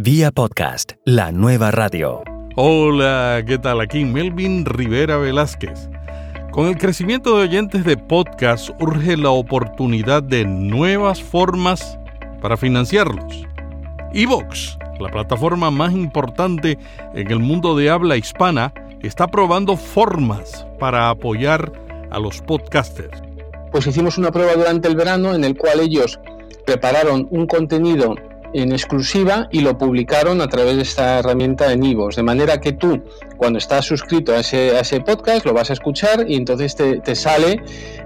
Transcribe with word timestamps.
Vía 0.00 0.30
podcast, 0.30 0.92
la 1.04 1.32
nueva 1.32 1.72
radio. 1.72 2.22
Hola, 2.54 3.42
¿qué 3.44 3.58
tal? 3.58 3.80
Aquí 3.80 4.04
Melvin 4.04 4.64
Rivera 4.64 5.16
Velázquez. 5.16 5.90
Con 6.52 6.66
el 6.66 6.78
crecimiento 6.78 7.36
de 7.36 7.48
oyentes 7.48 7.84
de 7.84 7.96
podcast 7.96 8.70
urge 8.80 9.16
la 9.16 9.30
oportunidad 9.30 10.22
de 10.22 10.44
nuevas 10.44 11.20
formas 11.20 11.98
para 12.40 12.56
financiarlos. 12.56 13.44
Evox, 14.14 14.78
la 15.00 15.08
plataforma 15.08 15.72
más 15.72 15.92
importante 15.92 16.78
en 17.14 17.32
el 17.32 17.40
mundo 17.40 17.76
de 17.76 17.90
habla 17.90 18.16
hispana, 18.16 18.72
está 19.02 19.26
probando 19.26 19.76
formas 19.76 20.64
para 20.78 21.10
apoyar 21.10 21.72
a 22.12 22.20
los 22.20 22.40
podcasters. 22.40 23.20
Pues 23.72 23.88
hicimos 23.88 24.16
una 24.16 24.30
prueba 24.30 24.54
durante 24.54 24.86
el 24.86 24.94
verano 24.94 25.34
en 25.34 25.42
el 25.42 25.56
cual 25.56 25.80
ellos 25.80 26.20
prepararon 26.64 27.26
un 27.32 27.48
contenido 27.48 28.14
en 28.52 28.72
exclusiva 28.72 29.48
y 29.50 29.60
lo 29.60 29.76
publicaron 29.76 30.40
a 30.40 30.48
través 30.48 30.76
de 30.76 30.82
esta 30.82 31.18
herramienta 31.18 31.72
en 31.72 31.82
Ivo's. 31.82 32.16
De 32.16 32.22
manera 32.22 32.60
que 32.60 32.72
tú, 32.72 33.02
cuando 33.36 33.58
estás 33.58 33.84
suscrito 33.84 34.32
a 34.32 34.40
ese, 34.40 34.76
a 34.76 34.80
ese 34.80 35.00
podcast, 35.00 35.44
lo 35.44 35.52
vas 35.52 35.70
a 35.70 35.74
escuchar 35.74 36.24
y 36.28 36.36
entonces 36.36 36.74
te, 36.74 37.00
te 37.00 37.14
sale 37.14 37.62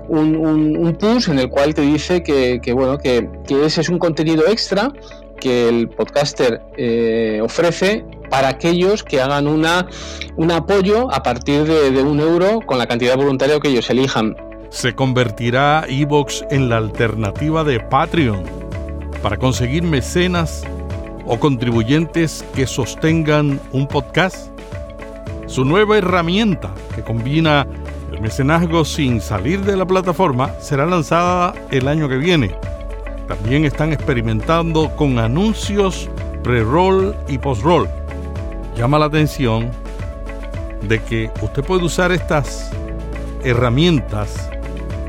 un, 0.08 0.36
un, 0.36 0.92
push 0.94 1.28
en 1.28 1.38
el 1.38 1.48
cual 1.48 1.74
te 1.74 1.82
dice 1.82 2.22
que, 2.22 2.60
bueno, 2.72 2.98
que, 2.98 3.28
que, 3.46 3.64
ese 3.64 3.80
es 3.80 3.88
un 3.88 3.98
contenido 3.98 4.46
extra 4.46 4.92
que 5.40 5.68
el 5.68 5.88
podcaster 5.88 6.60
eh, 6.76 7.40
ofrece 7.42 8.04
para 8.30 8.48
aquellos 8.48 9.02
que 9.02 9.20
hagan 9.20 9.46
una, 9.46 9.88
un 10.36 10.50
apoyo 10.52 11.12
a 11.12 11.22
partir 11.22 11.64
de, 11.64 11.90
de 11.90 12.02
un 12.02 12.20
euro 12.20 12.60
con 12.64 12.78
la 12.78 12.86
cantidad 12.86 13.16
voluntaria 13.16 13.58
que 13.60 13.68
ellos 13.68 13.90
elijan. 13.90 14.36
Se 14.70 14.94
convertirá 14.94 15.84
Evox 15.88 16.44
en 16.50 16.68
la 16.68 16.78
alternativa 16.78 17.62
de 17.62 17.80
Patreon 17.80 18.71
para 19.22 19.36
conseguir 19.36 19.84
mecenas 19.84 20.64
o 21.24 21.38
contribuyentes 21.38 22.44
que 22.54 22.66
sostengan 22.66 23.60
un 23.70 23.86
podcast? 23.86 24.48
Su 25.46 25.64
nueva 25.64 25.98
herramienta 25.98 26.74
que 26.94 27.02
combina 27.02 27.66
el 28.10 28.20
mecenazgo 28.20 28.84
sin 28.84 29.20
salir 29.20 29.60
de 29.64 29.76
la 29.76 29.86
plataforma 29.86 30.52
será 30.60 30.86
lanzada 30.86 31.54
el 31.70 31.88
año 31.88 32.08
que 32.08 32.16
viene. 32.16 32.54
También 33.28 33.64
están 33.64 33.92
experimentando 33.92 34.94
con 34.96 35.18
anuncios 35.18 36.10
pre-roll 36.42 37.14
y 37.28 37.38
post-roll. 37.38 37.88
Llama 38.76 38.98
la 38.98 39.06
atención 39.06 39.70
de 40.88 41.00
que 41.02 41.30
usted 41.40 41.62
puede 41.62 41.84
usar 41.84 42.10
estas 42.12 42.70
herramientas 43.44 44.50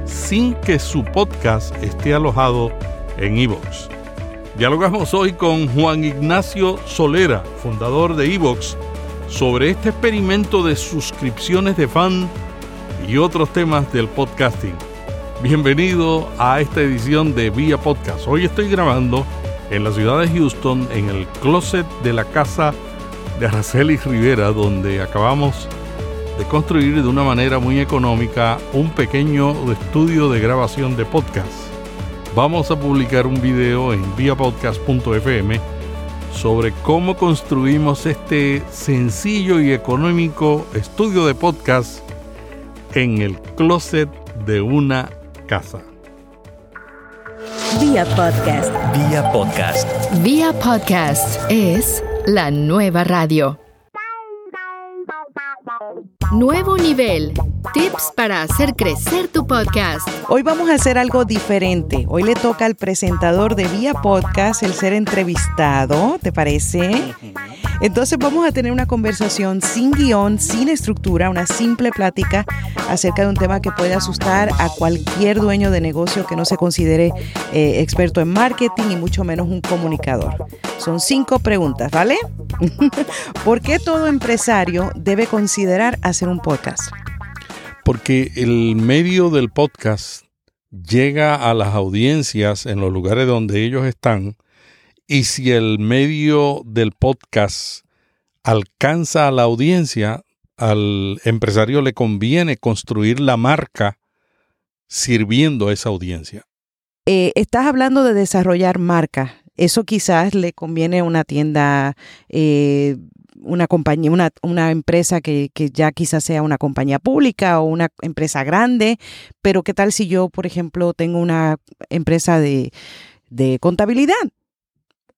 sin 0.06 0.54
que 0.56 0.78
su 0.78 1.04
podcast 1.04 1.76
esté 1.84 2.14
alojado 2.14 2.72
en 3.18 3.38
iVoox. 3.38 3.90
Dialogamos 4.58 5.16
hoy 5.16 5.34
con 5.34 5.68
Juan 5.68 6.04
Ignacio 6.04 6.78
Solera, 6.86 7.44
fundador 7.64 8.16
de 8.16 8.36
Evox, 8.36 8.78
sobre 9.28 9.72
este 9.72 9.90
experimento 9.90 10.62
de 10.62 10.76
suscripciones 10.76 11.76
de 11.76 11.88
fan 11.88 12.30
y 13.08 13.18
otros 13.18 13.52
temas 13.52 13.92
del 13.92 14.08
podcasting. 14.08 14.76
Bienvenido 15.42 16.30
a 16.38 16.62
esta 16.62 16.81
edición 16.81 17.34
de 17.34 17.50
Vía 17.50 17.80
Podcast. 17.80 18.28
Hoy 18.28 18.46
estoy 18.46 18.70
grabando 18.70 19.26
en 19.72 19.84
la 19.84 19.92
ciudad 19.92 20.20
de 20.20 20.28
Houston, 20.28 20.88
en 20.92 21.09
el 21.09 21.26
closet 21.42 21.88
de 22.04 22.14
la 22.14 22.26
casa 22.26 22.76
de 23.40 23.48
Araceli 23.48 23.98
Rivera, 23.98 24.52
donde 24.52 25.02
acabamos 25.02 25.68
de 26.38 26.46
construir 26.46 27.02
de 27.02 27.09
una 27.09 27.24
manera 27.24 27.58
muy 27.58 27.80
económica 27.80 28.59
un 28.72 28.92
pequeño 28.92 29.72
estudio 29.72 30.30
de 30.30 30.40
grabación 30.40 30.96
de 30.96 31.06
podcast 31.06 31.62
vamos 32.36 32.72
a 32.72 32.80
publicar 32.80 33.28
un 33.28 33.42
video 33.42 33.94
en 33.94 34.16
viapodcast.fm 34.16 35.59
sobre 36.34 36.72
cómo 36.84 37.16
construimos 37.16 38.06
este 38.06 38.64
sencillo 38.72 39.59
y 39.59 39.72
económico 39.72 40.66
estudio 40.73 41.28
de 41.28 41.36
podcast 41.36 42.00
en 42.95 43.22
el 43.22 43.40
closet 43.56 44.09
de 44.45 44.62
una 44.62 45.09
casa. 45.47 45.80
Vía 47.80 48.06
Podcast. 48.06 48.74
Vía 48.96 49.31
podcast. 49.31 50.24
Vía 50.24 50.53
Podcast 50.53 51.41
es 51.50 52.03
la 52.25 52.50
nueva 52.52 53.03
radio. 53.03 53.59
Nuevo 56.31 56.78
nivel. 56.78 57.34
Tips 57.72 58.12
para 58.16 58.41
hacer 58.41 58.75
crecer 58.75 59.28
tu 59.28 59.47
podcast. 59.47 60.07
Hoy 60.28 60.44
vamos 60.44 60.69
a 60.69 60.75
hacer 60.75 60.97
algo 60.97 61.24
diferente. 61.24 62.06
Hoy 62.09 62.24
le 62.24 62.35
toca 62.35 62.66
al 62.66 62.75
presentador 62.75 63.56
de 63.56 63.68
Vía 63.68 63.94
Podcast 63.94 64.63
el 64.63 64.74
ser 64.74 64.94
entrevistado, 64.94 66.18
¿te 66.22 66.31
parece? 66.31 67.16
Entonces 67.81 68.18
vamos 68.19 68.46
a 68.46 68.52
tener 68.52 68.72
una 68.72 68.85
conversación 68.85 69.62
sin 69.62 69.91
guion, 69.91 70.40
sin 70.40 70.68
estructura, 70.69 71.29
una 71.29 71.47
simple 71.47 71.91
plática 71.91 72.46
acerca 72.90 73.23
de 73.23 73.29
un 73.29 73.35
tema 73.35 73.62
que 73.62 73.72
puede 73.72 73.94
asustar 73.94 74.50
a 74.59 74.69
cualquier 74.69 75.40
dueño 75.40 75.72
de 75.72 75.81
negocio 75.81 76.25
que 76.25 76.35
no 76.35 76.46
se 76.46 76.57
considere 76.57 77.12
eh, 77.53 77.81
experto 77.81 78.19
en 78.22 78.29
marketing 78.29 78.91
y 78.91 78.96
mucho 78.96 79.23
menos 79.23 79.47
un 79.47 79.62
comunicador. 79.62 80.46
Son 80.78 81.00
cinco 81.00 81.40
preguntas, 81.40 81.91
¿vale? 81.91 82.18
¿Por 83.46 83.62
qué 83.62 83.79
todo 83.79 84.07
empresario 84.07 84.91
debe 84.96 85.28
considerar 85.28 85.97
hacer 86.02 86.28
un 86.28 86.40
podcast? 86.40 86.91
Porque 87.84 88.32
el 88.36 88.76
medio 88.76 89.30
del 89.30 89.50
podcast 89.50 90.26
llega 90.72 91.50
a 91.50 91.54
las 91.54 91.76
audiencias 91.76 92.66
en 92.66 92.80
los 92.80 92.92
lugares 92.92 93.28
donde 93.28 93.64
ellos 93.64 93.86
están 93.86 94.38
y 95.08 95.26
si 95.26 95.52
el 95.52 95.80
medio 95.80 96.62
del 96.66 96.92
podcast 96.94 97.86
alcanza 98.44 99.28
a 99.28 99.32
la 99.32 99.44
audiencia, 99.44 100.24
al 100.58 101.20
empresario 101.26 101.82
le 101.82 101.94
conviene 101.94 102.58
construir 102.58 103.20
la 103.20 103.38
marca 103.38 103.98
sirviendo 104.88 105.68
a 105.68 105.74
esa 105.74 105.90
audiencia. 105.90 106.46
Eh, 107.06 107.32
estás 107.36 107.66
hablando 107.66 108.04
de 108.04 108.14
desarrollar 108.14 108.80
marca. 108.80 109.36
Eso 109.56 109.84
quizás 109.84 110.34
le 110.34 110.54
conviene 110.54 111.00
a 111.00 111.04
una 111.04 111.24
tienda, 111.24 111.96
eh, 112.30 112.98
una 113.44 113.68
compañía, 113.68 114.12
una, 114.12 114.31
una 114.42 114.72
empresa 114.72 115.22
que, 115.22 115.50
que, 115.54 115.70
ya 115.70 115.92
quizás 115.92 116.24
sea 116.24 116.42
una 116.42 116.58
compañía 116.58 117.00
pública 117.00 117.59
o 117.59 117.66
una 117.66 117.90
empresa 118.02 118.44
grande, 118.44 118.98
pero 119.42 119.64
¿qué 119.64 119.74
tal 119.74 119.92
si 119.92 120.08
yo, 120.08 120.30
por 120.30 120.46
ejemplo, 120.46 120.94
tengo 120.94 121.20
una 121.20 121.58
empresa 121.90 122.40
de, 122.40 122.72
de 123.30 123.59
contabilidad? 123.59 124.16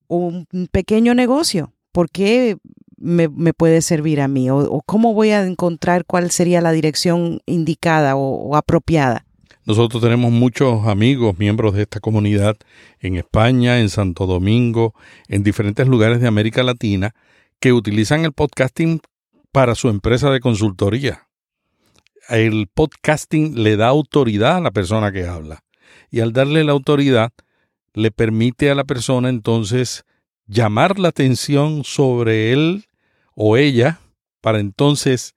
un 0.08 0.47
pequeño 0.72 1.14
negocio, 1.14 1.74
¿por 1.91 2.09
qué 2.09 2.58
me, 2.97 3.28
me 3.28 3.53
puede 3.53 3.81
servir 3.81 4.22
a 4.22 4.28
mí? 4.28 4.50
O, 4.50 4.58
o, 4.58 4.81
cómo 4.81 5.14
voy 5.14 5.31
a 5.31 5.46
encontrar 5.46 6.06
cuál 6.06 6.31
sería 6.31 6.62
la 6.62 6.72
dirección 6.72 7.41
indicada 7.46 8.16
o, 8.16 8.50
o 8.50 8.56
apropiada? 8.56 9.25
Nosotros 9.66 10.02
tenemos 10.02 10.31
muchos 10.31 10.85
amigos, 10.85 11.40
miembros 11.40 11.74
de 11.74 11.84
esta 11.84 12.00
comunidad 12.00 12.56
en 13.00 13.16
España, 13.16 13.80
en 13.80 13.90
Santo 13.90 14.28
Domingo, 14.28 14.94
en 15.28 15.41
diferentes 15.41 15.88
lugares 15.88 16.22
de 16.22 16.28
América 16.28 16.62
Latina, 16.62 17.16
que 17.59 17.73
utilizan 17.73 18.25
el 18.25 18.33
podcasting 18.33 19.01
para 19.51 19.75
su 19.75 19.89
empresa 19.89 20.29
de 20.29 20.39
consultoría. 20.39 21.27
El 22.29 22.67
podcasting 22.73 23.61
le 23.63 23.77
da 23.77 23.88
autoridad 23.88 24.57
a 24.57 24.61
la 24.61 24.71
persona 24.71 25.11
que 25.11 25.25
habla. 25.25 25.63
Y 26.09 26.19
al 26.19 26.33
darle 26.33 26.63
la 26.63 26.71
autoridad, 26.71 27.31
le 27.93 28.11
permite 28.11 28.69
a 28.69 28.75
la 28.75 28.83
persona 28.83 29.29
entonces 29.29 30.03
llamar 30.47 30.99
la 30.99 31.09
atención 31.09 31.83
sobre 31.83 32.51
él 32.51 32.85
o 33.35 33.57
ella 33.57 33.99
para 34.41 34.59
entonces 34.59 35.35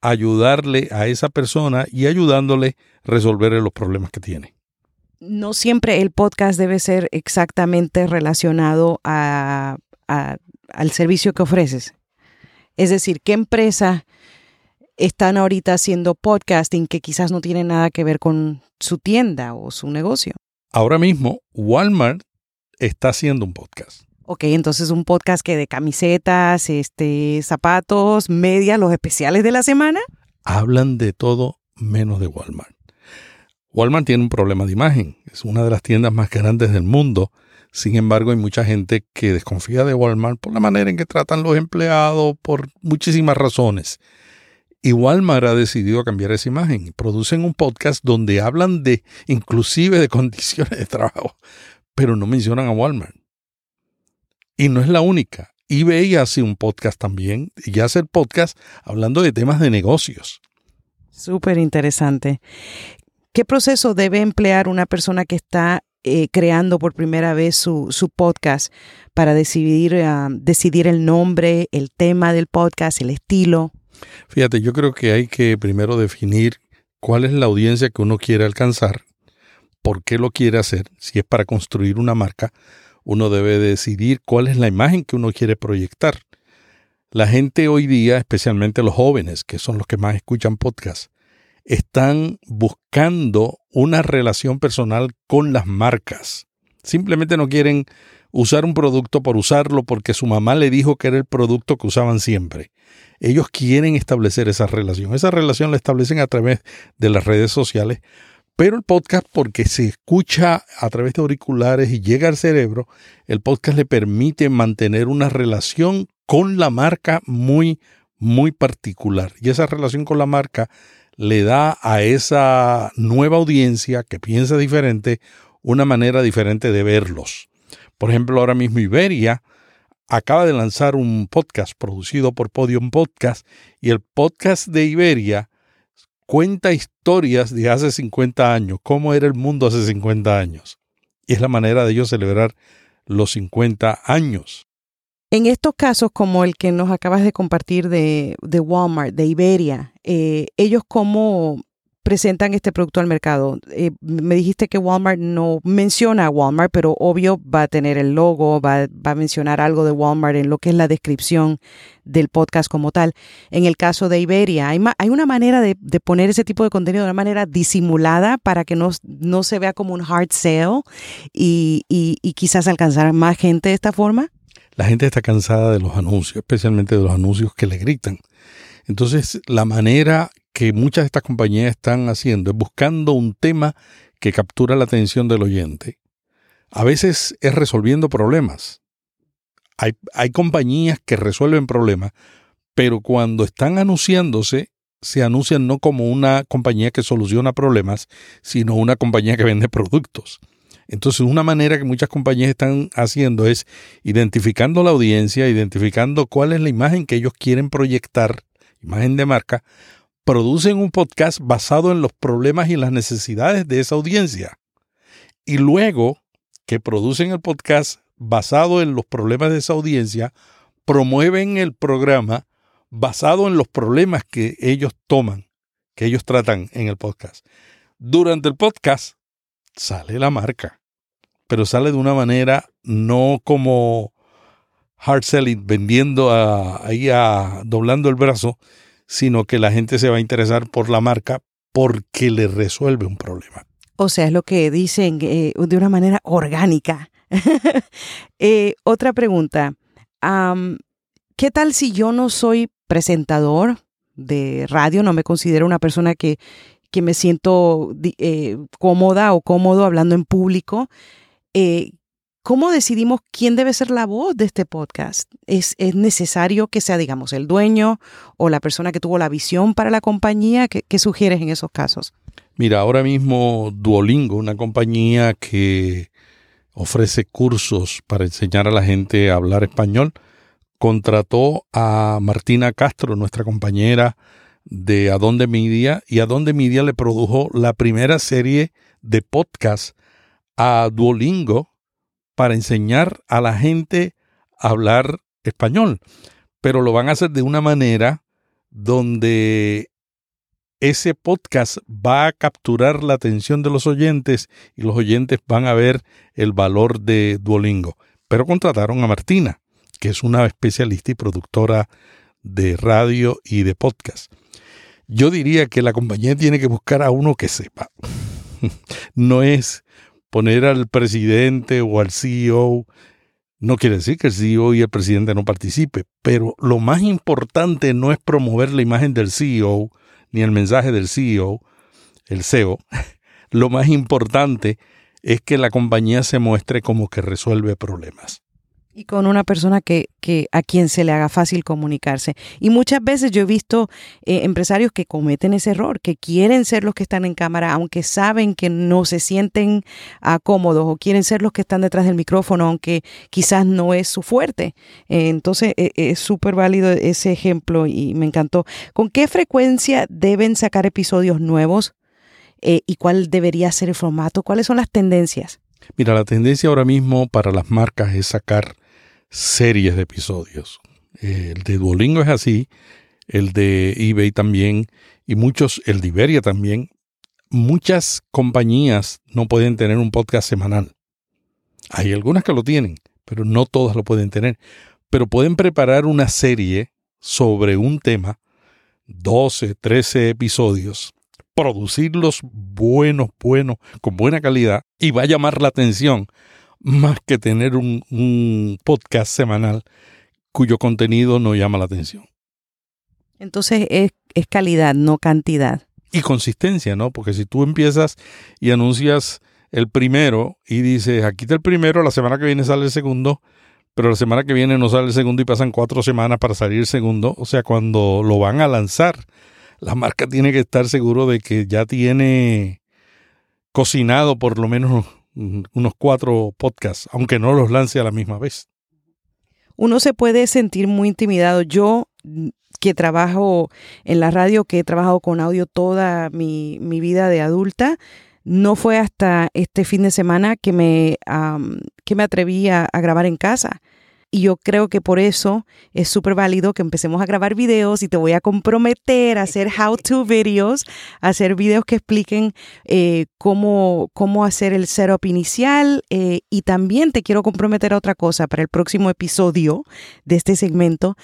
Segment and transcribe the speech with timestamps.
[0.00, 4.54] ayudarle a esa persona y ayudándole a resolver los problemas que tiene.
[5.20, 10.36] No siempre el podcast debe ser exactamente relacionado a, a,
[10.72, 11.94] al servicio que ofreces.
[12.76, 14.04] Es decir, ¿qué empresa
[14.96, 19.70] están ahorita haciendo podcasting que quizás no tiene nada que ver con su tienda o
[19.70, 20.32] su negocio?
[20.72, 22.22] Ahora mismo, Walmart
[22.78, 24.02] está haciendo un podcast.
[24.24, 30.00] Ok, entonces un podcast que de camisetas, este, zapatos, medias, los especiales de la semana.
[30.44, 32.74] Hablan de todo menos de Walmart.
[33.72, 35.16] Walmart tiene un problema de imagen.
[35.30, 37.30] Es una de las tiendas más grandes del mundo.
[37.72, 41.42] Sin embargo, hay mucha gente que desconfía de Walmart por la manera en que tratan
[41.42, 43.98] los empleados, por muchísimas razones.
[44.82, 46.92] Y Walmart ha decidido cambiar esa imagen.
[46.94, 51.38] Producen un podcast donde hablan de, inclusive de condiciones de trabajo,
[51.94, 53.16] pero no mencionan a Walmart.
[54.58, 55.54] Y no es la única.
[55.68, 60.42] eBay hace un podcast también y hace el podcast hablando de temas de negocios.
[61.10, 62.42] Súper interesante.
[63.32, 68.08] ¿Qué proceso debe emplear una persona que está eh, creando por primera vez su, su
[68.08, 68.72] podcast
[69.14, 73.72] para decidir, ah, decidir el nombre, el tema del podcast, el estilo?
[74.28, 76.56] Fíjate, yo creo que hay que primero definir
[77.00, 79.02] cuál es la audiencia que uno quiere alcanzar,
[79.82, 82.52] por qué lo quiere hacer, si es para construir una marca,
[83.04, 86.20] uno debe decidir cuál es la imagen que uno quiere proyectar.
[87.10, 91.10] La gente hoy día, especialmente los jóvenes, que son los que más escuchan podcasts,
[91.64, 96.46] están buscando una relación personal con las marcas.
[96.82, 97.86] Simplemente no quieren
[98.32, 101.86] usar un producto por usarlo porque su mamá le dijo que era el producto que
[101.86, 102.72] usaban siempre.
[103.20, 105.14] Ellos quieren establecer esa relación.
[105.14, 106.62] Esa relación la establecen a través
[106.98, 108.00] de las redes sociales,
[108.56, 112.86] pero el podcast, porque se escucha a través de auriculares y llega al cerebro,
[113.26, 117.80] el podcast le permite mantener una relación con la marca muy,
[118.18, 119.32] muy particular.
[119.40, 120.68] Y esa relación con la marca
[121.16, 125.20] le da a esa nueva audiencia que piensa diferente
[125.62, 127.48] una manera diferente de verlos.
[127.98, 129.42] Por ejemplo, ahora mismo Iberia
[130.08, 133.46] acaba de lanzar un podcast producido por Podium Podcast
[133.80, 135.48] y el podcast de Iberia
[136.26, 140.78] cuenta historias de hace 50 años, cómo era el mundo hace 50 años.
[141.26, 142.54] Y es la manera de ellos celebrar
[143.06, 144.66] los 50 años.
[145.30, 149.91] En estos casos, como el que nos acabas de compartir de, de Walmart, de Iberia,
[150.04, 151.62] eh, ellos cómo
[152.02, 153.58] presentan este producto al mercado.
[153.70, 158.14] Eh, me dijiste que Walmart no menciona a Walmart, pero obvio va a tener el
[158.14, 161.58] logo, va, a mencionar algo de Walmart en lo que es la descripción
[162.04, 163.12] del podcast como tal.
[163.50, 167.10] En el caso de Iberia, hay, una manera de, poner ese tipo de contenido de
[167.10, 170.82] una manera disimulada para que no, no se vea como un hard sale
[171.32, 174.28] y, y quizás alcanzar más gente de esta forma.
[174.74, 178.18] La gente está cansada de los anuncios, especialmente de los anuncios que le gritan.
[178.86, 183.74] Entonces, la manera que muchas de estas compañías están haciendo es buscando un tema
[184.20, 185.98] que captura la atención del oyente.
[186.70, 188.80] A veces es resolviendo problemas.
[189.76, 192.12] Hay, hay compañías que resuelven problemas,
[192.74, 194.70] pero cuando están anunciándose,
[195.00, 198.08] se anuncian no como una compañía que soluciona problemas,
[198.40, 200.40] sino una compañía que vende productos.
[200.88, 203.66] Entonces, una manera que muchas compañías están haciendo es
[204.02, 208.44] identificando la audiencia, identificando cuál es la imagen que ellos quieren proyectar,
[208.82, 209.64] imagen de marca,
[210.24, 214.58] producen un podcast basado en los problemas y las necesidades de esa audiencia.
[215.44, 216.18] Y luego
[216.66, 220.32] que producen el podcast basado en los problemas de esa audiencia,
[220.84, 222.46] promueven el programa
[222.90, 225.48] basado en los problemas que ellos toman,
[225.94, 227.44] que ellos tratan en el podcast.
[227.98, 229.14] Durante el podcast
[229.74, 230.80] sale la marca,
[231.46, 234.12] pero sale de una manera no como
[235.04, 238.58] hard selling, vendiendo ahí a, doblando el brazo,
[239.06, 241.40] sino que la gente se va a interesar por la marca
[241.72, 243.66] porque le resuelve un problema.
[243.96, 247.10] O sea, es lo que dicen eh, de una manera orgánica.
[248.44, 249.74] Eh, otra pregunta.
[251.36, 253.78] ¿Qué tal si yo no soy presentador
[254.16, 255.04] de radio?
[255.04, 256.38] No me considero una persona que,
[256.90, 260.88] que me siento eh, cómoda o cómodo hablando en público.
[262.42, 265.32] ¿Cómo decidimos quién debe ser la voz de este podcast?
[265.46, 268.00] ¿Es, necesario que sea, digamos, el dueño
[268.36, 270.66] o la persona que tuvo la visión para la compañía?
[270.66, 272.12] ¿Qué, sugieres en esos casos?
[272.56, 276.10] Mira, ahora mismo Duolingo, una compañía que
[276.74, 280.12] ofrece cursos para enseñar a la gente a hablar español,
[280.78, 284.16] contrató a Martina Castro, nuestra compañera
[284.64, 289.96] de Adonde Media, y Adonde Media le produjo la primera serie de podcast
[290.56, 291.71] a Duolingo
[292.34, 294.14] para enseñar a la gente
[294.58, 296.00] a hablar español,
[296.60, 298.24] pero lo van a hacer de una manera
[298.70, 299.90] donde
[300.80, 305.74] ese podcast va a capturar la atención de los oyentes y los oyentes van a
[305.74, 306.00] ver
[306.34, 307.96] el valor de Duolingo.
[308.26, 309.60] Pero contrataron a Martina,
[310.00, 311.88] que es una especialista y productora
[312.42, 314.32] de radio y de podcast.
[315.06, 317.88] Yo diría que la compañía tiene que buscar a uno que sepa.
[319.14, 319.84] no es
[320.32, 322.86] poner al presidente o al CEO
[323.60, 327.92] no quiere decir que el CEO y el presidente no participe, pero lo más importante
[327.92, 329.90] no es promover la imagen del CEO
[330.30, 331.60] ni el mensaje del CEO,
[332.26, 332.78] el CEO.
[333.50, 334.78] Lo más importante
[335.22, 338.41] es que la compañía se muestre como que resuelve problemas.
[338.94, 342.34] Y con una persona que, que, a quien se le haga fácil comunicarse.
[342.60, 343.88] Y muchas veces yo he visto
[344.24, 348.02] eh, empresarios que cometen ese error, que quieren ser los que están en cámara, aunque
[348.02, 349.82] saben que no se sienten
[350.22, 354.08] uh, cómodos, o quieren ser los que están detrás del micrófono, aunque quizás no es
[354.08, 354.74] su fuerte.
[355.08, 358.66] Eh, entonces eh, es súper válido ese ejemplo y me encantó.
[358.92, 361.94] ¿Con qué frecuencia deben sacar episodios nuevos?
[362.64, 364.44] ¿Y cuál debería ser el formato?
[364.44, 365.58] ¿Cuáles son las tendencias?
[365.96, 368.76] Mira, la tendencia ahora mismo para las marcas es sacar
[369.32, 370.78] series de episodios.
[371.20, 372.68] El de Duolingo es así,
[373.26, 374.86] el de eBay también,
[375.26, 376.90] y muchos, el de Iberia también.
[377.48, 380.92] Muchas compañías no pueden tener un podcast semanal.
[381.88, 384.58] Hay algunas que lo tienen, pero no todas lo pueden tener.
[385.08, 388.38] Pero pueden preparar una serie sobre un tema,
[389.06, 391.14] 12, 13 episodios,
[391.54, 396.26] producirlos buenos, buenos, con buena calidad, y va a llamar la atención
[396.82, 399.82] más que tener un, podcast semanal
[400.52, 402.24] cuyo contenido no llama la atención.
[403.38, 405.82] Entonces es, es, calidad, no cantidad.
[406.12, 407.10] Y consistencia, ¿no?
[407.10, 408.16] Porque si tú empiezas
[408.60, 412.84] y anuncias el primero y dices, aquí está el primero, la semana que viene sale
[412.84, 413.40] el segundo,
[413.94, 416.80] pero la semana que viene no sale el segundo y pasan cuatro semanas para salir
[416.80, 419.24] el segundo, o sea, cuando lo van a lanzar,
[419.80, 422.82] la marca tiene que estar seguro de que ya tiene
[423.72, 428.68] cocinado por lo menos unos cuatro podcasts, aunque no los lance a la misma vez.
[429.76, 431.62] Uno se puede sentir muy intimidado.
[431.62, 432.08] Yo
[432.80, 433.68] que trabajo
[434.04, 437.96] en la radio, que he trabajado con audio toda mi, mi vida de adulta,
[438.44, 441.16] no fue hasta este fin de semana que me,
[442.04, 443.80] que me atreví a grabar en casa.
[444.34, 448.08] Y yo creo que por eso es súper válido que empecemos a grabar videos y
[448.08, 450.86] te voy a comprometer a hacer how-to videos,
[451.20, 452.54] a hacer videos que expliquen
[452.86, 456.02] eh, cómo, cómo hacer el setup inicial.
[456.08, 459.84] Eh, y también te quiero comprometer a otra cosa para el próximo episodio
[460.24, 461.14] de este segmento.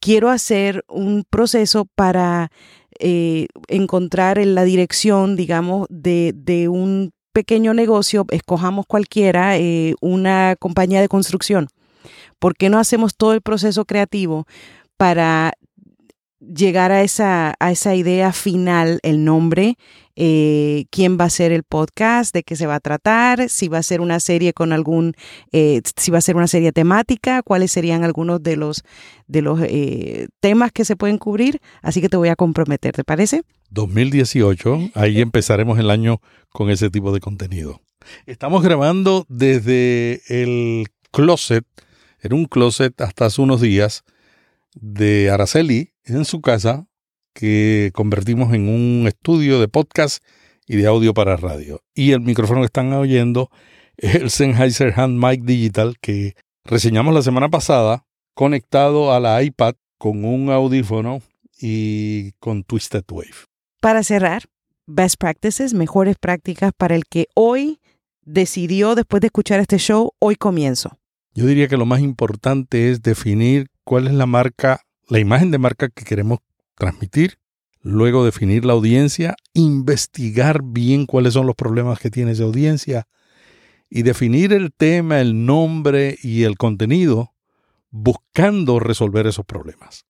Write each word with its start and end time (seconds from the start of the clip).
Quiero 0.00 0.28
hacer 0.28 0.84
un 0.88 1.22
proceso 1.30 1.84
para 1.94 2.50
eh, 2.98 3.46
encontrar 3.68 4.40
en 4.40 4.56
la 4.56 4.64
dirección, 4.64 5.36
digamos, 5.36 5.86
de, 5.88 6.32
de 6.34 6.66
un 6.66 7.12
pequeño 7.32 7.74
negocio, 7.74 8.26
escojamos 8.30 8.86
cualquiera, 8.86 9.54
una 10.00 10.56
compañía 10.58 11.00
de 11.00 11.08
construcción 11.08 11.68
¿Por 12.38 12.56
qué 12.56 12.70
no 12.70 12.78
hacemos 12.78 13.16
todo 13.16 13.32
el 13.32 13.42
proceso 13.42 13.84
creativo 13.84 14.46
para 14.96 15.52
llegar 16.40 16.92
a 16.92 17.02
esa, 17.02 17.54
a 17.58 17.70
esa 17.72 17.94
idea 17.94 18.32
final, 18.32 19.00
el 19.02 19.24
nombre, 19.24 19.76
eh, 20.16 20.86
quién 20.90 21.18
va 21.18 21.24
a 21.24 21.30
ser 21.30 21.52
el 21.52 21.62
podcast, 21.62 22.34
de 22.34 22.42
qué 22.42 22.56
se 22.56 22.66
va 22.66 22.76
a 22.76 22.80
tratar, 22.80 23.48
si 23.48 23.68
va 23.68 23.78
a 23.78 23.82
ser 23.82 24.00
una 24.00 24.20
serie 24.20 24.52
con 24.52 24.72
algún, 24.72 25.14
eh, 25.52 25.82
si 25.96 26.10
va 26.10 26.18
a 26.18 26.22
ser 26.22 26.36
una 26.36 26.46
serie 26.46 26.72
temática, 26.72 27.42
cuáles 27.42 27.72
serían 27.72 28.04
algunos 28.04 28.42
de 28.42 28.56
los, 28.56 28.82
de 29.26 29.42
los 29.42 29.60
eh, 29.62 30.28
temas 30.40 30.72
que 30.72 30.84
se 30.84 30.96
pueden 30.96 31.18
cubrir. 31.18 31.60
Así 31.82 32.00
que 32.00 32.08
te 32.08 32.16
voy 32.16 32.28
a 32.28 32.36
comprometer, 32.36 32.94
¿te 32.94 33.04
parece? 33.04 33.42
2018, 33.70 34.90
ahí 34.94 35.20
empezaremos 35.20 35.78
el 35.78 35.90
año 35.90 36.20
con 36.50 36.70
ese 36.70 36.90
tipo 36.90 37.12
de 37.12 37.20
contenido. 37.20 37.80
Estamos 38.26 38.62
grabando 38.62 39.26
desde 39.28 40.22
el 40.28 40.86
closet 41.10 41.64
era 42.26 42.34
un 42.34 42.46
closet 42.46 43.00
hasta 43.00 43.26
hace 43.26 43.40
unos 43.40 43.60
días 43.60 44.04
de 44.74 45.30
Araceli 45.30 45.92
en 46.04 46.24
su 46.24 46.40
casa 46.40 46.86
que 47.32 47.90
convertimos 47.94 48.52
en 48.52 48.68
un 48.68 49.06
estudio 49.06 49.60
de 49.60 49.68
podcast 49.68 50.22
y 50.66 50.76
de 50.76 50.86
audio 50.86 51.14
para 51.14 51.36
radio. 51.36 51.82
Y 51.94 52.12
el 52.12 52.20
micrófono 52.20 52.60
que 52.60 52.66
están 52.66 52.92
oyendo 52.92 53.50
es 53.96 54.16
el 54.16 54.30
Sennheiser 54.30 54.92
Hand 54.98 55.24
Mic 55.24 55.42
Digital 55.44 55.96
que 56.00 56.34
reseñamos 56.64 57.14
la 57.14 57.22
semana 57.22 57.48
pasada 57.48 58.04
conectado 58.34 59.12
a 59.12 59.20
la 59.20 59.42
iPad 59.42 59.74
con 59.96 60.24
un 60.24 60.50
audífono 60.50 61.22
y 61.60 62.32
con 62.32 62.64
Twisted 62.64 63.04
Wave. 63.10 63.46
Para 63.80 64.02
cerrar, 64.02 64.42
best 64.86 65.16
practices, 65.18 65.74
mejores 65.74 66.16
prácticas 66.20 66.72
para 66.76 66.96
el 66.96 67.04
que 67.04 67.28
hoy 67.34 67.78
decidió, 68.22 68.96
después 68.96 69.20
de 69.20 69.28
escuchar 69.28 69.60
este 69.60 69.78
show, 69.78 70.12
hoy 70.18 70.34
comienzo. 70.34 70.98
Yo 71.36 71.44
diría 71.44 71.68
que 71.68 71.76
lo 71.76 71.84
más 71.84 72.00
importante 72.00 72.90
es 72.90 73.02
definir 73.02 73.68
cuál 73.84 74.06
es 74.06 74.14
la 74.14 74.24
marca, 74.24 74.80
la 75.06 75.18
imagen 75.18 75.50
de 75.50 75.58
marca 75.58 75.90
que 75.90 76.02
queremos 76.02 76.38
transmitir, 76.76 77.38
luego 77.82 78.24
definir 78.24 78.64
la 78.64 78.72
audiencia, 78.72 79.36
investigar 79.52 80.62
bien 80.64 81.04
cuáles 81.04 81.34
son 81.34 81.46
los 81.46 81.54
problemas 81.54 81.98
que 81.98 82.08
tiene 82.08 82.30
esa 82.30 82.44
audiencia 82.44 83.06
y 83.90 84.02
definir 84.02 84.54
el 84.54 84.72
tema, 84.72 85.20
el 85.20 85.44
nombre 85.44 86.16
y 86.22 86.44
el 86.44 86.56
contenido 86.56 87.34
buscando 87.90 88.80
resolver 88.80 89.26
esos 89.26 89.44
problemas. 89.44 90.06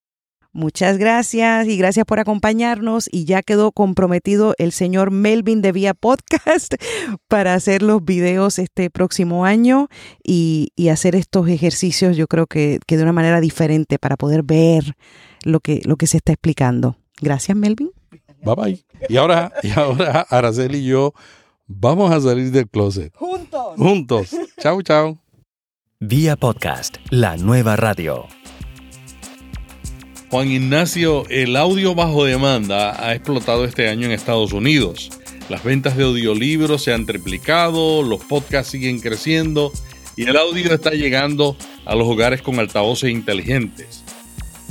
Muchas 0.57 0.97
gracias 0.97 1.67
y 1.67 1.77
gracias 1.77 2.03
por 2.07 2.19
acompañarnos 2.19 3.07
y 3.11 3.25
ya 3.25 3.43
quedó 3.43 3.71
comprometido 3.71 4.55
el 4.57 4.71
señor 4.71 5.11
Melvin 5.11 5.61
de 5.61 5.71
Vía 5.71 5.93
Podcast 5.93 6.73
para 7.27 7.53
hacer 7.53 7.83
los 7.83 8.03
videos 8.03 8.57
este 8.57 8.89
próximo 8.89 9.45
año 9.45 9.87
y, 10.23 10.71
hacer 10.91 11.13
estos 11.15 11.47
ejercicios 11.47 12.17
yo 12.17 12.25
creo 12.25 12.47
que, 12.47 12.79
de 12.87 13.03
una 13.03 13.13
manera 13.13 13.39
diferente 13.39 13.99
para 13.99 14.15
poder 14.15 14.41
ver 14.41 14.95
lo 15.43 15.59
que, 15.59 15.81
lo 15.85 15.95
que 15.95 16.07
se 16.07 16.17
está 16.17 16.31
explicando. 16.31 16.97
Gracias 17.21 17.55
Melvin. 17.55 17.91
Bye 18.41 18.55
bye. 18.55 18.85
Y 19.09 19.17
ahora, 19.17 19.53
y 19.61 19.77
ahora 19.77 20.25
Araceli 20.27 20.79
y 20.79 20.85
yo 20.85 21.13
vamos 21.67 22.11
a 22.11 22.19
salir 22.19 22.49
del 22.49 22.67
closet. 22.67 23.13
Juntos. 23.13 23.75
Juntos. 23.77 24.35
Chao, 24.59 24.81
chao. 24.81 25.19
Vía 25.99 26.35
Podcast, 26.35 26.97
la 27.11 27.37
nueva 27.37 27.75
radio. 27.75 28.25
Juan 30.29 30.51
Ignacio, 30.51 31.23
el 31.29 31.55
audio 31.55 31.95
bajo 31.95 32.25
demanda 32.25 33.01
ha 33.01 33.15
explotado 33.15 33.63
este 33.63 33.87
año 33.87 34.07
en 34.07 34.11
Estados 34.11 34.51
Unidos. 34.51 35.09
Las 35.47 35.63
ventas 35.63 35.95
de 35.95 36.03
audiolibros 36.03 36.83
se 36.83 36.93
han 36.93 37.05
triplicado, 37.05 38.03
los 38.03 38.25
podcasts 38.25 38.71
siguen 38.71 38.99
creciendo 38.99 39.71
y 40.17 40.23
el 40.23 40.35
audio 40.35 40.73
está 40.73 40.91
llegando 40.91 41.55
a 41.85 41.95
los 41.95 42.09
hogares 42.09 42.41
con 42.41 42.59
altavoces 42.59 43.09
inteligentes. 43.09 44.03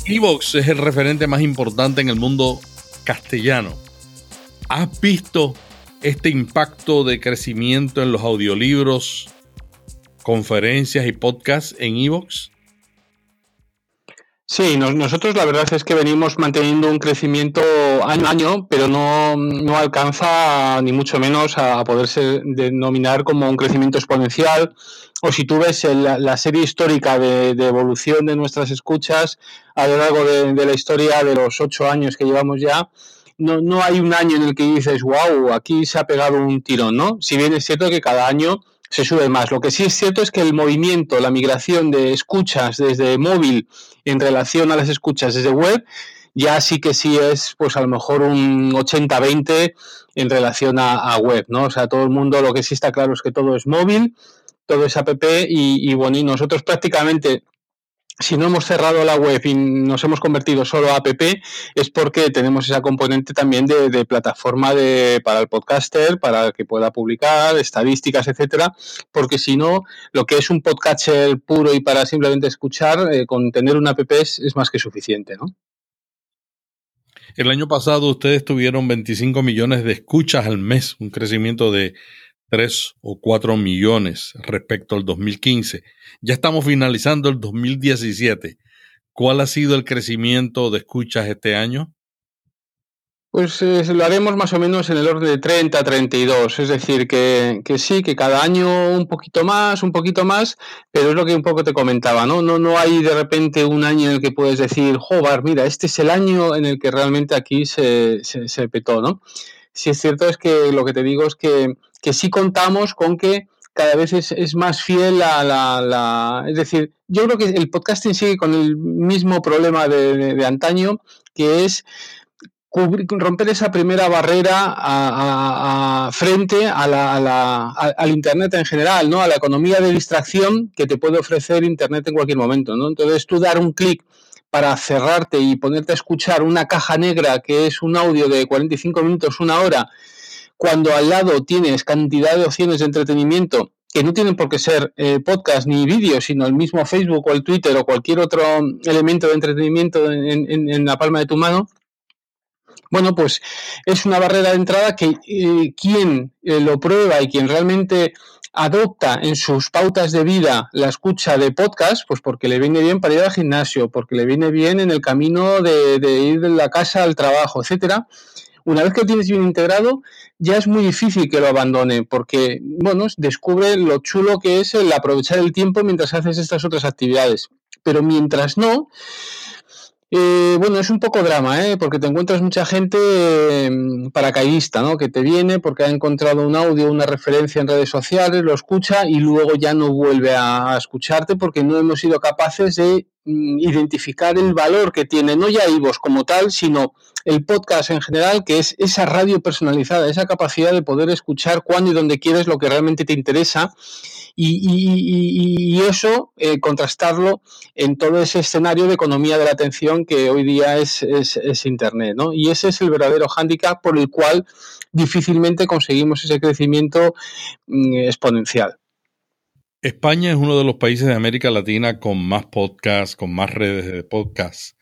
Evox 0.04 0.56
es 0.56 0.68
el 0.68 0.76
referente 0.76 1.26
más 1.26 1.40
importante 1.40 2.02
en 2.02 2.10
el 2.10 2.16
mundo 2.16 2.60
castellano. 3.04 3.74
¿Has 4.68 5.00
visto 5.00 5.54
este 6.02 6.28
impacto 6.28 7.02
de 7.02 7.18
crecimiento 7.18 8.02
en 8.02 8.12
los 8.12 8.20
audiolibros, 8.20 9.30
conferencias 10.22 11.06
y 11.06 11.12
podcasts 11.12 11.74
en 11.78 11.96
Evox? 11.96 12.50
Sí, 14.48 14.76
nosotros 14.76 15.34
la 15.34 15.44
verdad 15.44 15.66
es 15.72 15.82
que 15.82 15.94
venimos 15.94 16.38
manteniendo 16.38 16.88
un 16.88 17.00
crecimiento 17.00 17.60
año 18.04 18.26
a 18.28 18.30
año, 18.30 18.68
pero 18.68 18.86
no, 18.86 19.34
no 19.36 19.76
alcanza 19.76 20.80
ni 20.82 20.92
mucho 20.92 21.18
menos 21.18 21.58
a 21.58 21.82
poderse 21.82 22.40
denominar 22.44 23.24
como 23.24 23.50
un 23.50 23.56
crecimiento 23.56 23.98
exponencial. 23.98 24.72
O 25.20 25.32
si 25.32 25.44
tú 25.44 25.58
ves 25.58 25.82
la 25.84 26.36
serie 26.36 26.62
histórica 26.62 27.18
de, 27.18 27.50
evolución 27.50 28.24
de 28.24 28.36
nuestras 28.36 28.70
escuchas 28.70 29.38
a 29.74 29.88
lo 29.88 29.96
largo 29.98 30.24
de, 30.24 30.54
de 30.54 30.66
la 30.66 30.74
historia 30.74 31.24
de 31.24 31.34
los 31.34 31.60
ocho 31.60 31.90
años 31.90 32.16
que 32.16 32.24
llevamos 32.24 32.60
ya, 32.60 32.88
no, 33.38 33.60
no 33.60 33.82
hay 33.82 33.98
un 33.98 34.14
año 34.14 34.36
en 34.36 34.42
el 34.42 34.54
que 34.54 34.62
dices, 34.62 35.02
wow, 35.02 35.52
aquí 35.52 35.84
se 35.86 35.98
ha 35.98 36.06
pegado 36.06 36.38
un 36.38 36.62
tirón, 36.62 36.96
¿no? 36.96 37.18
Si 37.20 37.36
bien 37.36 37.52
es 37.52 37.64
cierto 37.64 37.90
que 37.90 38.00
cada 38.00 38.28
año 38.28 38.60
se 38.90 39.04
sube 39.04 39.28
más. 39.28 39.50
Lo 39.50 39.60
que 39.60 39.70
sí 39.70 39.84
es 39.84 39.94
cierto 39.94 40.22
es 40.22 40.30
que 40.30 40.40
el 40.40 40.54
movimiento, 40.54 41.18
la 41.20 41.30
migración 41.30 41.90
de 41.90 42.12
escuchas 42.12 42.76
desde 42.76 43.18
móvil 43.18 43.68
en 44.04 44.20
relación 44.20 44.72
a 44.72 44.76
las 44.76 44.88
escuchas 44.88 45.34
desde 45.34 45.50
web, 45.50 45.84
ya 46.34 46.60
sí 46.60 46.80
que 46.80 46.94
sí 46.94 47.18
es, 47.18 47.54
pues 47.56 47.76
a 47.76 47.80
lo 47.80 47.88
mejor 47.88 48.22
un 48.22 48.72
80-20 48.72 49.74
en 50.14 50.30
relación 50.30 50.78
a, 50.78 51.16
web, 51.18 51.46
¿no? 51.48 51.64
O 51.64 51.70
sea, 51.70 51.88
todo 51.88 52.02
el 52.02 52.10
mundo, 52.10 52.42
lo 52.42 52.52
que 52.52 52.62
sí 52.62 52.74
está 52.74 52.92
claro 52.92 53.12
es 53.12 53.22
que 53.22 53.32
todo 53.32 53.56
es 53.56 53.66
móvil, 53.66 54.14
todo 54.66 54.84
es 54.84 54.96
app 54.96 55.08
y, 55.48 55.90
y 55.90 55.94
bueno, 55.94 56.18
y 56.18 56.24
nosotros 56.24 56.62
prácticamente 56.62 57.42
si 58.18 58.36
no 58.38 58.46
hemos 58.46 58.64
cerrado 58.64 59.04
la 59.04 59.16
web 59.16 59.40
y 59.44 59.54
nos 59.54 60.02
hemos 60.04 60.20
convertido 60.20 60.64
solo 60.64 60.90
a 60.90 60.96
app, 60.96 61.06
es 61.74 61.90
porque 61.90 62.30
tenemos 62.30 62.68
esa 62.68 62.80
componente 62.80 63.34
también 63.34 63.66
de, 63.66 64.04
plataforma 64.06 64.72
para 65.22 65.40
el 65.40 65.48
podcaster, 65.48 66.18
para 66.18 66.52
que 66.52 66.64
pueda 66.64 66.92
publicar, 66.92 67.58
estadísticas, 67.58 68.28
etcétera, 68.28 68.74
porque 69.12 69.38
si 69.38 69.56
no, 69.56 69.84
lo 70.12 70.24
que 70.24 70.38
es 70.38 70.48
un 70.48 70.62
podcaster 70.62 71.38
puro 71.40 71.74
y 71.74 71.80
para 71.80 72.06
simplemente 72.06 72.46
escuchar, 72.46 73.12
eh, 73.12 73.26
con 73.26 73.50
tener 73.50 73.76
una 73.76 73.90
app 73.90 74.12
es, 74.12 74.38
es, 74.38 74.56
más 74.56 74.70
que 74.70 74.78
suficiente, 74.78 75.36
¿no? 75.36 75.54
El 77.36 77.50
año 77.50 77.68
pasado 77.68 78.08
ustedes 78.08 78.44
tuvieron 78.46 78.88
25 78.88 79.42
millones 79.42 79.84
de 79.84 79.92
escuchas 79.92 80.46
al 80.46 80.56
mes, 80.56 80.96
un 81.00 81.10
crecimiento 81.10 81.70
de 81.70 81.92
3 82.50 82.94
o 83.00 83.18
4 83.20 83.56
millones 83.56 84.32
respecto 84.42 84.96
al 84.96 85.04
2015. 85.04 85.82
Ya 86.20 86.34
estamos 86.34 86.64
finalizando 86.64 87.28
el 87.28 87.40
2017. 87.40 88.56
¿Cuál 89.12 89.40
ha 89.40 89.46
sido 89.46 89.74
el 89.74 89.84
crecimiento 89.84 90.70
de 90.70 90.78
escuchas 90.78 91.26
este 91.26 91.56
año? 91.56 91.92
Pues 93.36 93.60
eh, 93.60 93.84
lo 93.92 94.02
haremos 94.02 94.34
más 94.34 94.54
o 94.54 94.58
menos 94.58 94.88
en 94.88 94.96
el 94.96 95.08
orden 95.08 95.28
de 95.28 95.36
30 95.36 95.78
a 95.78 95.84
32, 95.84 96.58
es 96.58 96.68
decir, 96.70 97.06
que, 97.06 97.60
sí, 97.76 98.02
que 98.02 98.16
cada 98.16 98.42
año 98.42 98.96
un 98.96 99.06
poquito 99.08 99.44
más, 99.44 99.82
un 99.82 99.92
poquito 99.92 100.24
más, 100.24 100.56
pero 100.90 101.10
es 101.10 101.14
lo 101.14 101.26
que 101.26 101.34
un 101.34 101.42
poco 101.42 101.62
te 101.62 101.74
comentaba, 101.74 102.24
¿no? 102.24 102.40
No, 102.40 102.58
no 102.58 102.78
hay 102.78 103.02
de 103.02 103.14
repente 103.14 103.66
un 103.66 103.84
año 103.84 104.08
en 104.08 104.14
el 104.16 104.20
que 104.22 104.32
puedes 104.32 104.58
decir, 104.58 104.96
joder, 104.96 105.42
mira, 105.42 105.66
este 105.66 105.86
es 105.86 105.98
el 105.98 106.08
año 106.08 106.56
en 106.56 106.64
el 106.64 106.78
que 106.78 106.90
realmente 106.90 107.34
aquí 107.34 107.66
se, 107.66 108.20
se, 108.22 108.48
se 108.48 108.70
petó, 108.70 109.02
¿no? 109.02 109.20
Si 109.74 109.90
es 109.90 110.00
cierto 110.00 110.26
es 110.26 110.38
que 110.38 110.72
lo 110.72 110.86
que 110.86 110.94
te 110.94 111.02
digo 111.02 111.26
es 111.26 111.34
que 111.34 111.74
que 112.06 112.12
sí 112.12 112.30
contamos 112.30 112.94
con 112.94 113.16
que 113.16 113.48
cada 113.72 113.96
vez 113.96 114.12
es, 114.12 114.54
más 114.54 114.80
fiel 114.80 115.20
a 115.22 115.42
la, 115.42 116.44
Es 116.46 116.54
decir, 116.54 116.92
yo 117.08 117.24
creo 117.24 117.36
que 117.36 117.46
el 117.46 117.68
podcasting 117.68 118.14
sigue 118.14 118.36
con 118.36 118.54
el 118.54 118.76
mismo 118.76 119.42
problema 119.42 119.88
de, 119.88 120.46
antaño, 120.46 121.00
que 121.34 121.64
es 121.64 121.84
romper 122.72 123.48
esa 123.48 123.72
primera 123.72 124.08
barrera 124.08 124.72
a, 124.76 126.10
frente 126.12 126.68
a 126.68 126.86
la, 126.86 127.70
al 127.72 128.10
Internet 128.10 128.54
en 128.54 128.66
general, 128.66 129.10
¿no? 129.10 129.20
a 129.20 129.26
la 129.26 129.34
economía 129.34 129.80
de 129.80 129.90
distracción 129.90 130.70
que 130.76 130.86
te 130.86 130.98
puede 130.98 131.18
ofrecer 131.18 131.64
Internet 131.64 132.06
en 132.06 132.14
cualquier 132.14 132.38
momento. 132.38 132.76
¿no? 132.76 132.86
Entonces, 132.86 133.26
tú 133.26 133.40
dar 133.40 133.58
un 133.58 133.72
clic 133.72 134.04
para 134.48 134.76
cerrarte 134.76 135.40
y 135.40 135.56
ponerte 135.56 135.90
a 135.90 135.96
escuchar 135.96 136.44
una 136.44 136.66
caja 136.66 136.98
negra 136.98 137.40
que 137.40 137.66
es 137.66 137.82
un 137.82 137.96
audio 137.96 138.28
de 138.28 138.46
45 138.46 139.02
minutos, 139.02 139.40
una 139.40 139.58
hora, 139.58 139.90
cuando 140.56 140.94
al 140.94 141.10
lado 141.10 141.44
tienes 141.44 141.84
cantidad 141.84 142.36
de 142.36 142.44
opciones 142.44 142.78
de 142.78 142.86
entretenimiento 142.86 143.72
que 143.92 144.04
no 144.04 144.12
tienen 144.12 144.36
por 144.36 144.50
qué 144.50 144.58
ser 144.58 144.92
eh, 144.96 145.20
podcast 145.20 145.66
ni 145.66 145.86
vídeos, 145.86 146.24
sino 146.26 146.46
el 146.46 146.52
mismo 146.52 146.84
Facebook 146.84 147.26
o 147.26 147.32
el 147.32 147.42
Twitter 147.42 147.74
o 147.76 147.84
cualquier 147.86 148.18
otro 148.18 148.42
elemento 148.84 149.26
de 149.26 149.32
entretenimiento 149.32 150.12
en, 150.12 150.84
la 150.84 150.98
palma 150.98 151.20
de 151.20 151.26
tu 151.26 151.36
mano, 151.38 151.66
bueno, 152.90 153.14
pues 153.14 153.40
es 153.86 154.04
una 154.04 154.18
barrera 154.18 154.50
de 154.50 154.56
entrada 154.56 154.94
que 154.94 155.16
eh, 155.26 155.74
quien 155.74 156.32
eh, 156.42 156.60
lo 156.60 156.78
prueba 156.78 157.22
y 157.22 157.28
quien 157.28 157.48
realmente 157.48 158.12
adopta 158.52 159.18
en 159.22 159.34
sus 159.34 159.70
pautas 159.70 160.12
de 160.12 160.24
vida 160.24 160.68
la 160.72 160.88
escucha 160.88 161.38
de 161.38 161.52
podcast, 161.52 162.02
pues 162.06 162.20
porque 162.20 162.48
le 162.48 162.58
viene 162.58 162.80
bien 162.80 163.00
para 163.00 163.14
ir 163.14 163.20
al 163.20 163.32
gimnasio, 163.32 163.90
porque 163.90 164.14
le 164.14 164.26
viene 164.26 164.50
bien 164.50 164.78
en 164.78 164.90
el 164.90 165.00
camino 165.00 165.62
de, 165.62 165.98
de 165.98 166.20
ir 166.20 166.40
de 166.40 166.50
la 166.50 166.68
casa 166.68 167.02
al 167.02 167.16
trabajo, 167.16 167.62
etcétera, 167.62 168.08
una 168.66 168.82
vez 168.82 168.92
que 168.92 169.00
lo 169.02 169.06
tienes 169.06 169.28
bien 169.28 169.44
integrado, 169.44 170.02
ya 170.38 170.56
es 170.56 170.66
muy 170.66 170.84
difícil 170.84 171.30
que 171.30 171.40
lo 171.40 171.46
abandone, 171.46 172.02
porque, 172.02 172.58
bueno, 172.62 173.06
descubre 173.16 173.76
lo 173.76 173.98
chulo 173.98 174.38
que 174.38 174.60
es 174.60 174.74
el 174.74 174.92
aprovechar 174.92 175.38
el 175.38 175.52
tiempo 175.52 175.84
mientras 175.84 176.12
haces 176.14 176.36
estas 176.36 176.64
otras 176.64 176.84
actividades. 176.84 177.48
Pero 177.84 178.02
mientras 178.02 178.58
no, 178.58 178.88
eh, 180.10 180.56
bueno, 180.58 180.80
es 180.80 180.90
un 180.90 180.98
poco 180.98 181.22
drama, 181.22 181.64
¿eh? 181.64 181.76
porque 181.76 182.00
te 182.00 182.08
encuentras 182.08 182.42
mucha 182.42 182.66
gente 182.66 182.98
eh, 183.00 183.70
paracaidista, 184.12 184.82
¿no? 184.82 184.96
que 184.96 185.08
te 185.08 185.20
viene 185.20 185.60
porque 185.60 185.84
ha 185.84 185.88
encontrado 185.90 186.44
un 186.46 186.56
audio, 186.56 186.90
una 186.90 187.06
referencia 187.06 187.60
en 187.60 187.68
redes 187.68 187.88
sociales, 187.88 188.42
lo 188.42 188.52
escucha 188.52 189.06
y 189.06 189.20
luego 189.20 189.54
ya 189.54 189.74
no 189.74 189.92
vuelve 189.92 190.34
a 190.34 190.76
escucharte 190.76 191.36
porque 191.36 191.62
no 191.62 191.78
hemos 191.78 192.00
sido 192.00 192.18
capaces 192.18 192.74
de 192.74 193.06
Mm, 193.06 193.15
identificar 193.26 194.38
el 194.38 194.54
valor 194.54 194.92
que 194.92 195.04
tiene, 195.04 195.36
no 195.36 195.48
ya 195.48 195.68
IVOS 195.68 195.98
como 195.98 196.24
tal, 196.24 196.52
sino 196.52 196.94
el 197.24 197.44
podcast 197.44 197.90
en 197.90 198.00
general, 198.00 198.44
que 198.44 198.58
es 198.58 198.76
esa 198.78 199.04
radio 199.04 199.40
personalizada, 199.40 200.08
esa 200.08 200.26
capacidad 200.26 200.72
de 200.72 200.82
poder 200.82 201.10
escuchar 201.10 201.62
cuando 201.64 201.90
y 201.90 201.94
donde 201.94 202.20
quieres 202.20 202.46
lo 202.46 202.56
que 202.58 202.68
realmente 202.68 203.04
te 203.04 203.12
interesa 203.12 203.74
y, 204.36 205.80
eso 205.88 206.32
eh, 206.36 206.60
contrastarlo 206.60 207.40
en 207.74 207.96
todo 207.96 208.20
ese 208.20 208.40
escenario 208.40 208.86
de 208.86 208.94
economía 208.94 209.38
de 209.38 209.44
la 209.44 209.52
atención 209.52 210.04
que 210.04 210.30
hoy 210.30 210.44
día 210.44 210.76
es, 210.76 211.02
es, 211.02 211.66
Internet. 211.66 212.14
¿no? 212.16 212.32
Y 212.32 212.50
ese 212.50 212.68
es 212.68 212.80
el 212.80 212.90
verdadero 212.90 213.28
hándicap 213.28 213.82
por 213.82 213.98
el 213.98 214.10
cual 214.10 214.44
difícilmente 214.92 215.66
conseguimos 215.66 216.24
ese 216.24 216.40
crecimiento 216.40 217.14
mm, 217.66 217.94
exponencial. 218.06 218.78
España 219.86 220.30
es 220.30 220.36
uno 220.36 220.58
de 220.58 220.64
los 220.64 220.78
países 220.78 221.06
de 221.06 221.14
América 221.14 221.48
Latina 221.48 222.00
con 222.00 222.18
más 222.18 222.46
podcasts, 222.46 223.14
con 223.14 223.32
más 223.32 223.54
redes 223.54 223.86
de 223.86 224.02
podcasts. 224.02 224.76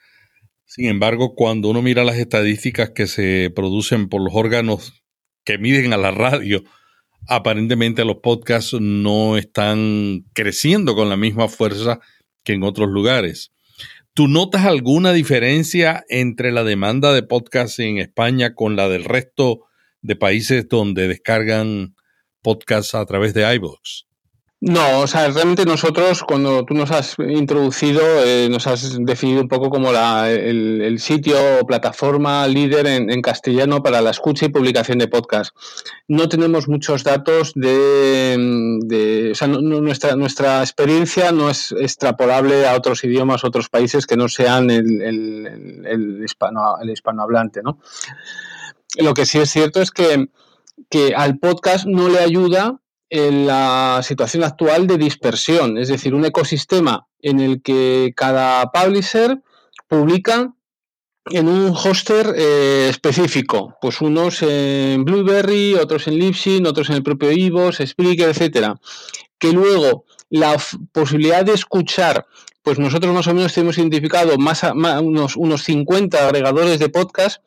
Sin 0.64 0.86
embargo, 0.86 1.34
cuando 1.34 1.68
uno 1.68 1.82
mira 1.82 2.04
las 2.04 2.16
estadísticas 2.16 2.92
que 2.92 3.06
se 3.06 3.52
producen 3.54 4.08
por 4.08 4.22
los 4.22 4.32
órganos 4.34 5.04
que 5.44 5.58
miden 5.58 5.92
a 5.92 5.98
la 5.98 6.10
radio, 6.10 6.64
aparentemente 7.28 8.06
los 8.06 8.16
podcasts 8.22 8.72
no 8.80 9.36
están 9.36 10.24
creciendo 10.32 10.94
con 10.94 11.10
la 11.10 11.18
misma 11.18 11.48
fuerza 11.48 12.00
que 12.42 12.54
en 12.54 12.62
otros 12.62 12.88
lugares. 12.88 13.52
¿Tú 14.14 14.26
notas 14.26 14.64
alguna 14.64 15.12
diferencia 15.12 16.02
entre 16.08 16.50
la 16.50 16.64
demanda 16.64 17.12
de 17.12 17.22
podcasts 17.22 17.78
en 17.78 17.98
España 17.98 18.54
con 18.54 18.74
la 18.74 18.88
del 18.88 19.04
resto 19.04 19.66
de 20.00 20.16
países 20.16 20.66
donde 20.66 21.08
descargan 21.08 21.94
podcasts 22.40 22.94
a 22.94 23.04
través 23.04 23.34
de 23.34 23.54
iVoox? 23.54 24.13
No, 24.66 25.00
o 25.00 25.06
sea, 25.06 25.28
realmente 25.28 25.66
nosotros, 25.66 26.22
cuando 26.22 26.64
tú 26.64 26.72
nos 26.72 26.90
has 26.90 27.16
introducido, 27.18 28.00
eh, 28.24 28.48
nos 28.50 28.66
has 28.66 28.96
definido 28.98 29.42
un 29.42 29.48
poco 29.48 29.68
como 29.68 29.92
la, 29.92 30.30
el, 30.30 30.98
sitio 31.00 31.36
o 31.60 31.66
plataforma 31.66 32.48
líder 32.48 32.86
en, 32.86 33.20
castellano 33.20 33.82
para 33.82 34.00
la 34.00 34.08
escucha 34.08 34.46
y 34.46 34.48
publicación 34.48 34.96
de 34.96 35.08
podcast. 35.08 35.54
No 36.08 36.30
tenemos 36.30 36.66
muchos 36.66 37.04
datos 37.04 37.52
de, 37.54 39.28
o 39.32 39.34
sea, 39.34 39.48
nuestra, 39.48 40.16
nuestra 40.16 40.60
experiencia 40.60 41.30
no 41.30 41.50
es 41.50 41.72
extrapolable 41.72 42.66
a 42.66 42.74
otros 42.74 43.04
idiomas, 43.04 43.44
otros 43.44 43.68
países 43.68 44.06
que 44.06 44.16
no 44.16 44.30
sean 44.30 44.70
el, 44.70 45.02
el, 45.02 45.84
el 45.84 46.24
hispano, 46.24 46.76
hispanohablante, 46.90 47.60
¿no? 47.62 47.80
Lo 48.96 49.12
que 49.12 49.26
sí 49.26 49.40
es 49.40 49.50
cierto 49.50 49.82
es 49.82 49.90
que, 49.90 50.30
que 50.88 51.14
al 51.14 51.38
podcast 51.38 51.84
no 51.84 52.08
le 52.08 52.20
ayuda 52.20 52.80
en 53.10 53.46
la 53.46 54.00
situación 54.02 54.44
actual 54.44 54.86
de 54.86 54.98
dispersión, 54.98 55.78
es 55.78 55.88
decir, 55.88 56.14
un 56.14 56.24
ecosistema 56.24 57.06
en 57.22 57.40
el 57.40 57.62
que 57.62 58.12
cada 58.16 58.70
publisher 58.72 59.40
publica 59.88 60.52
en 61.26 61.48
un 61.48 61.74
hoster 61.74 62.34
eh, 62.36 62.88
específico, 62.90 63.76
pues 63.80 64.00
unos 64.00 64.42
en 64.42 65.04
Blueberry, 65.04 65.74
otros 65.74 66.06
en 66.06 66.18
Libsyn, 66.18 66.66
otros 66.66 66.90
en 66.90 66.96
el 66.96 67.02
propio 67.02 67.32
Ivos, 67.32 67.78
Spreaker, 67.84 68.28
etcétera, 68.28 68.78
que 69.38 69.52
luego 69.52 70.04
la 70.28 70.56
posibilidad 70.92 71.44
de 71.44 71.54
escuchar, 71.54 72.26
pues 72.62 72.78
nosotros 72.78 73.14
más 73.14 73.26
o 73.26 73.34
menos 73.34 73.54
tenemos 73.54 73.78
identificado 73.78 74.36
más, 74.36 74.62
unos, 74.64 75.36
unos 75.36 75.62
50 75.62 76.26
agregadores 76.26 76.78
de 76.78 76.88
podcast, 76.88 77.42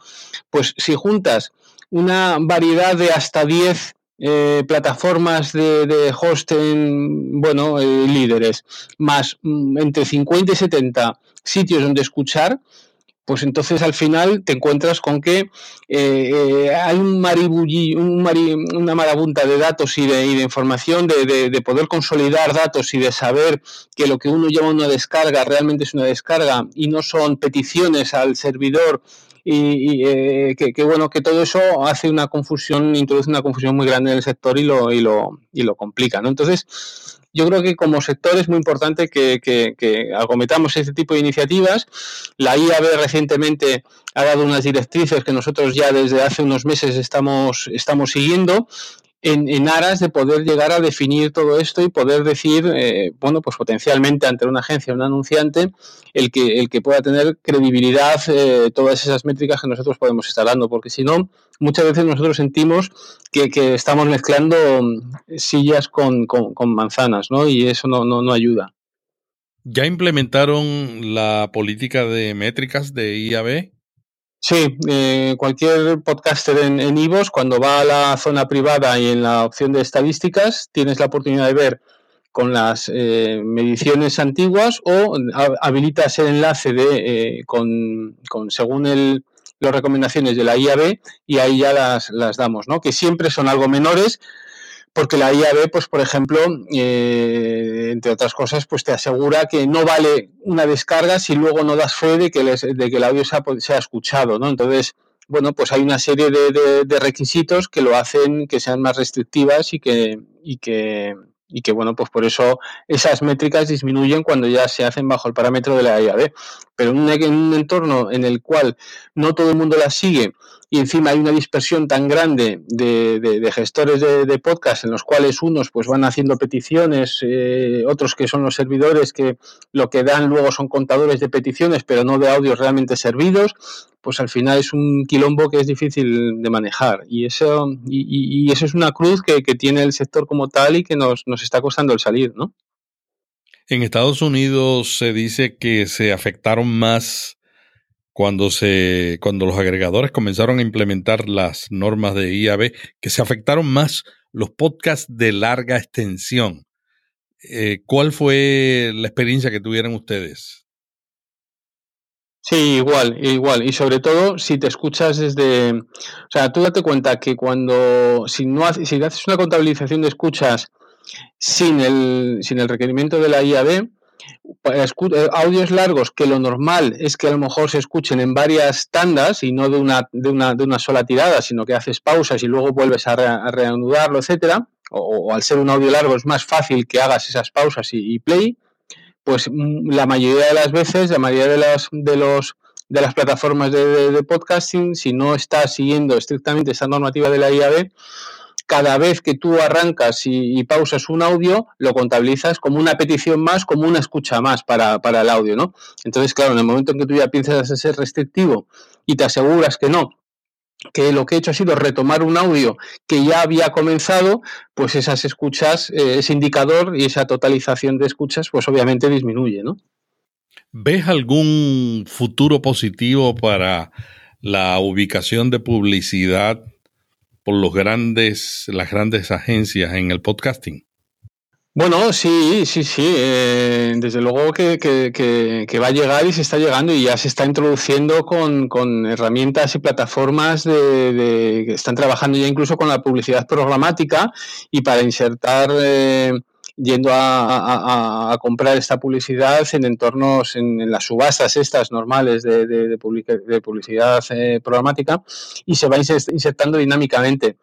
pues 0.50 0.74
si 0.78 0.96
juntas 0.96 1.52
una 1.89 2.38
variedad 2.39 2.96
de 2.96 3.12
hasta 3.12 3.46
10 3.46 3.96
eh, 4.19 4.63
plataformas 4.67 5.53
de, 5.53 6.13
hosting, 6.19 7.39
bueno, 7.39 7.80
eh, 7.80 8.08
líderes, 8.08 8.65
más 8.97 9.38
mm, 9.43 9.77
entre 9.77 10.06
50 10.06 10.53
y 10.53 10.56
70 10.56 11.19
sitios 11.43 11.84
donde 11.84 12.01
escuchar, 12.01 12.60
pues 13.25 13.43
entonces 13.43 13.82
al 13.82 13.93
final 13.93 14.43
te 14.43 14.53
encuentras 14.53 15.01
con 15.01 15.21
que 15.21 15.51
eh, 15.89 16.73
hay 16.73 16.97
un 16.97 17.19
maribulli, 17.19 17.93
un 17.93 18.25
una 18.73 18.95
marabunta 18.95 19.45
de 19.45 19.58
datos 19.58 19.97
y 19.97 20.08
de, 20.08 20.41
información, 20.41 21.08
de, 21.08 21.49
de, 21.49 21.62
poder 21.62 21.88
consolidar 21.88 22.53
datos 22.53 22.93
y 22.93 22.99
de 22.99 23.12
saber 23.12 23.62
que 23.95 24.08
lo 24.08 24.17
que 24.17 24.30
uno 24.30 24.47
llama 24.49 24.69
una 24.69 24.88
descarga 24.88 25.43
realmente 25.43 25.84
es 25.84 25.93
una 25.93 26.06
descarga 26.06 26.67
y 26.73 26.88
no 26.88 27.03
son 27.03 27.36
peticiones 27.36 28.13
al 28.13 28.38
servidor 28.38 29.01
y, 29.49 30.05
eh, 30.05 30.55
que, 30.57 30.83
bueno 30.83 31.10
que 31.10 31.21
todo 31.21 31.41
eso 31.41 31.86
hace 31.86 32.10
una 32.10 32.27
confusión 32.27 32.95
introduce 32.95 33.29
una 33.29 33.41
confusión 33.41 33.75
muy 33.75 33.88
grande 33.88 34.12
en 34.12 34.17
el 34.17 34.23
sector 34.23 34.60
y 34.60 34.63
lo 34.63 34.91
y 34.91 34.99
lo 34.99 35.39
y 35.53 35.63
lo 35.63 35.75
complica 35.75 36.19
entonces 36.23 37.17
yo 37.33 37.45
creo 37.47 37.62
que 37.62 37.75
como 37.75 38.01
sector 38.01 38.36
es 38.38 38.49
muy 38.49 38.57
importante 38.57 39.10
que, 39.10 39.39
que, 39.41 39.75
que 39.77 40.12
acometamos 40.15 40.75
este 40.75 40.93
tipo 40.93 41.13
de 41.13 41.19
iniciativas. 41.19 41.86
La 42.38 42.57
IAB 42.57 42.99
recientemente 42.99 43.83
ha 44.15 44.23
dado 44.23 44.43
unas 44.43 44.63
directrices 44.63 45.23
que 45.23 45.33
nosotros 45.33 45.75
ya 45.75 45.91
desde 45.91 46.23
hace 46.23 46.41
unos 46.41 46.65
meses 46.65 46.95
estamos, 46.95 47.69
estamos 47.71 48.12
siguiendo 48.12 48.67
en, 49.21 49.67
aras 49.67 49.99
de 49.99 50.10
poder 50.10 50.43
llegar 50.43 50.71
a 50.71 50.80
definir 50.80 51.32
todo 51.32 51.60
esto 51.60 51.82
y 51.82 51.89
poder 51.89 52.23
decir, 52.23 52.71
eh, 52.75 53.12
bueno, 53.19 53.41
pues 53.41 53.58
potencialmente 53.58 54.27
ante 54.27 54.45
una 54.45 54.60
agencia, 54.60 54.93
un 54.93 55.01
anunciante, 55.01 55.71
el 56.13 56.32
que, 56.32 56.60
el 56.60 56.69
que 56.69 56.82
pueda 56.82 57.01
tener 57.01 57.38
credibilidad 57.41 58.21
eh, 58.27 58.71
todas 58.73 59.03
esas 59.03 59.25
métricas 59.25 59.62
que 59.62 59.67
nosotros 59.67 59.97
podemos 59.97 60.27
estar 60.27 60.45
dando, 60.45 60.69
porque 60.69 60.89
si 60.89 61.03
no, 61.03 61.30
muchas 61.60 61.86
veces 61.86 62.06
nosotros 62.06 62.38
sentimos 62.38 62.91
que, 63.32 63.49
estamos 63.73 64.08
mezclando 64.08 64.56
sillas 65.36 65.88
con, 65.88 66.27
manzanas, 66.65 67.27
¿no? 67.32 67.47
Y 67.47 67.67
eso 67.67 67.88
no, 67.88 68.06
no, 68.06 68.21
no 68.21 68.34
ayuda. 68.34 68.73
¿Ya 69.63 69.86
implementaron 69.86 71.13
la 71.13 71.49
política 71.51 72.06
de 72.06 72.34
métricas 72.34 72.93
de 72.93 73.17
IAB? 73.17 73.76
Sí, 74.39 74.78
eh, 74.88 75.36
cualquier 75.38 76.02
podcaster 76.04 76.58
en, 76.60 76.80
en 76.80 76.97
Ivos, 76.97 77.32
cuando 77.32 77.60
va 77.60 77.82
a 77.82 77.84
la 77.84 78.17
zona 78.17 78.47
privada 78.47 78.97
y 79.00 79.08
en 79.08 79.23
la 79.23 79.43
opción 79.43 79.73
de 79.73 79.82
estadísticas, 79.82 80.69
tienes 80.71 81.00
la 81.00 81.08
oportunidad 81.08 81.47
de 81.47 81.54
ver 81.54 81.82
con 82.32 82.54
las 82.54 82.91
eh, 82.93 83.41
mediciones 83.43 84.19
antiguas 84.19 84.80
o 84.84 85.17
habilitas 85.60 86.19
el 86.19 86.28
enlace 86.28 86.71
de, 86.71 87.39
eh, 87.39 87.43
con, 87.47 88.15
con, 88.30 88.52
según 88.52 88.86
el, 88.86 89.26
las 89.60 89.73
recomendaciones 89.73 90.36
de 90.36 90.43
la 90.43 90.56
IAB 90.56 91.00
y 91.26 91.39
ahí 91.39 91.58
ya 91.58 91.73
las, 91.73 92.12
las 92.12 92.38
damos, 92.38 92.67
¿no? 92.67 92.80
que 92.80 92.91
siempre 92.91 93.32
son 93.32 93.47
algo 93.47 93.67
menores, 93.67 94.19
porque 94.97 95.15
la 95.15 95.31
IAB, 95.31 95.69
pues 95.71 95.88
por 95.88 96.01
ejemplo, 96.01 96.39
eh, 96.73 97.89
entre 97.91 98.12
otras 98.12 98.33
cosas, 98.33 98.65
pues 98.65 98.83
te 98.83 98.91
asegura 98.91 99.45
que 99.45 99.67
no 99.67 99.86
vale 99.86 100.31
una 100.41 100.65
descarga 100.65 101.19
si 101.19 101.36
luego 101.36 101.63
no 101.63 101.75
das 101.75 101.93
fe 101.93 102.17
de 102.17 102.31
que, 102.31 102.43
de 102.43 102.89
que 102.89 102.97
el 102.97 103.03
audio 103.03 103.23
se 103.23 103.73
ha, 103.73 103.77
escuchado, 103.77 104.39
¿no? 104.39 104.49
Entonces, 104.49 104.95
bueno, 105.27 105.53
pues 105.53 105.71
hay 105.71 105.81
una 105.81 105.99
serie 105.99 106.31
de, 106.31 106.99
requisitos 106.99 107.67
que 107.67 107.83
lo 107.83 107.95
hacen 107.95 108.47
que 108.47 108.60
sean 108.60 108.81
más 108.81 108.97
restrictivas 108.97 109.71
y 109.75 109.79
que, 109.79 110.19
y 110.41 110.57
que, 110.57 111.15
y 111.47 111.62
que, 111.62 111.73
bueno, 111.73 111.95
pues 111.95 112.10
por 112.10 112.25
eso 112.25 112.57
esas 112.88 113.21
métricas 113.21 113.67
disminuyen 113.67 114.23
cuando 114.23 114.47
ya 114.47 114.67
se 114.67 114.83
hacen 114.83 115.07
bajo 115.07 115.27
el 115.27 115.36
parámetro 115.36 115.77
de 115.77 115.83
la 115.83 116.01
IAB. 116.01 116.33
Pero 116.75 116.89
en 116.89 116.97
un 116.97 117.53
entorno 117.53 118.12
en 118.12 118.25
el 118.25 118.41
cual 118.41 118.77
no 119.13 119.36
todo 119.36 119.51
el 119.51 119.57
mundo 119.57 119.77
las 119.77 119.93
sigue 119.93 120.33
y 120.69 120.80
encima 120.80 121.12
hay 121.12 121.19
una 121.19 121.32
dispersión 121.32 121.88
tan 121.88 122.08
grande 122.08 122.62
de, 122.67 123.51
gestores 123.53 124.01
de, 124.01 124.39
podcast 124.39 124.84
en 124.84 124.91
los 124.91 125.03
cuales 125.03 125.41
unos 125.41 125.71
pues 125.71 125.88
van 125.88 126.03
haciendo 126.03 126.38
peticiones, 126.38 127.19
eh, 127.21 127.84
otros 127.88 128.15
que 128.15 128.27
son 128.27 128.43
los 128.43 128.56
servidores 128.56 129.13
que 129.13 129.38
lo 129.71 129.89
que 129.89 130.03
dan 130.03 130.27
luego 130.27 130.51
son 130.51 130.67
contadores 130.67 131.19
de 131.19 131.30
peticiones 131.30 131.84
pero 131.84 132.03
no 132.03 132.19
de 132.19 132.30
audios 132.30 132.60
realmente 132.60 132.97
servidos, 132.97 133.56
pues 134.01 134.19
al 134.19 134.30
final 134.30 134.60
es 134.60 134.73
un 134.73 135.06
quilombo 135.08 135.49
que 135.49 135.60
es 135.60 135.67
difícil 135.67 136.41
de 136.41 136.49
manejar 136.49 137.01
y 137.08 137.25
eso, 137.25 137.69
y, 137.88 138.51
eso 138.51 138.65
es 138.65 138.73
una 138.73 138.91
cruz 138.91 139.21
que, 139.21 139.41
tiene 139.56 139.84
el 139.84 139.93
sector 139.93 140.27
como 140.27 140.49
tal 140.49 140.75
y 140.75 140.84
que 140.84 140.95
nos, 140.95 141.23
nos 141.25 141.43
está 141.43 141.62
costando 141.62 141.93
el 141.93 141.99
salir, 141.99 142.34
¿no? 142.36 142.53
En 143.69 143.84
Estados 143.84 144.21
Unidos 144.21 144.97
se 144.97 145.12
dice 145.12 145.58
que 145.58 145.88
se 145.88 146.13
afectaron 146.13 146.67
más 146.67 147.37
cuando, 148.17 148.49
se, 148.49 149.19
cuando 149.21 149.45
los 149.45 149.60
agregadores 149.60 150.10
comenzaron 150.10 150.58
a 150.58 150.63
implementar 150.63 151.30
las 151.30 151.67
normas 151.69 152.15
de 152.15 152.34
IAB, 152.34 152.71
que 152.99 153.12
se 153.12 153.21
afectaron 153.21 153.67
más 153.67 154.06
los 154.32 154.49
podcasts 154.49 155.06
de 155.08 155.32
larga 155.32 155.77
extensión. 155.77 156.65
Eh, 157.47 157.84
¿Cuál 157.86 158.12
fue 158.12 158.91
la 158.95 159.08
experiencia 159.08 159.51
que 159.51 159.60
tuvieron 159.60 159.93
ustedes? 159.93 160.65
Sí, 162.41 162.77
igual, 162.77 163.23
igual. 163.23 163.62
Y 163.63 163.71
sobre 163.71 163.99
todo 163.99 164.39
si 164.39 164.58
te 164.58 164.65
escuchas 164.65 165.17
desde... 165.17 165.73
O 165.73 166.32
sea, 166.32 166.51
tú 166.51 166.63
date 166.63 166.82
cuenta 166.82 167.19
que 167.19 167.36
cuando... 167.36 168.23
Si, 168.25 168.47
no 168.47 168.73
si 168.73 168.95
haces 169.03 169.27
una 169.27 169.38
contabilización 169.38 170.01
de 170.01 170.08
escuchas 170.08 170.65
sin 171.38 171.82
el, 171.82 172.39
sin 172.41 172.58
el 172.58 172.67
requerimiento 172.67 173.19
de 173.19 173.30
la 173.30 173.43
IAB, 173.43 173.89
audios 175.31 175.71
largos 175.71 176.12
que 176.12 176.25
lo 176.25 176.39
normal 176.39 176.95
es 176.99 177.17
que 177.17 177.27
a 177.27 177.31
lo 177.31 177.38
mejor 177.38 177.69
se 177.69 177.77
escuchen 177.77 178.19
en 178.19 178.33
varias 178.33 178.89
tandas 178.89 179.43
y 179.43 179.51
no 179.51 179.69
de 179.69 179.77
una, 179.77 180.07
de 180.12 180.29
una, 180.29 180.55
de 180.55 180.63
una 180.63 180.79
sola 180.79 181.05
tirada, 181.05 181.41
sino 181.41 181.65
que 181.65 181.73
haces 181.73 181.99
pausas 181.99 182.43
y 182.43 182.47
luego 182.47 182.71
vuelves 182.71 183.07
a, 183.07 183.15
reanudarlo, 183.51 184.19
etcétera, 184.19 184.67
o, 184.91 185.33
al 185.33 185.43
ser 185.43 185.57
un 185.60 185.69
audio 185.69 185.91
largo 185.91 186.15
es 186.15 186.25
más 186.25 186.45
fácil 186.45 186.88
que 186.88 187.01
hagas 187.01 187.29
esas 187.29 187.51
pausas 187.51 187.89
y, 187.91 188.19
play, 188.19 188.57
pues 189.23 189.49
mm, 189.49 189.91
la 189.91 190.05
mayoría 190.05 190.47
de 190.47 190.53
las 190.53 190.71
veces, 190.71 191.10
la 191.10 191.19
mayoría 191.19 191.47
de 191.47 191.57
las, 191.57 191.89
de 191.91 192.15
los 192.15 192.55
de 192.89 193.01
las 193.01 193.13
plataformas 193.13 193.69
de, 193.71 194.12
de 194.12 194.23
podcasting, 194.23 194.95
si 194.95 195.12
no 195.12 195.36
estás 195.36 195.75
siguiendo 195.75 196.15
estrictamente 196.17 196.71
esa 196.71 196.88
normativa 196.88 197.29
de 197.29 197.38
la 197.38 197.51
IAB, 197.51 197.91
cada 198.67 198.97
vez 198.97 199.21
que 199.21 199.34
tú 199.34 199.60
arrancas 199.60 200.21
y, 200.25 200.63
pausas 200.65 201.10
un 201.10 201.23
audio, 201.23 201.67
lo 201.77 201.93
contabilizas 201.93 202.60
como 202.60 202.77
una 202.77 202.95
petición 202.95 203.39
más, 203.39 203.65
como 203.65 203.88
una 203.88 203.99
escucha 203.99 204.41
más 204.41 204.63
para, 204.63 204.99
el 205.03 205.30
audio, 205.30 205.56
¿no? 205.56 205.73
Entonces, 206.03 206.34
claro, 206.34 206.51
en 206.51 206.60
el 206.60 206.65
momento 206.65 206.91
en 206.91 206.99
que 206.99 207.06
tú 207.06 207.15
ya 207.15 207.30
piensas 207.30 207.67
ser 207.80 207.95
restrictivo 207.95 208.67
y 209.06 209.15
te 209.15 209.23
aseguras 209.23 209.77
que 209.77 209.89
no, 209.89 210.10
que 210.93 211.13
lo 211.13 211.25
que 211.25 211.36
he 211.36 211.38
hecho 211.38 211.51
ha 211.51 211.53
sido 211.53 211.75
retomar 211.75 212.21
un 212.21 212.38
audio 212.38 212.77
que 213.08 213.23
ya 213.23 213.41
había 213.41 213.69
comenzado, 213.69 214.41
pues 214.73 214.95
esas 214.95 215.23
escuchas, 215.23 215.89
eh, 215.91 216.19
ese 216.19 216.34
indicador 216.34 216.93
y 216.97 217.06
esa 217.06 217.25
totalización 217.25 217.97
de 217.97 218.06
escuchas, 218.06 218.49
pues 218.51 218.67
obviamente 218.67 219.10
disminuye, 219.10 219.63
¿no? 219.63 219.77
¿Ves 220.73 221.08
algún 221.08 222.03
futuro 222.06 222.62
positivo 222.62 223.34
para 223.34 223.91
la 224.41 224.77
ubicación 224.80 225.49
de 225.51 225.60
publicidad 225.60 226.65
por 227.47 227.55
los 227.55 227.73
grandes, 227.73 228.65
las 228.67 228.91
grandes 228.91 229.31
agencias 229.31 229.93
en 229.93 230.12
el 230.12 230.19
podcasting? 230.19 230.86
Bueno, 231.73 232.12
sí, 232.12 232.65
sí, 232.65 232.83
sí. 232.83 233.13
Eh, 233.15 233.93
desde 233.95 234.19
luego 234.19 234.51
que, 234.51 234.77
que, 234.77 235.79
va 235.79 235.88
a 235.88 235.91
llegar 235.91 236.25
y 236.25 236.33
se 236.33 236.41
está 236.41 236.57
llegando 236.57 236.91
y 236.91 237.03
ya 237.03 237.15
se 237.15 237.29
está 237.29 237.45
introduciendo 237.45 238.25
con, 238.25 238.67
con 238.67 239.05
herramientas 239.05 239.73
y 239.75 239.79
plataformas 239.79 240.65
de, 240.65 241.63
que 241.65 241.73
están 241.73 241.95
trabajando 241.95 242.38
ya 242.38 242.47
incluso 242.47 242.75
con 242.75 242.89
la 242.89 243.01
publicidad 243.01 243.47
programática 243.47 244.29
y 244.69 244.81
para 244.81 245.01
insertar 245.01 245.69
eh, 245.71 246.33
yendo 246.77 247.09
a, 247.11 248.37
comprar 248.39 248.77
esta 248.77 248.99
publicidad 248.99 249.67
en 249.73 249.83
entornos, 249.83 250.55
en, 250.55 250.89
las 250.89 251.05
subastas 251.05 251.57
estas 251.57 251.91
normales 251.91 252.43
de, 252.43 252.67
de, 252.67 252.97
publicidad 252.97 254.23
eh, 254.29 254.61
programática 254.63 255.23
y 255.65 255.75
se 255.75 255.87
va 255.87 255.97
insertando 255.97 256.77
dinámicamente. 256.77 257.57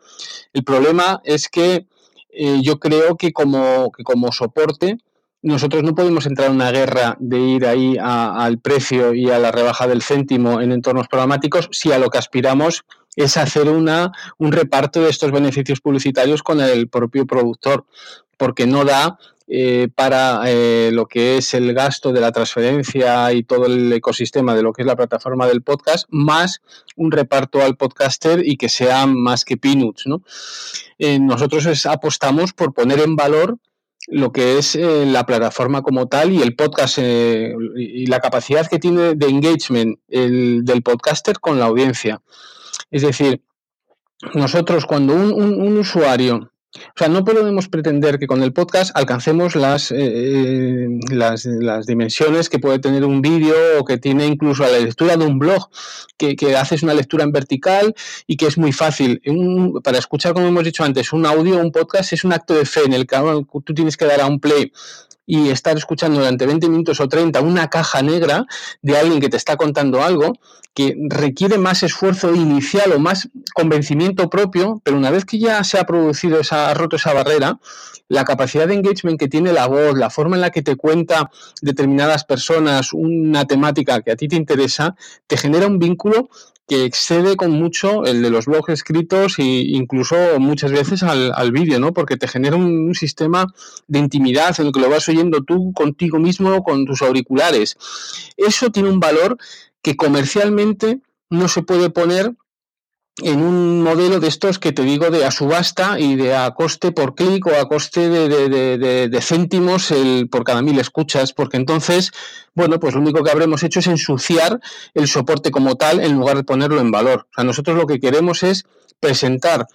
El 0.52 0.64
problema 0.64 1.22
es 1.24 1.48
que 1.48 1.86
eh, 2.30 2.60
yo 2.62 2.80
creo 2.80 3.16
que 3.16 3.32
como, 3.32 3.92
que 3.92 4.02
como 4.02 4.32
soporte 4.32 4.98
nosotros 5.44 5.82
no 5.82 5.94
podemos 5.94 6.24
entrar 6.24 6.48
en 6.48 6.56
una 6.56 6.70
guerra 6.70 7.16
de 7.20 7.38
ir 7.38 7.66
ahí 7.66 7.98
al 8.00 8.58
precio 8.58 9.12
y 9.12 9.30
a 9.30 9.38
la 9.38 9.52
rebaja 9.52 9.86
del 9.86 10.00
céntimo 10.00 10.62
en 10.62 10.72
entornos 10.72 11.06
programáticos 11.06 11.68
si 11.70 11.92
a 11.92 11.98
lo 11.98 12.08
que 12.08 12.16
aspiramos 12.16 12.84
es 13.16 13.36
hacer 13.36 13.68
una, 13.68 14.12
un 14.38 14.52
reparto 14.52 15.02
de 15.02 15.10
estos 15.10 15.30
beneficios 15.30 15.80
publicitarios 15.80 16.42
con 16.42 16.60
el 16.60 16.88
propio 16.88 17.26
productor 17.26 17.84
porque 18.36 18.66
no 18.66 18.84
da 18.84 19.18
eh, 19.46 19.88
para 19.94 20.42
eh, 20.46 20.88
lo 20.90 21.06
que 21.06 21.36
es 21.36 21.52
el 21.52 21.74
gasto 21.74 22.12
de 22.12 22.20
la 22.20 22.32
transferencia 22.32 23.30
y 23.34 23.42
todo 23.42 23.66
el 23.66 23.92
ecosistema 23.92 24.54
de 24.54 24.62
lo 24.62 24.72
que 24.72 24.82
es 24.82 24.86
la 24.86 24.96
plataforma 24.96 25.46
del 25.46 25.62
podcast, 25.62 26.06
más 26.08 26.62
un 26.96 27.12
reparto 27.12 27.62
al 27.62 27.76
podcaster 27.76 28.40
y 28.42 28.56
que 28.56 28.70
sea 28.70 29.06
más 29.06 29.44
que 29.44 29.58
peanuts. 29.58 30.06
¿no? 30.06 30.22
Eh, 30.98 31.18
nosotros 31.18 31.84
apostamos 31.84 32.54
por 32.54 32.72
poner 32.72 33.00
en 33.00 33.16
valor 33.16 33.58
lo 34.06 34.32
que 34.32 34.58
es 34.58 34.74
la 34.74 35.24
plataforma 35.24 35.80
como 35.80 36.08
tal 36.08 36.30
y 36.30 36.42
el 36.42 36.54
podcast 36.54 36.98
y 36.98 38.04
la 38.06 38.20
capacidad 38.20 38.66
que 38.66 38.78
tiene 38.78 39.14
de 39.14 39.26
engagement 39.28 39.98
del 40.08 40.82
podcaster 40.82 41.40
con 41.40 41.58
la 41.58 41.64
audiencia. 41.64 42.20
Es 42.90 43.02
decir, 43.02 43.42
nosotros 44.34 44.86
cuando 44.86 45.14
un 45.14 45.78
usuario 45.78 46.50
O 46.76 46.98
sea, 46.98 47.08
no 47.08 47.24
podemos 47.24 47.68
pretender 47.68 48.18
que 48.18 48.26
con 48.26 48.42
el 48.42 48.52
podcast 48.52 48.90
alcancemos 48.96 49.54
las, 49.54 49.92
eh, 49.92 49.96
eh, 49.98 50.88
las, 51.10 51.86
dimensiones 51.86 52.48
que 52.48 52.58
puede 52.58 52.80
tener 52.80 53.04
un 53.04 53.22
vídeo 53.22 53.54
o 53.78 53.84
que 53.84 53.98
tiene 53.98 54.26
incluso 54.26 54.64
la 54.64 54.78
lectura 54.78 55.16
de 55.16 55.24
un 55.24 55.38
blog, 55.38 55.68
que, 56.18 56.56
haces 56.56 56.82
una 56.82 56.94
lectura 56.94 57.24
en 57.24 57.32
vertical 57.32 57.94
y 58.26 58.36
que 58.36 58.46
es 58.46 58.58
muy 58.58 58.72
fácil. 58.72 59.20
para 59.82 59.98
escuchar, 59.98 60.34
como 60.34 60.48
hemos 60.48 60.64
dicho 60.64 60.84
antes, 60.84 61.12
un 61.12 61.26
audio, 61.26 61.58
un 61.58 61.70
podcast 61.70 62.12
es 62.12 62.24
un 62.24 62.32
acto 62.32 62.54
de 62.54 62.64
fe 62.64 62.80
en 62.84 62.92
el 62.92 63.06
que 63.06 63.16
tú 63.64 63.74
tienes 63.74 63.96
que 63.96 64.06
dar 64.06 64.20
a 64.20 64.26
un 64.26 64.40
play 64.40 64.72
y 65.26 65.50
estar 65.50 65.76
escuchando 65.76 66.20
durante 66.20 66.46
20 66.46 66.68
minutos 66.68 67.00
o 67.00 67.08
30 67.08 67.40
una 67.40 67.68
caja 67.68 68.02
negra 68.02 68.46
de 68.82 68.96
alguien 68.96 69.20
que 69.20 69.28
te 69.28 69.36
está 69.36 69.56
contando 69.56 70.02
algo 70.02 70.34
que 70.74 70.96
requiere 71.08 71.56
más 71.56 71.84
esfuerzo 71.84 72.34
inicial 72.34 72.92
o 72.92 72.98
más 72.98 73.28
convencimiento 73.54 74.28
propio, 74.28 74.80
pero 74.82 74.96
una 74.96 75.10
vez 75.10 75.24
que 75.24 75.38
ya 75.38 75.62
se 75.62 75.78
ha 75.78 75.84
producido 75.84 76.40
esa, 76.40 76.68
ha 76.68 76.74
roto 76.74 76.96
esa 76.96 77.14
barrera, 77.14 77.60
la 78.08 78.24
capacidad 78.24 78.66
de 78.66 78.74
engagement 78.74 79.18
que 79.18 79.28
tiene 79.28 79.52
la 79.52 79.66
voz, 79.66 79.96
la 79.96 80.10
forma 80.10 80.34
en 80.34 80.42
la 80.42 80.50
que 80.50 80.62
te 80.62 80.74
cuenta 80.74 81.30
determinadas 81.62 82.24
personas 82.24 82.92
una 82.92 83.46
temática 83.46 84.02
que 84.02 84.10
a 84.10 84.16
ti 84.16 84.26
te 84.26 84.36
interesa, 84.36 84.96
te 85.28 85.36
genera 85.36 85.68
un 85.68 85.78
vínculo 85.78 86.28
que 86.66 86.84
excede 86.84 87.36
con 87.36 87.50
mucho 87.50 88.04
el 88.04 88.22
de 88.22 88.30
los 88.30 88.46
blogs 88.46 88.70
escritos 88.70 89.38
e 89.38 89.42
incluso 89.42 90.16
muchas 90.38 90.72
veces 90.72 91.02
al, 91.02 91.52
vídeo, 91.52 91.78
¿no? 91.78 91.92
Porque 91.92 92.16
te 92.16 92.28
genera 92.28 92.56
un, 92.56 92.94
sistema 92.94 93.46
de 93.86 93.98
intimidad 93.98 94.58
en 94.58 94.66
el 94.66 94.72
que 94.72 94.80
lo 94.80 94.88
vas 94.88 95.08
oyendo 95.08 95.42
tú 95.42 95.72
contigo 95.72 96.18
mismo 96.18 96.62
con 96.62 96.86
tus 96.86 97.02
auriculares. 97.02 97.76
Eso 98.36 98.70
tiene 98.70 98.88
un 98.88 99.00
valor 99.00 99.36
que 99.82 99.96
comercialmente 99.96 101.00
no 101.28 101.48
se 101.48 101.62
puede 101.62 101.90
poner 101.90 102.32
en 103.22 103.42
un 103.42 103.82
modelo 103.82 104.18
de 104.18 104.26
estos 104.26 104.58
que 104.58 104.72
te 104.72 104.82
digo 104.82 105.10
de 105.10 105.24
a 105.24 105.30
subasta 105.30 106.00
y 106.00 106.16
de 106.16 106.34
a 106.34 106.50
coste 106.50 106.90
por 106.90 107.14
clic 107.14 107.46
o 107.46 107.54
a 107.54 107.68
coste 107.68 108.08
de, 108.08 109.20
céntimos 109.22 109.92
el, 109.92 110.28
por 110.28 110.42
cada 110.42 110.62
mil 110.62 110.78
escuchas, 110.80 111.32
porque 111.32 111.56
entonces, 111.56 112.10
bueno, 112.54 112.80
pues 112.80 112.94
lo 112.94 113.00
único 113.00 113.22
que 113.22 113.30
habremos 113.30 113.62
hecho 113.62 113.78
es 113.78 113.86
ensuciar 113.86 114.60
el 114.94 115.06
soporte 115.06 115.52
como 115.52 115.76
tal 115.76 116.00
en 116.00 116.14
lugar 116.14 116.36
de 116.36 116.44
ponerlo 116.44 116.80
en 116.80 116.90
valor. 116.90 117.26
O 117.30 117.34
sea, 117.34 117.44
nosotros 117.44 117.76
lo 117.76 117.86
que 117.86 118.00
queremos 118.00 118.42
es 118.42 118.64
presentar 118.98 119.66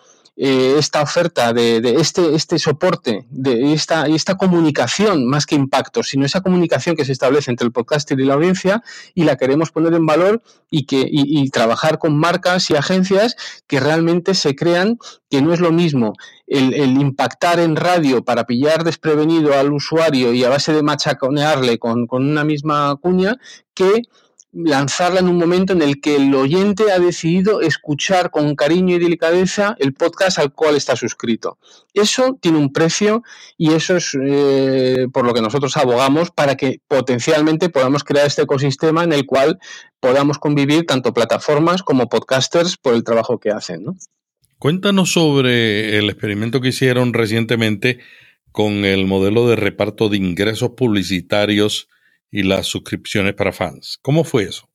eh, 0.41 0.75
esta 0.79 1.01
oferta 1.01 1.51
de, 1.51 1.79
este, 1.99 2.33
este 2.33 2.59
soporte, 2.59 3.25
de 3.29 3.73
esta, 3.73 4.07
esta 4.07 4.37
comunicación, 4.37 5.27
más 5.27 5.45
que 5.45 5.55
impacto, 5.55 6.01
sino 6.01 6.25
esa 6.25 6.39
comunicación 6.39 6.95
que 6.95 7.03
se 7.03 7.11
establece 7.11 7.51
entre 7.51 7.65
el 7.65 7.73
podcaster 7.73 8.17
y 8.17 8.23
la 8.23 8.35
audiencia 8.35 8.81
y 9.13 9.25
la 9.25 9.35
queremos 9.35 9.71
poner 9.71 9.93
en 9.93 10.05
valor 10.05 10.41
y, 10.71 10.85
que, 10.85 11.05
y, 11.11 11.49
trabajar 11.49 11.99
con 11.99 12.17
marcas 12.17 12.69
y 12.69 12.77
agencias 12.77 13.35
que 13.67 13.81
realmente 13.81 14.33
se 14.33 14.55
crean 14.55 14.97
que 15.29 15.41
no 15.41 15.53
es 15.53 15.59
lo 15.59 15.73
mismo 15.73 16.13
el, 16.47 16.73
impactar 16.73 17.59
en 17.59 17.75
radio 17.75 18.23
para 18.23 18.45
pillar 18.45 18.85
desprevenido 18.85 19.53
al 19.55 19.73
usuario 19.73 20.31
y 20.31 20.45
a 20.45 20.49
base 20.49 20.71
de 20.71 20.83
machaconearle 20.83 21.79
con, 21.79 22.07
con 22.07 22.25
una 22.25 22.45
misma 22.45 22.95
cuña 23.01 23.35
que 23.73 24.03
lanzarla 24.51 25.19
en 25.19 25.27
un 25.27 25.37
momento 25.37 25.73
en 25.73 25.81
el 25.81 26.01
que 26.01 26.15
el 26.15 26.33
oyente 26.33 26.91
ha 26.91 26.99
decidido 26.99 27.61
escuchar 27.61 28.31
con 28.31 28.55
cariño 28.55 28.95
y 28.95 28.99
delicadeza 28.99 29.75
el 29.79 29.93
podcast 29.93 30.39
al 30.39 30.53
cual 30.53 30.75
está 30.75 30.95
suscrito. 30.95 31.59
Eso 31.93 32.37
tiene 32.41 32.57
un 32.57 32.73
precio 32.73 33.23
y 33.57 33.73
eso 33.73 33.97
es 33.97 34.17
eh, 34.19 35.07
por 35.13 35.25
lo 35.25 35.33
que 35.33 35.41
nosotros 35.41 35.77
abogamos 35.77 36.31
para 36.31 36.55
que 36.55 36.81
potencialmente 36.87 37.69
podamos 37.69 38.03
crear 38.03 38.25
este 38.25 38.41
ecosistema 38.41 39.03
en 39.03 39.13
el 39.13 39.25
cual 39.25 39.59
podamos 39.99 40.39
convivir 40.39 40.85
tanto 40.85 41.13
plataformas 41.13 41.83
como 41.83 42.09
podcasters 42.09 42.77
por 42.77 42.95
el 42.95 43.03
trabajo 43.03 43.39
que 43.39 43.51
hacen. 43.51 43.85
Cuéntanos 44.57 45.13
sobre 45.13 45.99
el 45.99 46.09
experimento 46.09 46.59
que 46.59 46.69
hicieron 46.69 47.13
recientemente 47.13 47.99
con 48.51 48.83
el 48.83 49.05
modelo 49.05 49.47
de 49.47 49.55
reparto 49.55 50.09
de 50.09 50.17
ingresos 50.17 50.71
publicitarios 50.75 51.87
y 52.31 52.43
las 52.43 52.67
suscripciones 52.67 53.33
para 53.33 53.51
fans. 53.51 53.97
¿Cómo 54.01 54.23
fue 54.23 54.43
eso? 54.43 54.69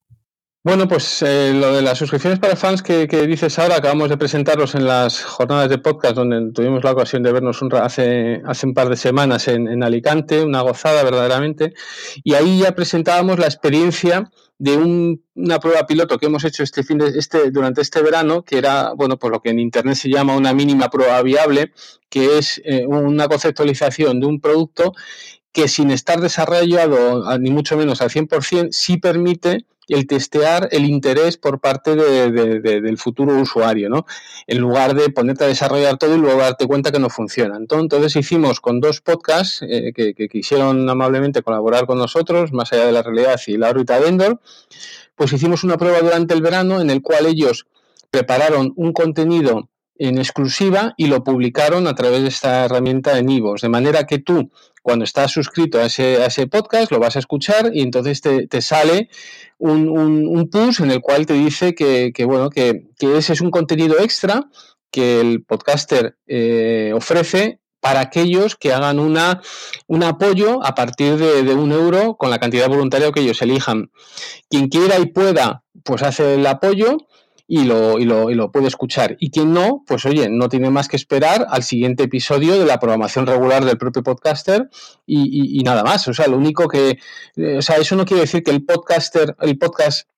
Bueno, 0.67 0.89
pues 0.89 1.21
eh, 1.21 1.53
lo 1.53 1.75
de 1.75 1.83
las 1.83 1.99
suscripciones 1.99 2.39
para 2.39 2.57
fans 2.57 2.83
que, 2.83 3.07
dices 3.27 3.59
ahora, 3.59 3.77
acabamos 3.77 4.09
de 4.09 4.17
presentarlos 4.17 4.75
en 4.75 4.87
las 4.87 5.23
jornadas 5.23 5.69
de 5.69 5.77
podcast 5.77 6.17
donde 6.17 6.53
tuvimos 6.55 6.83
la 6.83 6.93
ocasión 6.93 7.23
de 7.23 7.33
vernos 7.33 7.61
un, 7.61 7.75
hace, 7.75 8.41
hace 8.47 8.67
un 8.67 8.73
par 8.73 8.89
de 8.89 8.97
semanas 8.97 9.47
en, 9.49 9.83
Alicante, 9.83 10.43
una 10.43 10.63
gozada 10.63 11.03
verdaderamente, 11.03 11.75
y 12.23 12.33
ahí 12.33 12.61
ya 12.61 12.75
presentábamos 12.75 13.39
la 13.39 13.45
experiencia 13.45 14.31
de 14.57 14.79
una 14.79 15.61
prueba 15.61 15.87
piloto 15.87 16.17
que 16.17 16.27
hemos 16.27 16.45
hecho 16.45 16.63
este 16.63 16.83
fin 16.83 16.97
de, 16.97 17.09
este, 17.09 17.51
durante 17.51 17.83
este 17.83 18.01
verano, 18.01 18.43
que 18.43 18.57
era, 18.57 18.95
bueno, 18.95 19.19
pues 19.19 19.33
lo 19.33 19.43
que 19.43 19.51
en 19.51 19.59
Internet 19.59 19.97
se 19.97 20.09
llama 20.09 20.35
una 20.35 20.55
mínima 20.55 20.89
prueba 20.89 21.21
viable, 21.21 21.73
que 22.09 22.39
es 22.39 22.63
eh, 22.65 22.87
una 22.87 23.29
conceptualización 23.29 24.19
de 24.19 24.27
un 24.27 24.41
producto 24.41 24.95
que 25.55 25.69
sin 25.69 25.93
estar 25.93 26.21
desarrollado 26.21 27.39
ni 27.39 27.51
mucho 27.51 27.77
menos 27.77 28.03
al 28.03 28.11
100%, 28.11 28.73
sí 28.73 28.97
permite 28.99 29.65
el 29.87 30.07
testear 30.09 30.69
el 30.73 30.85
interés 30.85 31.37
por 31.37 31.61
parte 31.61 31.95
del 31.95 32.99
futuro 32.99 33.37
usuario, 33.41 33.89
¿no? 33.89 34.05
En 34.49 34.59
lugar 34.59 34.95
de 34.95 35.11
ponerte 35.11 35.45
a 35.45 35.47
desarrollar 35.47 35.97
todo 35.97 36.17
y 36.17 36.19
luego 36.19 36.41
darte 36.41 36.67
cuenta 36.67 36.91
que 36.91 36.99
no 36.99 37.09
funciona. 37.09 37.57
Entonces 37.57 38.17
hicimos 38.17 38.61
con 38.61 38.81
dos 38.81 39.01
podcasts 39.01 39.63
eh, 39.63 39.93
que, 39.95 40.15
quisieron 40.29 40.91
amablemente 40.91 41.43
colaborar 41.43 41.87
con 41.87 41.99
nosotros, 41.99 42.53
más 42.53 42.73
allá 42.73 42.87
de 42.87 42.93
la 42.93 43.03
realidad 43.03 43.41
y 43.47 43.57
la 43.57 43.71
órbita 43.71 44.01
Vendor, 44.01 44.41
pues 45.15 45.33
hicimos 45.33 45.63
una 45.63 45.79
prueba 45.79 46.01
durante 46.01 46.35
el 46.35 46.43
verano 46.43 46.81
en 46.81 46.91
el 46.91 47.01
cual 47.01 47.27
ellos 47.27 47.67
prepararon 48.11 48.73
un 48.75 48.93
contenido 48.93 49.69
en 49.97 50.19
exclusiva 50.19 50.95
y 50.97 51.07
lo 51.07 51.23
publicaron 51.23 51.87
a 51.87 51.95
través 51.95 52.23
de 52.23 52.29
esta 52.29 52.65
herramienta 52.65 53.15
de 53.15 53.23
Nivos, 53.23 53.61
de 53.61 53.69
manera 53.69 54.07
que 54.07 54.19
tú 54.19 54.51
cuando 54.85 55.07
estás 55.07 55.33
suscrito 55.33 55.79
a 55.79 55.87
ese, 55.87 56.23
a 56.23 56.27
ese 56.27 56.47
podcast, 56.47 56.93
lo 56.93 57.01
vas 57.01 57.17
a 57.17 57.19
escuchar 57.19 57.71
y 57.73 57.81
entonces 57.81 58.21
te, 58.21 58.47
te 58.47 58.61
sale 58.61 59.09
un, 59.57 59.89
un, 59.89 60.51
push 60.51 60.83
en 60.83 60.91
el 60.91 61.01
cual 61.01 61.25
te 61.25 61.33
dice 61.33 61.75
que, 61.75 62.13
que 62.15 62.27
bueno, 62.27 62.51
que, 62.51 62.89
que, 62.99 63.17
ese 63.17 63.33
es 63.33 63.41
un 63.41 63.51
contenido 63.51 63.99
extra 63.99 64.45
que 64.91 65.23
el 65.23 65.43
podcaster 65.43 66.19
eh, 66.27 66.93
ofrece 66.95 67.61
para 67.81 68.01
aquellos 68.01 68.57
que 68.57 68.75
hagan 68.75 68.99
una, 68.99 69.41
un 69.87 70.03
apoyo 70.03 70.63
a 70.63 70.75
partir 70.75 71.17
de, 71.17 71.45
de, 71.45 71.55
un 71.55 71.73
euro 71.73 72.17
con 72.19 72.29
la 72.29 72.39
cantidad 72.39 72.69
voluntaria 72.69 73.11
que 73.11 73.21
ellos 73.21 73.41
elijan. 73.41 73.91
Quien 74.51 74.69
quiera 74.69 74.99
y 74.99 75.07
pueda, 75.07 75.65
pues 75.83 76.03
hace 76.03 76.35
el 76.35 76.47
apoyo 76.47 76.99
y 77.47 77.65
lo, 77.65 77.99
y 77.99 78.05
lo, 78.05 78.31
y 78.31 78.35
lo 78.35 78.51
puede 78.51 78.69
escuchar. 78.69 79.17
Y 79.21 79.31
quien 79.31 79.53
no, 79.53 79.85
pues 79.87 80.07
oye, 80.07 80.29
no 80.31 80.49
tiene 80.49 80.71
más 80.71 80.89
que 80.89 80.97
esperar 80.97 81.47
al 81.51 81.63
siguiente 81.63 82.05
episodio 82.05 82.59
de 82.59 82.65
la 82.65 82.79
programación 82.79 83.27
regular 83.27 83.65
del 83.65 83.79
propio 83.79 84.03
podcaster 84.03 84.69
y, 85.07 85.61
y, 85.61 85.63
nada 85.63 85.83
más. 85.83 86.09
O 86.09 86.15
sea, 86.15 86.27
lo 86.27 86.37
único 86.37 86.69
que, 86.69 86.99
eh, 87.37 87.59
o 87.59 87.63
sea, 87.63 87.77
eso 87.77 87.97
no 87.97 88.05
quiere 88.05 88.23
decir 88.23 88.43
que 88.43 88.51
el 88.51 88.65
podcaster, 88.65 89.37
el 89.41 89.59
podcast 89.59 90.09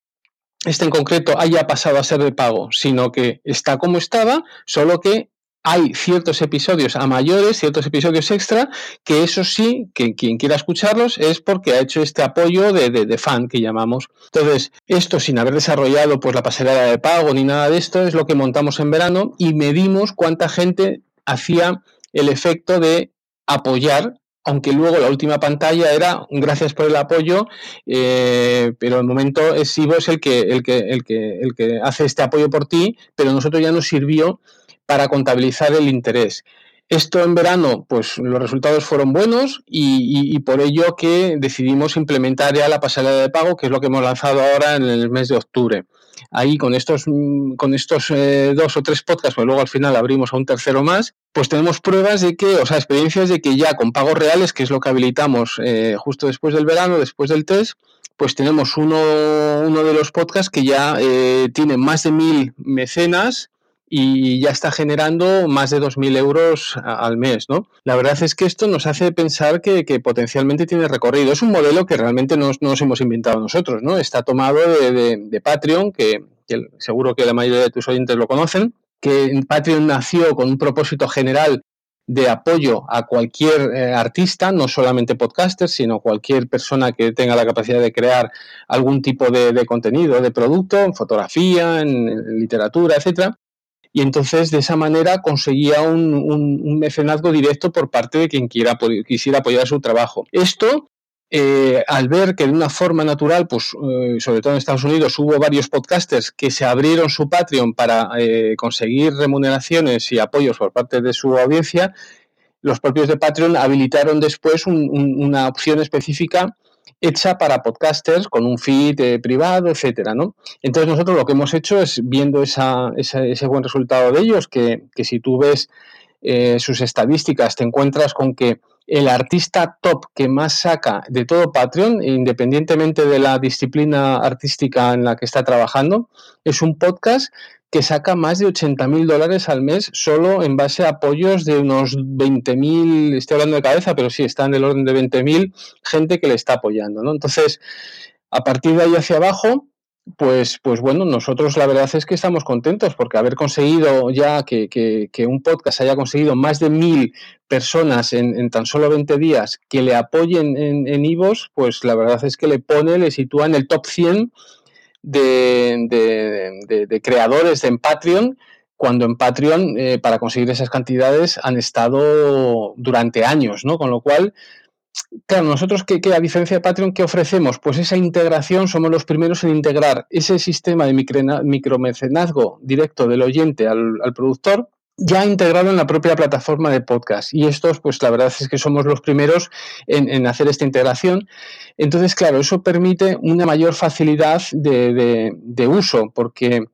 este 0.65 0.85
en 0.85 0.91
concreto 0.91 1.39
haya 1.39 1.67
pasado 1.67 1.99
a 1.99 2.05
ser 2.05 2.23
de 2.23 2.33
pago, 2.33 2.69
sino 2.73 3.13
que 3.13 3.41
está 3.45 3.79
como 3.79 3.99
estaba, 3.99 4.43
solo 4.65 5.01
que 5.01 5.31
hay 5.69 5.95
ciertos 5.95 6.41
episodios 6.43 6.95
a 6.95 7.09
mayores, 7.09 7.59
ciertos 7.59 7.85
episodios 7.87 8.31
extra, 8.31 8.71
que 9.03 9.25
eso 9.25 9.43
sí, 9.43 9.91
que 9.95 10.15
quien 10.15 10.39
quiera 10.39 10.55
escucharlos 10.55 11.19
es 11.19 11.41
porque 11.41 11.73
ha 11.73 11.81
hecho 11.81 12.03
este 12.03 12.23
apoyo 12.23 12.73
de, 12.73 13.19
fan 13.19 13.49
que 13.49 13.61
llamamos. 13.61 14.07
Entonces, 14.33 14.71
esto 14.87 15.19
sin 15.19 15.41
haber 15.41 15.55
desarrollado 15.55 16.21
pues 16.21 16.37
la 16.37 16.45
pasarela 16.45 16.83
de 16.83 17.01
pago 17.01 17.35
ni 17.35 17.43
nada 17.43 17.69
de 17.69 17.79
esto, 17.79 18.07
es 18.07 18.15
lo 18.15 18.27
que 18.27 18.37
montamos 18.37 18.79
en 18.79 18.93
verano 18.93 19.33
y 19.39 19.55
medimos 19.55 20.13
cuánta 20.13 20.49
gente 20.49 21.01
hacía 21.25 21.83
el 22.13 22.29
efecto 22.29 22.79
de 22.79 23.11
apoyar 23.49 24.21
aunque 24.49 24.73
luego 24.73 24.99
la 24.99 25.09
última 25.09 25.41
pantalla 25.41 25.93
era 25.93 26.25
gracias 26.31 26.73
por 26.73 26.87
el 26.87 26.95
apoyo, 26.95 27.49
eh, 27.85 28.73
pero 28.79 29.01
el 29.01 29.05
momento 29.05 29.57
es 29.57 29.77
Ivo 29.77 29.97
es 29.97 30.07
el 30.07 30.21
que, 30.21 30.43
el 30.43 30.63
que, 30.63 30.79
el 30.79 31.03
que, 31.03 31.41
el 31.41 31.57
que 31.57 31.81
hace 31.83 32.05
este 32.05 32.23
apoyo 32.23 32.49
por 32.49 32.67
ti, 32.67 32.97
pero 33.17 33.33
nosotros 33.33 33.61
ya 33.61 33.73
nos 33.73 33.89
sirvió 33.89 34.41
para 34.87 35.09
contabilizar 35.09 35.73
el 35.75 35.89
interés. 35.89 36.45
Esto 36.89 37.21
en 37.25 37.35
verano, 37.35 37.85
pues 37.89 38.17
los 38.19 38.41
resultados 38.41 38.85
fueron 38.85 39.13
buenos 39.13 39.65
y, 39.67 40.39
por 40.41 40.61
ello 40.61 40.95
que 40.97 41.37
decidimos 41.37 41.97
implementar 41.97 42.55
ya 42.55 42.69
la 42.69 42.79
pasarela 42.79 43.17
de 43.17 43.29
pago, 43.29 43.57
que 43.57 43.67
es 43.67 43.73
lo 43.73 43.81
que 43.81 43.89
hemos 43.89 44.05
lanzado 44.05 44.41
ahora 44.41 44.77
en 44.77 44.85
el 44.85 45.11
mes 45.11 45.27
de 45.27 45.37
octubre. 45.37 45.85
Ahí 46.31 46.57
con 46.57 46.75
estos, 46.75 47.07
con 47.57 47.75
estos 47.75 48.11
eh, 48.11 48.53
dos 48.55 48.77
o 48.77 48.83
tres 48.85 49.03
podcasts, 49.03 49.35
pues 49.35 49.47
luego 49.47 49.61
al 49.61 49.69
final 49.69 49.97
abrimos 49.97 50.33
a 50.33 50.37
un 50.37 50.47
tercero 50.47 50.85
más, 50.85 51.15
pues 51.33 51.49
tenemos 51.49 51.81
pruebas 51.81 52.21
de 52.21 52.37
que, 52.37 52.57
o 52.57 52.67
sea, 52.67 52.77
experiencias 52.77 53.29
de 53.31 53.41
que 53.41 53.57
ya 53.57 53.75
con 53.75 53.91
pagos 53.91 54.15
reales, 54.15 54.53
que 54.53 54.63
es 54.63 54.71
lo 54.71 54.79
que 54.79 54.89
habilitamos 54.89 55.61
eh, 55.65 55.97
justo 55.99 56.29
después 56.29 56.55
del 56.55 56.67
verano, 56.67 56.99
después 56.99 57.31
del 57.31 57.45
test, 57.45 57.73
pues 58.17 58.37
tenemos 58.37 58.77
uno, 58.77 58.97
uno 59.67 59.83
de 59.83 59.93
los 59.93 60.13
podcasts 60.13 60.51
que 60.51 60.65
ya 60.65 60.97
eh, 61.01 61.49
tiene 61.53 61.77
más 61.77 62.05
de 62.05 62.13
mil 62.13 62.55
mecenas 62.57 63.51
y 63.89 64.41
ya 64.41 64.51
está 64.51 64.73
generando 64.73 65.47
más 65.47 65.71
de 65.71 65.81
2.000 65.81 66.17
euros 66.17 66.77
al 66.83 67.17
mes, 67.17 67.49
¿no? 67.49 67.69
La 67.85 67.95
verdad 67.95 68.21
es 68.21 68.35
que 68.35 68.45
esto 68.45 68.67
nos 68.67 68.87
hace 68.87 69.13
pensar 69.13 69.61
que, 69.61 69.85
potencialmente 70.01 70.67
tiene 70.67 70.89
recorrido. 70.89 71.33
Es 71.33 71.43
un 71.43 71.53
modelo 71.53 71.87
que 71.87 71.97
realmente 71.97 72.37
no 72.37 72.51
nos 72.61 72.81
hemos 72.81 73.01
inventado 73.01 73.41
nosotros, 73.41 73.83
¿no? 73.83 73.99
Está 73.99 74.23
tomado 74.23 74.59
de, 74.59 75.41
Patreon, 75.43 75.93
que, 75.93 76.25
seguro 76.79 77.15
que 77.15 77.27
la 77.27 77.33
mayoría 77.33 77.63
de 77.63 77.71
tus 77.71 77.87
oyentes 77.89 78.17
lo 78.17 78.27
conocen, 78.27 78.75
que 79.01 79.41
Patreon 79.47 79.87
nació 79.87 80.35
con 80.35 80.49
un 80.49 80.59
propósito 80.59 81.07
general 81.07 81.63
de 82.09 82.29
apoyo 82.29 82.85
a 82.89 83.07
cualquier 83.07 83.75
eh, 83.75 83.93
artista, 83.93 84.53
no 84.53 84.69
solamente 84.69 85.17
podcaster, 85.17 85.69
sino 85.69 86.01
cualquier 86.01 86.49
persona 86.49 86.93
que 86.93 87.13
tenga 87.13 87.35
la 87.35 87.45
capacidad 87.45 87.81
de 87.81 87.93
crear 87.93 88.31
algún 88.69 89.03
tipo 89.03 89.29
de, 89.31 89.67
contenido, 89.67 90.21
de 90.21 90.31
producto, 90.31 90.79
en 90.79 90.95
fotografía, 90.95 91.81
en, 91.81 92.39
literatura, 92.39 92.97
etcétera. 92.97 93.37
Y 93.97 94.03
entonces 94.03 94.51
de 94.51 94.59
esa 94.59 94.77
manera 94.77 95.23
conseguía 95.23 95.81
un, 95.81 96.79
mecenazgo 96.79 97.33
directo 97.33 97.73
por 97.73 97.91
parte 97.91 98.19
de 98.19 98.29
quien 98.29 98.47
quisiera 98.47 99.39
apoyar 99.39 99.67
su 99.67 99.81
trabajo. 99.81 100.27
Esto 100.33 100.91
eh, 101.31 101.83
al 101.89 102.07
ver 102.11 102.35
que 102.35 102.45
de 102.45 102.53
una 102.53 102.69
forma 102.69 103.05
natural, 103.05 103.49
pues 103.49 103.75
eh, 103.83 104.17
sobre 104.21 104.43
todo 104.43 104.53
en 104.53 104.59
Estados 104.59 104.85
Unidos, 104.85 105.19
hubo 105.19 105.39
varios 105.39 105.71
podcasters 105.71 106.31
que 106.31 106.51
se 106.51 106.67
abrieron 106.67 107.09
su 107.09 107.31
Patreon 107.31 107.73
para 107.73 108.11
eh, 108.19 108.55
conseguir 108.59 109.15
remuneraciones 109.15 110.13
y 110.13 110.19
apoyos 110.19 110.59
por 110.59 110.73
parte 110.73 111.01
de 111.01 111.15
su 111.15 111.35
audiencia, 111.39 111.95
los 112.61 112.81
propios 112.81 113.09
de 113.09 113.17
Patreon 113.17 113.57
habilitaron 113.57 114.21
después 114.21 114.67
una 114.67 115.49
opción 115.49 115.81
específica 115.81 116.55
hecha 117.01 117.39
para 117.39 117.63
podcasters 117.63 118.29
con 118.29 118.47
un 118.47 118.59
feed 118.59 119.21
privado, 119.21 119.69
etcétera, 119.69 120.15
¿no? 120.15 120.35
Entonces 120.63 120.89
nosotros 120.89 121.17
lo 121.17 121.25
que 121.25 121.33
hemos 121.33 121.55
hecho 121.55 121.81
es 121.81 122.01
viendo 122.03 122.43
ese 122.43 123.47
buen 123.47 123.63
resultado 123.63 124.13
de 124.13 124.21
ellos, 124.21 124.49
que, 124.49 124.85
que 124.95 125.05
si 125.05 125.21
tú 125.21 125.39
ves 125.39 125.69
sus 126.59 126.81
estadísticas, 126.81 127.55
te 127.55 127.65
encuentras 127.65 128.15
con 128.15 128.35
que 128.35 128.61
el 128.87 129.09
artista 129.09 129.79
top 129.81 130.07
que 130.15 130.29
más 130.29 130.61
saca 130.61 131.03
de 131.09 131.25
todo 131.25 131.53
Patreon, 131.53 132.03
independientemente 132.03 133.05
de 133.05 133.19
la 133.19 133.39
disciplina 133.39 134.17
artística 134.17 134.95
en 134.95 135.05
la 135.05 135.17
que 135.17 135.25
está 135.25 135.43
trabajando, 135.43 136.09
es 136.45 136.63
un 136.63 136.79
podcast 136.79 137.33
que 137.71 137.83
saca 137.83 138.15
más 138.15 138.39
de 138.39 138.47
80 138.47 138.87
mil 138.87 139.07
dólares 139.07 139.49
al 139.49 139.61
mes 139.61 139.91
solo 139.93 140.43
en 140.43 140.57
base 140.57 140.85
a 140.85 140.91
apoyos 140.91 141.45
de 141.45 141.59
unos 141.59 141.97
20 141.99 142.57
mil, 142.57 143.15
estoy 143.15 143.35
hablando 143.35 143.57
de 143.57 143.63
cabeza, 143.63 143.97
pero 143.97 144.09
sí, 144.09 144.23
está 144.23 144.47
en 144.47 144.55
el 144.55 144.65
orden 144.65 144.85
de 144.85 144.93
20 144.93 145.23
mil 145.25 145.53
gente 145.83 146.21
que 146.21 146.29
le 146.29 146.35
está 146.35 146.55
apoyando. 146.55 147.03
¿no? 147.03 147.11
Entonces, 147.11 147.61
a 148.31 148.45
partir 148.45 148.77
de 148.77 148.85
ahí 148.85 148.95
hacia 148.95 149.17
abajo, 149.17 149.67
pues, 150.17 150.61
pues 150.63 150.81
bueno, 150.81 151.05
nosotros 151.05 151.57
la 151.57 151.67
verdad 151.67 151.91
es 151.93 152.07
que 152.07 152.15
estamos 152.15 152.45
contentos 152.45 152.95
porque 152.95 153.19
haber 153.19 153.35
conseguido 153.35 154.11
ya 154.11 154.45
que, 154.45 154.69
que, 154.69 155.27
un 155.27 155.43
podcast 155.43 155.81
haya 155.81 155.97
conseguido 155.97 156.37
más 156.37 156.61
de 156.61 156.71
mil 156.71 157.13
personas 157.49 158.13
en, 158.13 158.49
tan 158.51 158.67
solo 158.67 158.89
20 158.89 159.19
días 159.19 159.61
que 159.69 159.83
le 159.83 159.97
apoyen 159.97 160.57
en, 160.57 160.87
en 160.87 161.05
Ivos, 161.05 161.51
pues 161.55 161.83
la 161.83 161.97
verdad 161.97 162.25
es 162.25 162.37
que 162.37 162.47
le 162.47 162.61
pone, 162.61 162.99
le 162.99 163.11
sitúa 163.11 163.47
en 163.47 163.57
el 163.57 163.67
top 163.67 163.87
100 163.87 164.33
de, 165.03 166.87
de, 166.89 167.01
creadores 167.01 167.65
en 167.65 167.79
Patreon, 167.79 168.39
cuando 168.77 169.07
en 169.07 169.17
Patreon 169.17 169.79
eh, 169.79 169.99
para 169.99 170.19
conseguir 170.19 170.51
esas 170.51 170.71
cantidades 170.71 171.39
han 171.43 171.57
estado 171.57 172.75
durante 172.77 173.25
años, 173.25 173.65
¿no? 173.65 173.79
Con 173.79 173.91
lo 173.91 174.01
cual, 174.01 174.35
Claro, 175.27 175.45
nosotros, 175.45 175.85
¿qué, 175.85 176.01
a 176.15 176.21
diferencia 176.21 176.57
de 176.57 176.61
Patreon, 176.61 176.93
qué 176.93 177.03
ofrecemos? 177.03 177.59
Pues 177.59 177.79
esa 177.79 177.97
integración, 177.97 178.69
somos 178.69 178.91
los 178.91 179.05
primeros 179.05 179.45
en 179.45 179.51
integrar 179.51 180.07
ese 180.11 180.39
sistema 180.39 180.87
de 180.87 180.93
micromecenazgo 181.45 182.59
directo 182.63 183.07
del 183.07 183.23
oyente 183.23 183.67
al, 183.67 183.99
productor, 184.15 184.69
ya 184.97 185.25
integrado 185.27 185.71
en 185.71 185.77
la 185.77 185.87
propia 185.87 186.17
plataforma 186.17 186.71
de 186.71 186.81
podcast. 186.81 187.35
Y 187.35 187.47
estos, 187.47 187.81
pues 187.81 188.03
la 188.03 188.11
verdad 188.11 188.33
es 188.39 188.49
que 188.49 188.59
somos 188.59 188.87
los 188.87 189.01
primeros 189.01 189.51
en, 189.87 190.27
hacer 190.27 190.49
esta 190.49 190.65
integración. 190.65 191.29
Entonces, 191.77 192.15
claro, 192.15 192.39
eso 192.39 192.63
permite 192.63 193.19
una 193.21 193.47
mayor 193.47 193.75
facilidad 193.75 194.43
de 194.53 195.69
uso, 195.69 196.11
porque 196.15 196.67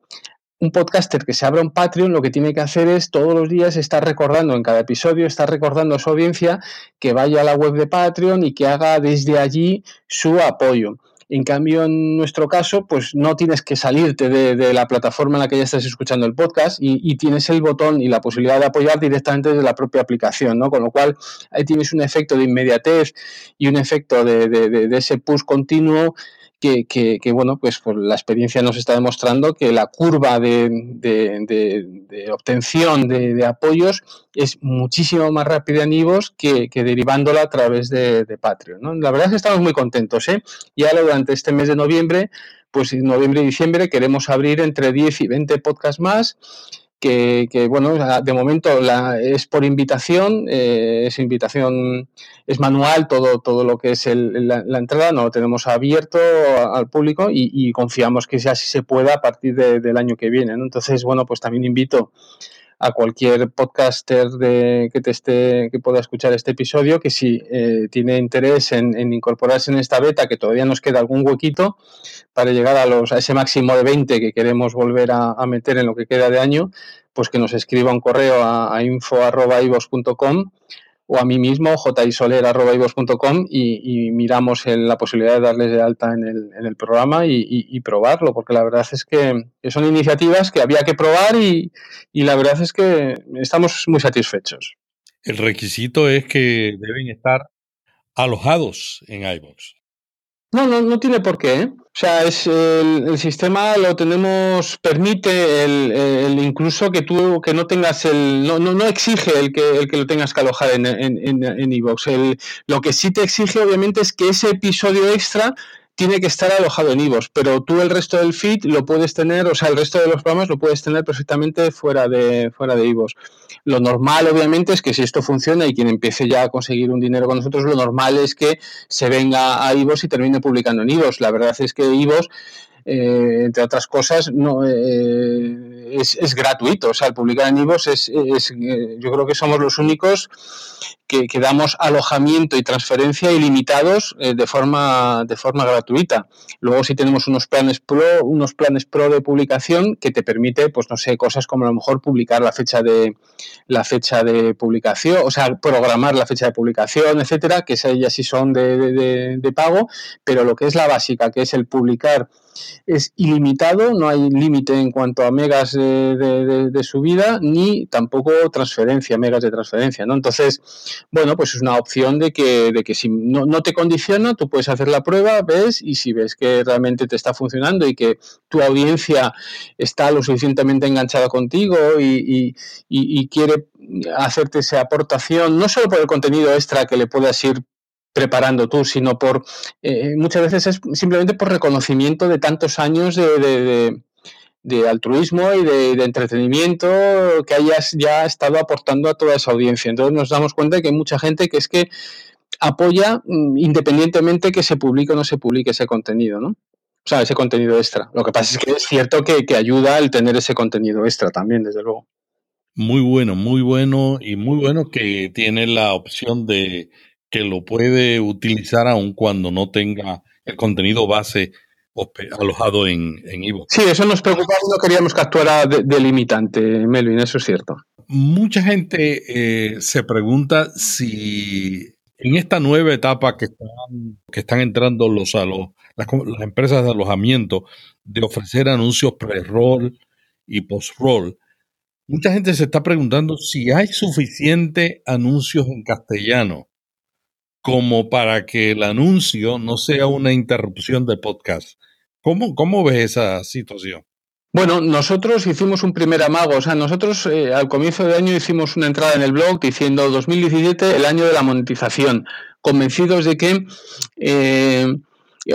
un 0.63 0.71
podcaster 0.71 1.25
que 1.25 1.33
se 1.33 1.45
abra 1.45 1.61
un 1.61 1.73
Patreon 1.73 2.13
lo 2.13 2.23
que 2.23 2.31
tiene 2.31 2.55
que 2.55 2.61
hacer 2.61 2.87
es 2.87 3.11
todos 3.11 3.35
los 3.35 3.49
días 3.49 3.77
estar 3.77 4.05
recordando 4.05 4.55
en 4.55 4.63
cada 4.63 4.79
episodio, 4.79 5.27
estar 5.27 5.51
recordando 5.51 5.97
a 5.97 5.99
su 5.99 6.09
audiencia 6.09 6.61
que 7.01 7.13
vaya 7.13 7.41
a 7.41 7.45
la 7.45 7.57
web 7.57 7.73
de 7.73 7.89
Patreon 7.89 8.45
y 8.45 8.55
que 8.55 8.69
haga 8.69 9.01
desde 9.01 9.41
allí 9.41 9.83
su 10.07 10.39
apoyo. 10.39 10.99
En 11.29 11.43
cambio, 11.43 11.83
en 11.83 12.17
nuestro 12.17 12.47
caso, 12.47 12.87
pues 12.87 13.13
no 13.13 13.35
tienes 13.35 13.61
que 13.63 13.75
salirte 13.75 14.29
de, 14.29 14.73
la 14.73 14.87
plataforma 14.87 15.39
en 15.39 15.41
la 15.41 15.49
que 15.49 15.57
ya 15.57 15.65
estás 15.65 15.85
escuchando 15.85 16.27
el 16.27 16.35
podcast 16.35 16.77
y, 16.81 17.17
tienes 17.17 17.51
el 17.51 17.61
botón 17.61 18.01
y 18.01 18.07
la 18.07 18.21
posibilidad 18.21 18.61
de 18.61 18.67
apoyar 18.67 19.01
directamente 19.01 19.49
desde 19.49 19.65
la 19.65 19.75
propia 19.75 20.03
aplicación, 20.03 20.61
¿no? 20.61 20.71
Con 20.71 20.85
lo 20.85 20.93
cual, 20.93 21.17
ahí 21.51 21.65
tienes 21.65 21.93
un 21.93 22.03
efecto 22.03 22.37
de 22.37 22.45
inmediatez 22.45 23.15
y 23.59 23.67
un 23.67 23.77
efecto 23.79 24.25
de, 24.25 24.49
de 24.49 24.97
ese 24.97 25.19
push 25.19 25.43
continuo 25.45 26.15
que, 26.63 27.33
bueno, 27.33 27.59
pues 27.59 27.79
por 27.81 27.97
la 27.97 28.15
experiencia 28.15 28.63
nos 28.63 28.77
está 28.77 28.95
demostrando 28.95 29.55
que 29.55 29.73
la 29.73 29.87
curva 29.87 30.39
de, 30.39 30.71
obtención 32.33 33.09
de, 33.09 33.45
apoyos 33.45 34.03
es 34.35 34.59
muchísimo 34.63 35.31
más 35.33 35.47
rápida 35.47 35.83
en 35.83 35.93
IVOS 35.93 36.35
que, 36.37 36.69
derivándola 36.73 37.43
a 37.43 37.51
través 37.51 37.89
de, 37.91 38.39
Patreon. 38.41 39.01
La 39.01 39.11
verdad 39.11 39.27
es 39.27 39.31
que 39.31 39.37
estamos 39.37 39.61
muy 39.61 39.73
contentos. 39.73 40.29
¿eh? 40.29 40.43
Y 40.75 40.85
ahora 40.85 41.03
durante 41.03 41.33
este 41.33 41.53
mes 41.53 41.69
de 41.69 41.77
noviembre, 41.77 42.31
pues 42.71 42.93
en 42.93 43.05
noviembre 43.05 43.43
y 43.43 43.47
diciembre 43.47 43.91
queremos 43.91 44.31
abrir 44.31 44.61
entre 44.61 44.93
10 44.93 45.21
y 45.23 45.29
20 45.29 45.59
podcasts 45.59 46.01
más 46.01 46.39
que, 47.03 47.67
bueno, 47.69 48.23
de 48.23 48.33
momento 48.33 48.81
la, 48.81 49.21
es 49.21 49.49
por 49.49 49.65
invitación, 49.65 50.47
eh, 50.49 51.05
es 51.09 51.19
invitación, 51.19 52.09
es 52.47 52.61
manual 52.61 53.09
todo, 53.09 53.41
todo 53.41 53.65
lo 53.65 53.77
que 53.77 53.91
es 53.91 54.07
la, 54.07 54.79
entrada, 54.79 55.11
no 55.11 55.25
lo 55.25 55.31
tenemos 55.33 55.67
abierto 55.67 56.19
al 56.73 56.89
público 56.89 57.29
y, 57.31 57.73
confiamos 57.73 58.29
que 58.29 58.37
así 58.37 58.69
se 58.69 58.85
pueda 58.85 59.15
a 59.15 59.21
partir 59.21 59.57
del 59.57 59.97
año 59.97 60.17
que 60.17 60.31
viene. 60.31 60.53
Entonces, 60.53 61.03
bueno, 61.03 61.27
pues 61.27 61.41
también 61.41 61.65
invito 61.65 62.13
a 62.85 62.91
cualquier 62.91 63.49
podcaster 63.49 64.29
de, 64.31 64.91
que 64.93 65.01
te 65.01 65.13
esté, 65.13 65.69
que 65.71 65.79
pueda 65.79 66.01
escuchar 66.01 66.33
este 66.33 66.51
episodio, 66.51 66.99
que 66.99 67.11
si 67.11 67.41
eh, 67.49 67.87
tiene 67.93 68.19
interés 68.19 68.73
en, 68.73 69.13
incorporarse 69.13 69.71
en 69.71 69.79
esta 69.79 70.01
beta, 70.01 70.27
que 70.27 70.37
todavía 70.37 70.65
nos 70.65 70.81
queda 70.81 70.99
algún 70.99 71.25
huequito 71.25 71.77
para 72.33 72.51
llegar 72.51 72.77
a 72.77 72.87
los 72.87 73.13
a 73.13 73.19
ese 73.19 73.35
máximo 73.35 73.77
de 73.77 73.85
20 73.85 74.19
que 74.19 74.33
queremos 74.33 74.75
volver 74.75 75.11
a, 75.13 75.47
meter 75.47 75.79
en 75.79 75.87
lo 75.87 75.95
que 75.95 76.07
queda 76.07 76.29
de 76.29 76.41
año, 76.41 76.73
pues 77.13 77.29
que 77.29 77.39
nos 77.39 77.53
escriba 77.53 77.93
un 77.93 78.01
correo 78.01 78.43
a, 78.43 78.77
a 78.77 78.83
info.ivos.com 78.83 80.51
o 81.13 81.19
a 81.19 81.27
mí 81.27 81.39
mismo, 81.39 81.77
jisoler.com 81.77 83.47
y, 83.51 84.07
y 84.07 84.11
miramos 84.13 84.65
la 84.65 84.97
posibilidad 84.97 85.35
de 85.35 85.41
darles 85.41 85.71
de 85.71 85.83
alta 85.83 86.11
en 86.15 86.27
el, 86.27 86.51
en 86.59 86.65
el 86.65 86.75
programa 86.75 87.27
y, 87.27 87.81
probarlo, 87.81 88.33
porque 88.33 88.55
la 88.55 88.65
verdad 88.65 88.87
es 88.91 89.05
que 89.05 89.45
son 89.69 89.85
iniciativas 89.85 90.51
que 90.51 90.63
había 90.63 90.85
que 90.85 90.95
probar 90.95 91.37
y, 91.37 91.71
la 92.15 92.35
verdad 92.35 92.63
es 92.63 92.73
que 92.73 93.15
estamos 93.43 93.85
muy 93.89 94.01
satisfechos. 94.01 94.77
El 95.23 95.37
requisito 95.37 96.09
es 96.09 96.25
que 96.25 96.77
deben 96.81 97.11
estar 97.11 97.43
alojados 98.15 99.05
en 99.07 99.31
iBox. 99.37 99.75
No, 100.53 100.67
no, 100.67 100.83
no 100.83 101.01
tiene 101.01 101.21
por 101.21 101.39
qué. 101.39 101.63
¿eh? 101.63 101.73
O 101.75 101.95
sea, 101.95 102.25
es 102.25 102.47
el, 102.47 103.19
sistema 103.19 103.77
lo 103.77 103.97
tenemos, 103.97 104.79
permite 104.79 105.65
el, 105.65 105.93
el, 105.93 106.39
incluso 106.39 106.91
que 106.91 107.03
tú 107.03 107.41
que 107.41 107.55
no 107.55 107.67
tengas 107.67 108.05
el, 108.05 108.47
no, 108.47 108.59
no, 108.59 108.73
no 108.73 108.87
exige 108.87 109.39
el 109.39 109.53
que, 109.53 109.79
el 109.79 109.89
que 109.89 109.97
lo 109.97 110.07
tengas 110.07 110.33
que 110.33 110.41
alojar 110.41 110.71
en 110.73 110.87
en, 110.87 111.19
en, 111.19 111.43
en 111.45 112.39
lo 112.67 112.81
que 112.81 112.93
sí 112.93 113.11
te 113.11 113.23
exige 113.23 113.61
obviamente 113.61 114.01
es 114.01 114.13
que 114.13 114.29
ese 114.29 114.51
episodio 114.51 115.09
extra 115.09 115.55
tiene 115.95 116.21
que 116.21 116.27
estar 116.27 116.51
alojado 116.53 116.93
en 116.93 117.01
IVOS, 117.01 117.29
pero 117.29 117.63
tú 117.63 117.81
el 117.81 117.91
resto 117.91 118.17
del 118.17 118.33
feed 118.33 118.65
lo 118.65 118.85
puedes 118.85 119.13
tener, 119.15 119.47
o 119.47 119.55
sea, 119.55 119.69
el 119.69 119.77
resto 119.77 119.99
de 119.99 120.07
los 120.07 120.23
programas 120.23 120.49
lo 120.49 120.59
puedes 120.59 120.83
tener 120.83 121.05
perfectamente 121.05 121.71
fuera 121.71 122.09
de, 122.09 122.51
fuera 122.51 122.75
de 122.75 122.87
IVOS. 122.87 123.15
Lo 123.65 123.79
normal, 123.79 124.27
obviamente, 124.29 124.73
es 124.73 124.83
que 124.83 124.95
si 124.95 125.03
esto 125.03 125.23
funciona 125.23 125.67
y 125.67 125.75
quien 125.75 125.89
empiece 125.89 126.29
ya 126.29 126.43
a 126.43 126.49
conseguir 126.49 126.91
un 126.91 127.01
dinero 127.01 127.27
con 127.27 127.37
nosotros, 127.37 127.65
lo 127.65 127.75
normal 127.75 128.17
es 128.19 128.35
que 128.35 128.59
se 128.89 129.09
venga 129.09 129.67
a 129.67 129.75
IVOS 129.75 130.05
y 130.05 130.09
termine 130.09 130.41
publicando 130.41 130.83
en 130.83 130.91
IVOS. 130.91 131.21
La 131.21 131.31
verdad 131.31 131.55
es 131.59 131.75
que 131.75 131.85
IVOS 131.85 132.29
eh, 132.85 133.43
entre 133.45 133.63
otras 133.63 133.87
cosas, 133.87 134.31
no, 134.33 134.67
eh, 134.67 135.97
es, 135.99 136.35
gratuito. 136.35 136.91
O 136.91 136.95
sea, 136.95 137.09
el 137.09 137.15
publicar 137.15 137.49
en 137.49 137.59
IVOS 137.59 137.87
es, 137.87 138.09
es, 138.09 138.51
eh, 138.51 138.97
yo 138.99 139.13
creo 139.13 139.27
que 139.27 139.35
somos 139.35 139.59
los 139.61 139.79
únicos 139.79 140.29
que, 141.07 141.27
damos 141.41 141.77
alojamiento 141.79 142.57
y 142.57 142.63
transferencia 142.63 143.31
ilimitados 143.33 144.17
de, 144.19 144.47
forma, 144.47 145.25
de 145.27 145.37
forma 145.37 145.67
gratuita. 145.67 146.27
Luego 146.61 146.85
sí 146.85 146.95
tenemos 146.95 147.27
unos 147.27 147.47
planes 147.47 147.81
pro, 147.81 148.25
unos 148.25 148.55
planes 148.55 148.87
pro 148.87 149.11
de 149.11 149.21
publicación 149.21 149.97
que 149.97 150.11
te 150.11 150.23
permite, 150.23 150.71
pues 150.71 150.89
no 150.89 150.97
sé, 150.97 151.19
cosas 151.19 151.47
como 151.47 151.67
a 151.67 151.69
lo 151.69 151.75
mejor 151.75 152.01
publicar 152.01 152.41
la 152.41 152.51
fecha 152.51 152.83
de 152.83 153.15
la 153.67 153.85
fecha 153.85 154.25
de 154.25 154.55
publicación, 154.55 155.19
o 155.23 155.31
sea, 155.31 155.55
programar 155.57 156.15
la 156.15 156.25
fecha 156.25 156.47
de 156.47 156.53
publicación, 156.53 157.21
etcétera, 157.21 157.61
que 157.63 157.75
esas 157.75 157.99
ya 157.99 158.09
sí 158.09 158.25
son 158.25 158.55
de, 158.55 159.37
de 159.37 159.53
pago, 159.53 159.89
pero 160.25 160.45
lo 160.45 160.57
que 160.57 160.67
es 160.67 160.75
la 160.75 160.89
básica, 160.89 161.31
que 161.31 161.43
es 161.43 161.53
el 161.53 161.67
publicar 161.67 162.31
es 162.87 163.13
ilimitado, 163.17 163.93
no 163.95 164.09
hay 164.09 164.31
límite 164.31 164.79
en 164.79 164.91
cuanto 164.91 165.25
a 165.25 165.31
megas 165.31 165.73
de, 165.73 166.81
subida, 166.83 167.39
ni 167.41 167.87
tampoco 167.87 168.33
transferencia, 168.51 169.19
megas 169.19 169.43
de 169.43 169.51
transferencia, 169.51 170.07
¿no? 170.07 170.15
Entonces, 170.15 170.61
bueno, 171.11 171.37
pues 171.37 171.55
es 171.55 171.63
una 171.63 171.77
opción 171.77 172.19
de 172.19 172.33
que, 172.33 172.73
de 172.73 172.83
que 172.83 172.95
si 172.95 173.09
no, 173.09 173.47
no 173.47 173.63
te 173.63 173.73
condiciona, 173.73 174.35
tú 174.35 174.49
puedes 174.49 174.69
hacer 174.69 174.89
la 174.89 175.03
prueba, 175.03 175.41
ves, 175.43 175.81
y 175.81 175.95
si 175.95 176.13
ves 176.13 176.35
que 176.35 176.65
realmente 176.65 177.07
te 177.07 177.17
está 177.17 177.35
funcionando 177.35 177.87
y 177.87 177.95
que 177.95 178.19
tu 178.49 178.61
audiencia 178.63 179.33
está 179.79 180.11
lo 180.11 180.23
suficientemente 180.23 180.87
enganchada 180.87 181.29
contigo 181.29 181.77
y, 181.99 182.55
y 182.89 183.29
quiere 183.29 183.67
hacerte 184.17 184.61
esa 184.61 184.81
aportación, 184.81 185.59
no 185.59 185.69
solo 185.69 185.89
por 185.89 186.01
el 186.01 186.07
contenido 186.07 186.53
extra 186.53 186.87
que 186.87 186.97
le 186.97 187.07
puedas 187.07 187.43
ir 187.45 187.63
preparando 188.13 188.69
tú, 188.69 188.85
sino 188.85 189.19
por 189.19 189.45
eh, 189.83 190.15
muchas 190.17 190.43
veces 190.43 190.67
es 190.67 190.81
simplemente 190.95 191.35
por 191.35 191.51
reconocimiento 191.51 192.29
de 192.29 192.39
tantos 192.39 192.79
años 192.79 193.17
de, 193.17 194.03
altruismo 194.89 195.53
y 195.55 195.65
de, 195.65 196.05
entretenimiento 196.05 196.89
que 197.47 197.55
hayas 197.55 197.93
ya 197.99 198.25
estado 198.25 198.59
aportando 198.59 199.09
a 199.09 199.15
toda 199.15 199.35
esa 199.35 199.53
audiencia. 199.53 199.91
Entonces 199.91 200.15
nos 200.15 200.29
damos 200.29 200.55
cuenta 200.55 200.77
de 200.77 200.83
que 200.83 200.89
hay 200.89 200.95
mucha 200.95 201.19
gente 201.19 201.49
que 201.49 201.57
es 201.57 201.69
que 201.69 201.89
apoya 202.61 203.23
mm, 203.25 203.57
independientemente 203.57 204.53
que 204.53 204.63
se 204.63 204.77
publique 204.77 205.13
o 205.13 205.17
no 205.17 205.25
se 205.25 205.39
publique 205.39 205.71
ese 205.71 205.87
contenido, 205.87 206.41
¿no? 206.41 206.49
O 207.05 207.09
sea, 207.09 207.23
ese 207.23 207.35
contenido 207.35 207.77
extra. 207.79 208.11
Lo 208.15 208.23
que 208.23 208.31
pasa 208.31 208.57
es 208.57 208.65
que 208.65 208.73
es 208.73 208.85
cierto 208.85 209.25
que, 209.25 209.45
que 209.45 209.57
ayuda 209.57 209.99
el 209.99 210.11
tener 210.11 210.37
ese 210.37 210.55
contenido 210.55 211.05
extra 211.05 211.31
también, 211.31 211.65
desde 211.65 211.83
luego. 211.83 212.07
Muy 212.75 213.03
bueno, 213.03 213.35
muy 213.35 213.61
bueno 213.61 214.19
y 214.21 214.37
muy 214.37 214.59
bueno 214.59 214.89
que 214.89 215.31
tiene 215.35 215.67
la 215.67 215.93
opción 215.93 216.47
de 216.47 216.91
que 217.33 217.41
lo 217.41 217.65
puede 217.65 218.21
utilizar 218.21 218.87
aun 218.87 219.15
cuando 219.15 219.51
no 219.51 219.71
tenga 219.71 220.23
el 220.45 220.55
contenido 220.55 221.09
base 221.09 221.53
alojado 222.39 222.87
en 222.87 223.23
Evox. 223.25 223.75
sí, 223.75 223.83
eso 223.91 224.05
nos 224.05 224.23
preocupaba 224.23 224.59
y 224.63 224.71
no 224.71 224.79
queríamos 224.79 225.15
que 225.15 225.21
actuara 225.21 225.67
delimitante, 225.67 226.61
Melvin, 226.61 227.19
eso 227.19 227.39
es 227.39 227.45
cierto. 227.45 227.77
Mucha 228.07 228.63
gente 228.63 229.23
eh, 229.29 229.81
se 229.81 230.05
pregunta 230.05 230.71
si 230.75 231.95
en 232.19 232.37
esta 232.37 232.61
nueva 232.61 232.93
etapa 232.93 233.37
que 233.37 233.47
están, 233.47 234.19
que 234.31 234.41
están 234.41 234.61
entrando 234.61 235.09
los, 235.09 235.35
las, 235.35 236.07
las 236.07 236.41
empresas 236.43 236.85
de 236.85 236.91
alojamiento 236.91 237.65
de 238.05 238.23
ofrecer 238.23 238.69
anuncios 238.69 239.15
pre-roll 239.19 239.99
y 240.47 240.63
post-roll, 240.63 241.39
mucha 242.07 242.33
gente 242.33 242.53
se 242.55 242.65
está 242.65 242.83
preguntando 242.83 243.37
si 243.39 243.71
hay 243.71 243.87
suficiente 243.89 245.03
anuncios 245.07 245.67
en 245.69 245.83
castellano 245.83 246.69
como 247.63 248.11
para 248.11 248.45
que 248.45 248.73
el 248.73 248.83
anuncio 248.83 249.59
no 249.59 249.77
sea 249.77 250.07
una 250.07 250.33
interrupción 250.33 251.07
de 251.07 251.17
podcast. 251.17 251.79
¿Cómo, 252.21 252.55
cómo 252.55 252.85
ves 252.85 253.13
esa 253.13 253.43
situación? 253.45 254.05
Bueno, 254.53 254.83
nosotros 254.83 255.47
hicimos 255.47 255.83
un 255.83 255.95
primer 255.95 256.23
amago, 256.23 256.57
o 256.57 256.61
sea, 256.61 256.75
nosotros 256.75 257.25
eh, 257.27 257.55
al 257.55 257.69
comienzo 257.69 258.05
del 258.05 258.17
año 258.17 258.37
hicimos 258.37 258.77
una 258.77 258.87
entrada 258.87 259.15
en 259.15 259.23
el 259.23 259.33
blog 259.33 259.59
diciendo 259.61 260.11
2017 260.11 260.95
el 260.95 261.07
año 261.07 261.25
de 261.25 261.33
la 261.33 261.43
monetización, 261.43 262.27
convencidos 262.61 263.25
de 263.25 263.37
que 263.39 263.65
eh, 264.17 264.87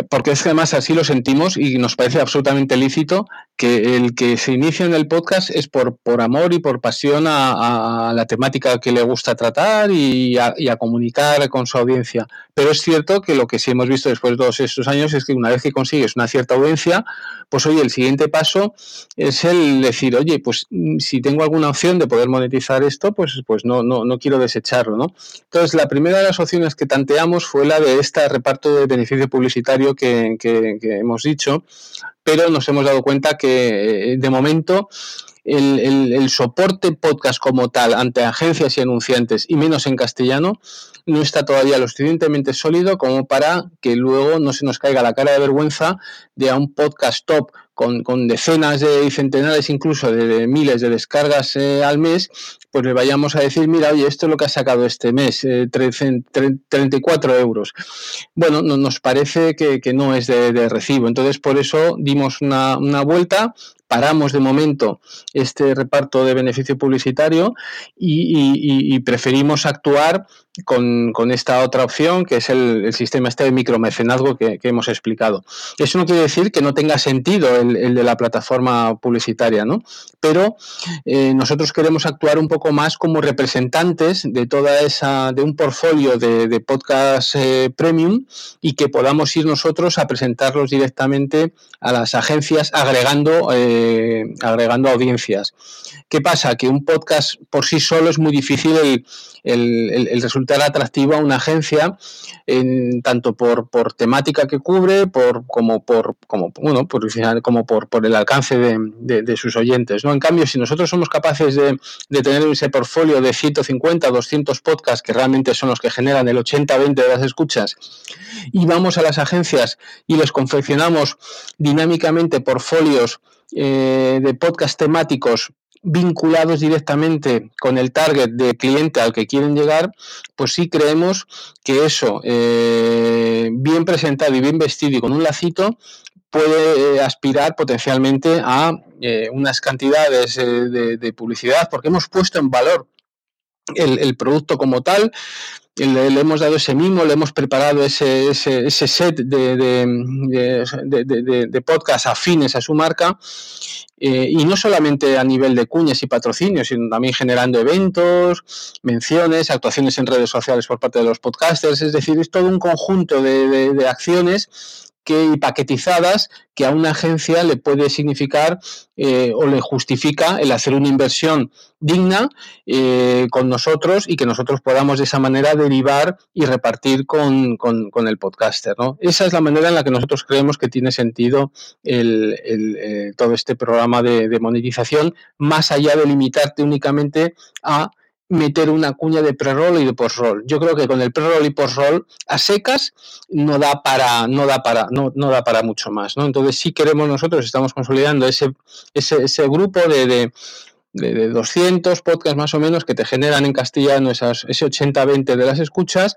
porque 0.09 0.31
es 0.31 0.43
que 0.43 0.49
además 0.49 0.73
así 0.73 0.93
lo 0.93 1.03
sentimos 1.03 1.57
y 1.57 1.77
nos 1.77 1.95
parece 1.95 2.19
absolutamente 2.19 2.75
lícito 2.75 3.25
que 3.55 3.95
el 3.95 4.15
que 4.15 4.37
se 4.37 4.51
inicia 4.51 4.85
en 4.85 4.93
el 4.93 5.07
podcast 5.07 5.49
es 5.49 5.67
por, 5.67 5.95
por 5.97 6.21
amor 6.21 6.53
y 6.53 6.59
por 6.59 6.81
pasión 6.81 7.25
a, 7.27 8.11
la 8.13 8.25
temática 8.25 8.79
que 8.79 8.91
le 8.91 9.01
gusta 9.03 9.35
tratar 9.35 9.91
y 9.91 10.37
a, 10.37 10.75
comunicar 10.77 11.47
con 11.49 11.67
su 11.67 11.77
audiencia. 11.77 12.27
Pero 12.57 12.71
es 12.71 12.81
cierto 12.81 13.21
que 13.21 13.35
lo 13.35 13.45
que 13.45 13.59
sí 13.59 13.69
hemos 13.69 13.87
visto 13.87 14.09
después 14.09 14.31
de 14.31 14.37
todos 14.37 14.59
estos 14.59 14.87
años 14.87 15.13
es 15.13 15.25
que 15.25 15.33
una 15.33 15.51
vez 15.51 15.61
que 15.61 15.71
consigues 15.71 16.15
una 16.15 16.27
cierta 16.27 16.55
audiencia, 16.55 17.05
pues 17.49 17.67
oye, 17.67 17.83
el 17.83 17.91
siguiente 17.91 18.29
paso 18.29 18.73
es 19.15 19.43
el 19.43 19.79
decir, 19.79 20.15
oye, 20.15 20.39
pues 20.39 20.65
mm, 20.71 20.97
si 20.97 21.21
tengo 21.21 21.43
alguna 21.43 21.69
opción 21.69 21.99
de 21.99 22.07
poder 22.07 22.29
monetizar 22.29 22.81
esto, 22.81 23.11
pues, 23.11 23.43
pues 23.45 23.63
no, 23.63 23.83
no, 23.83 24.05
no 24.05 24.17
quiero 24.17 24.39
desecharlo, 24.39 24.97
¿no? 24.97 25.13
Entonces, 25.43 25.75
la 25.75 25.87
primera 25.87 26.17
de 26.17 26.23
las 26.23 26.39
opciones 26.39 26.73
que 26.73 26.87
tanteamos 26.87 27.45
fue 27.45 27.63
la 27.63 27.79
de 27.79 27.99
este 27.99 28.27
reparto 28.27 28.73
de 28.75 28.87
beneficio 28.87 29.27
publicitario 29.27 29.93
que, 29.93 30.35
que 30.39 30.79
hemos 30.81 31.21
dicho, 31.21 31.63
pero 32.23 32.49
nos 32.49 32.67
hemos 32.69 32.85
dado 32.85 33.03
cuenta 33.03 33.37
que 33.37 34.13
eh, 34.13 34.17
de 34.17 34.29
momento 34.31 34.89
el, 35.47 36.29
soporte 36.29 36.91
podcast 36.91 37.39
como 37.39 37.69
tal 37.69 37.93
ante 37.93 38.23
agencias 38.23 38.77
y 38.77 38.81
anunciantes 38.81 39.45
y 39.47 39.55
menos 39.55 39.87
en 39.87 39.95
castellano 39.95 40.59
no 41.05 41.21
está 41.21 41.45
todavía 41.45 41.77
lo 41.77 41.87
suficientemente 41.87 42.53
sólido 42.53 42.97
como 42.97 43.27
para 43.27 43.71
que 43.79 43.95
luego 43.95 44.39
no 44.39 44.51
se 44.51 44.65
nos 44.65 44.77
caiga 44.77 45.01
la 45.01 45.13
cara 45.13 45.31
de 45.31 45.39
vergüenza 45.39 45.99
de 46.35 46.49
a 46.49 46.57
un 46.57 46.73
podcast 46.73 47.25
top 47.25 47.51
con, 47.73 48.27
decenas 48.27 48.81
de, 48.81 49.05
y 49.05 49.11
centenares 49.11 49.69
incluso 49.69 50.11
de, 50.11 50.47
miles 50.47 50.81
de 50.81 50.89
descargas 50.89 51.55
eh, 51.55 51.83
al 51.83 51.99
mes, 51.99 52.31
pues 52.71 52.83
le 52.83 52.91
vayamos 52.91 53.35
a 53.35 53.41
decir, 53.41 53.67
mira, 53.67 53.91
oye, 53.91 54.07
esto 54.07 54.25
es 54.25 54.31
lo 54.31 54.37
que 54.37 54.45
ha 54.45 54.49
sacado 54.49 54.83
este 54.83 55.13
mes, 55.13 55.41
34 55.41 57.35
eh, 57.35 57.39
euros. 57.39 57.73
Bueno, 58.33 58.63
no, 58.63 58.77
nos 58.77 58.99
parece 58.99 59.55
que, 59.55 59.93
no 59.93 60.15
es 60.15 60.25
de, 60.25 60.69
recibo. 60.69 61.07
Entonces, 61.07 61.37
por 61.37 61.59
eso 61.59 61.97
dimos 61.99 62.41
una 62.41 63.03
vuelta 63.03 63.53
paramos 63.87 64.31
de 64.31 64.39
momento 64.39 64.99
este 65.33 65.73
reparto 65.73 66.25
de 66.25 66.33
beneficio 66.33 66.77
publicitario 66.77 67.53
y, 67.97 68.99
preferimos 68.99 69.65
actuar 69.65 70.25
con, 70.65 71.31
esta 71.31 71.63
otra 71.63 71.83
opción, 71.83 72.25
que 72.25 72.37
es 72.37 72.49
el, 72.49 72.91
sistema 72.93 73.29
este 73.29 73.43
de 73.43 73.51
micromecenazgo 73.51 74.37
que, 74.37 74.59
hemos 74.63 74.87
explicado. 74.87 75.43
Eso 75.77 75.97
no 75.97 76.05
quiere 76.05 76.21
decir 76.21 76.51
que 76.51 76.61
no 76.61 76.73
tenga 76.73 76.97
sentido 76.97 77.55
el, 77.55 77.95
de 77.95 78.03
la 78.03 78.17
plataforma 78.17 78.97
publicitaria, 78.99 79.65
¿no? 79.65 79.83
Pero 80.19 80.57
eh, 81.05 81.33
nosotros 81.35 81.71
queremos 81.71 82.05
actuar 82.05 82.39
un 82.39 82.47
poco 82.47 82.71
más 82.71 82.97
como 82.97 83.21
representantes 83.21 84.23
de 84.25 84.47
toda 84.47 84.81
esa, 84.81 85.31
de 85.31 85.43
un 85.43 85.55
portfolio 85.55 86.17
de, 86.17 86.57
podcast 86.59 87.35
eh, 87.35 87.69
premium 87.75 88.25
y 88.59 88.73
que 88.73 88.89
podamos 88.89 89.35
ir 89.37 89.45
nosotros 89.45 89.99
a 89.99 90.07
presentarlos 90.07 90.71
directamente 90.71 91.53
a 91.79 91.91
las 91.91 92.15
agencias 92.15 92.71
agregando 92.73 93.53
eh, 93.53 93.76
agregando 94.41 94.89
audiencias. 94.89 95.53
¿Qué 96.09 96.21
pasa? 96.21 96.55
Que 96.55 96.67
un 96.67 96.85
podcast 96.85 97.35
por 97.49 97.65
sí 97.65 97.79
solo 97.79 98.09
es 98.09 98.17
muy 98.17 98.31
difícil 98.31 99.03
el, 99.43 100.21
resultar 100.21 100.61
atractivo 100.61 101.15
a 101.15 101.17
una 101.17 101.35
agencia, 101.35 101.97
en, 102.45 103.01
tanto 103.01 103.33
por, 103.33 103.67
temática 103.93 104.47
que 104.47 104.59
cubre, 104.59 105.05
como 105.47 105.83
por 105.83 106.15
como 106.27 107.65
por 107.65 108.05
el 108.05 108.15
alcance 108.15 108.57
de, 108.57 109.37
sus 109.37 109.55
oyentes. 109.55 110.03
¿no? 110.03 110.13
En 110.13 110.19
cambio, 110.19 110.47
si 110.47 110.59
nosotros 110.59 110.89
somos 110.89 111.09
capaces 111.09 111.55
de, 111.55 111.77
de 112.09 112.21
tener 112.21 112.43
ese 112.47 112.69
portfolio 112.69 113.21
de 113.21 113.33
150, 113.33 114.09
200 114.09 114.61
podcasts, 114.61 115.01
que 115.01 115.13
realmente 115.13 115.53
son 115.53 115.69
los 115.69 115.79
que 115.79 115.89
generan 115.89 116.27
el 116.27 116.37
80-20 116.37 116.93
de 116.93 117.07
las 117.07 117.23
escuchas, 117.23 117.75
y 118.51 118.65
vamos 118.65 118.97
a 118.97 119.01
las 119.01 119.17
agencias 119.17 119.77
y 120.05 120.15
les 120.15 120.31
confeccionamos 120.31 121.17
dinámicamente 121.57 122.39
portfolios 122.39 123.19
eh, 123.55 124.19
de 124.21 124.33
podcast 124.33 124.77
temáticos 124.77 125.51
vinculados 125.83 126.59
directamente 126.59 127.51
con 127.59 127.77
el 127.77 127.91
target 127.91 128.29
de 128.31 128.57
cliente 128.57 128.99
al 128.99 129.13
que 129.13 129.27
quieren 129.27 129.55
llegar, 129.55 129.91
pues 130.35 130.53
sí 130.53 130.69
creemos 130.69 131.27
que 131.63 131.85
eso, 131.85 132.19
eh, 132.23 133.49
bien 133.51 133.85
presentado 133.85 134.35
y 134.35 134.41
bien 134.41 134.57
vestido 134.57 134.97
y 134.97 135.01
con 135.01 135.13
un 135.13 135.23
lacito, 135.23 135.77
puede 136.29 136.97
eh, 136.97 137.01
aspirar 137.01 137.55
potencialmente 137.55 138.41
a 138.43 138.73
unas 139.31 139.61
cantidades 139.61 140.35
de, 140.35 141.13
publicidad, 141.15 141.69
porque 141.69 141.89
hemos 141.89 142.09
puesto 142.09 142.39
en 142.39 142.49
valor 142.49 142.87
el 143.75 144.15
producto 144.15 144.57
como 144.57 144.81
tal, 144.81 145.11
le, 145.85 146.19
hemos 146.19 146.39
dado 146.39 146.55
ese 146.55 146.73
mimo, 146.73 147.05
le 147.05 147.13
hemos 147.13 147.31
preparado 147.31 147.83
ese, 147.83 148.29
ese, 148.29 148.67
ese 148.67 148.87
set 148.87 149.17
de, 149.17 149.55
de, 149.55 151.47
de, 151.47 151.61
podcast 151.61 152.07
afines 152.07 152.55
a 152.55 152.61
su 152.61 152.73
marca. 152.73 153.19
Eh, 153.99 154.27
y 154.29 154.45
no 154.45 154.55
solamente 154.55 155.17
a 155.17 155.23
nivel 155.23 155.55
de 155.55 155.65
cuñas 155.65 156.03
y 156.03 156.07
patrocinios, 156.07 156.67
sino 156.67 156.87
también 156.87 157.15
generando 157.15 157.59
eventos, 157.59 158.43
menciones, 158.83 159.49
actuaciones 159.49 159.97
en 159.97 160.05
redes 160.05 160.29
sociales 160.29 160.67
por 160.67 160.79
parte 160.79 160.99
de 160.99 161.05
los 161.05 161.17
podcasters. 161.17 161.81
Es 161.81 161.93
decir, 161.93 162.19
es 162.19 162.29
todo 162.29 162.45
un 162.45 162.59
conjunto 162.59 163.23
de, 163.23 163.87
acciones 163.87 164.86
que 165.07 165.37
paquetizadas 165.39 166.29
que 166.53 166.65
a 166.65 166.71
una 166.71 166.89
agencia 166.89 167.41
le 167.43 167.55
puede 167.55 167.89
significar 167.89 168.59
eh, 168.97 169.31
o 169.33 169.45
le 169.45 169.61
justifica 169.61 170.37
el 170.41 170.51
hacer 170.51 170.73
una 170.73 170.89
inversión 170.89 171.49
digna 171.79 172.27
eh, 172.65 173.27
con 173.31 173.47
nosotros 173.47 174.03
y 174.05 174.17
que 174.17 174.25
nosotros 174.25 174.59
podamos 174.59 174.97
de 174.97 175.05
esa 175.05 175.17
manera 175.17 175.55
derivar 175.55 176.17
y 176.33 176.43
repartir 176.43 177.05
con, 177.05 177.57
el 178.05 178.17
podcaster. 178.17 178.75
Esa 178.99 179.25
es 179.25 179.31
la 179.31 179.39
manera 179.39 179.69
en 179.69 179.75
la 179.75 179.85
que 179.85 179.91
nosotros 179.91 180.25
creemos 180.25 180.57
que 180.57 180.67
tiene 180.67 180.91
sentido 180.91 181.53
el, 181.85 182.37
eh, 182.43 183.13
todo 183.15 183.33
este 183.33 183.55
programa 183.55 184.03
de 184.03 184.39
monetización, 184.41 185.15
más 185.37 185.71
allá 185.71 185.95
de 185.95 186.05
limitarte 186.05 186.63
únicamente 186.63 187.33
a 187.63 187.91
meter 188.29 188.69
una 188.69 188.93
cuña 188.93 189.21
de 189.21 189.33
pre-roll 189.33 189.79
y 189.79 189.85
de 189.85 189.93
post-roll. 189.93 190.43
Yo 190.45 190.59
creo 190.59 190.75
que 190.75 190.87
con 190.87 191.01
el 191.01 191.11
pre-roll 191.13 191.45
y 191.45 191.51
post-roll 191.51 192.05
a 192.27 192.37
secas 192.37 192.93
no 193.29 193.57
da 193.57 193.81
para 193.83 194.27
no 194.27 194.45
da 194.45 194.61
para 194.63 194.87
no, 194.91 195.11
no, 195.15 195.29
da 195.29 195.43
para 195.43 195.63
mucho 195.63 195.91
más, 195.91 196.17
¿no? 196.17 196.25
Entonces 196.25 196.57
sí 196.57 196.73
queremos 196.73 197.07
nosotros 197.07 197.45
estamos 197.45 197.73
consolidando 197.73 198.27
ese 198.27 198.51
ese, 198.93 199.23
ese 199.23 199.43
grupo 199.47 199.79
de, 199.79 200.31
de 200.97 201.29
200 201.29 202.01
podcasts 202.01 202.37
más 202.37 202.53
o 202.53 202.59
menos 202.59 202.85
que 202.85 202.95
te 202.95 203.05
generan 203.05 203.45
en 203.45 203.53
castellano 203.53 204.11
esas, 204.11 204.45
ese 204.47 204.65
80-20 204.65 205.35
de 205.35 205.45
las 205.45 205.59
escuchas 205.59 206.15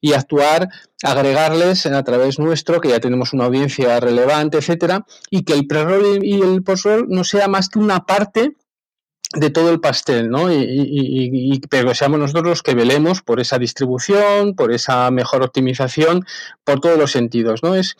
y 0.00 0.12
actuar, 0.12 0.68
agregarles 1.02 1.86
a 1.86 2.02
través 2.04 2.38
nuestro, 2.38 2.80
que 2.80 2.88
ya 2.88 3.00
tenemos 3.00 3.32
una 3.32 3.46
audiencia 3.46 3.98
relevante, 4.00 4.58
etcétera, 4.58 5.04
y 5.30 5.42
que 5.42 5.54
el 5.54 5.66
pre-roll 5.66 6.24
y 6.24 6.40
el 6.40 6.62
post-roll 6.62 7.06
no 7.08 7.24
sea 7.24 7.48
más 7.48 7.68
que 7.68 7.78
una 7.78 8.06
parte 8.06 8.56
de 9.32 9.50
todo 9.50 9.70
el 9.70 9.80
pastel, 9.80 10.28
¿no? 10.28 10.52
Y, 10.52 11.60
pero 11.70 11.94
seamos 11.94 12.18
nosotros 12.18 12.46
los 12.46 12.62
que 12.62 12.74
velemos 12.74 13.22
por 13.22 13.38
esa 13.38 13.58
distribución, 13.58 14.54
por 14.54 14.72
esa 14.72 15.10
mejor 15.10 15.42
optimización, 15.42 16.26
por 16.64 16.80
todos 16.80 16.98
los 16.98 17.12
sentidos, 17.12 17.62
¿no? 17.62 17.76
Es, 17.76 17.96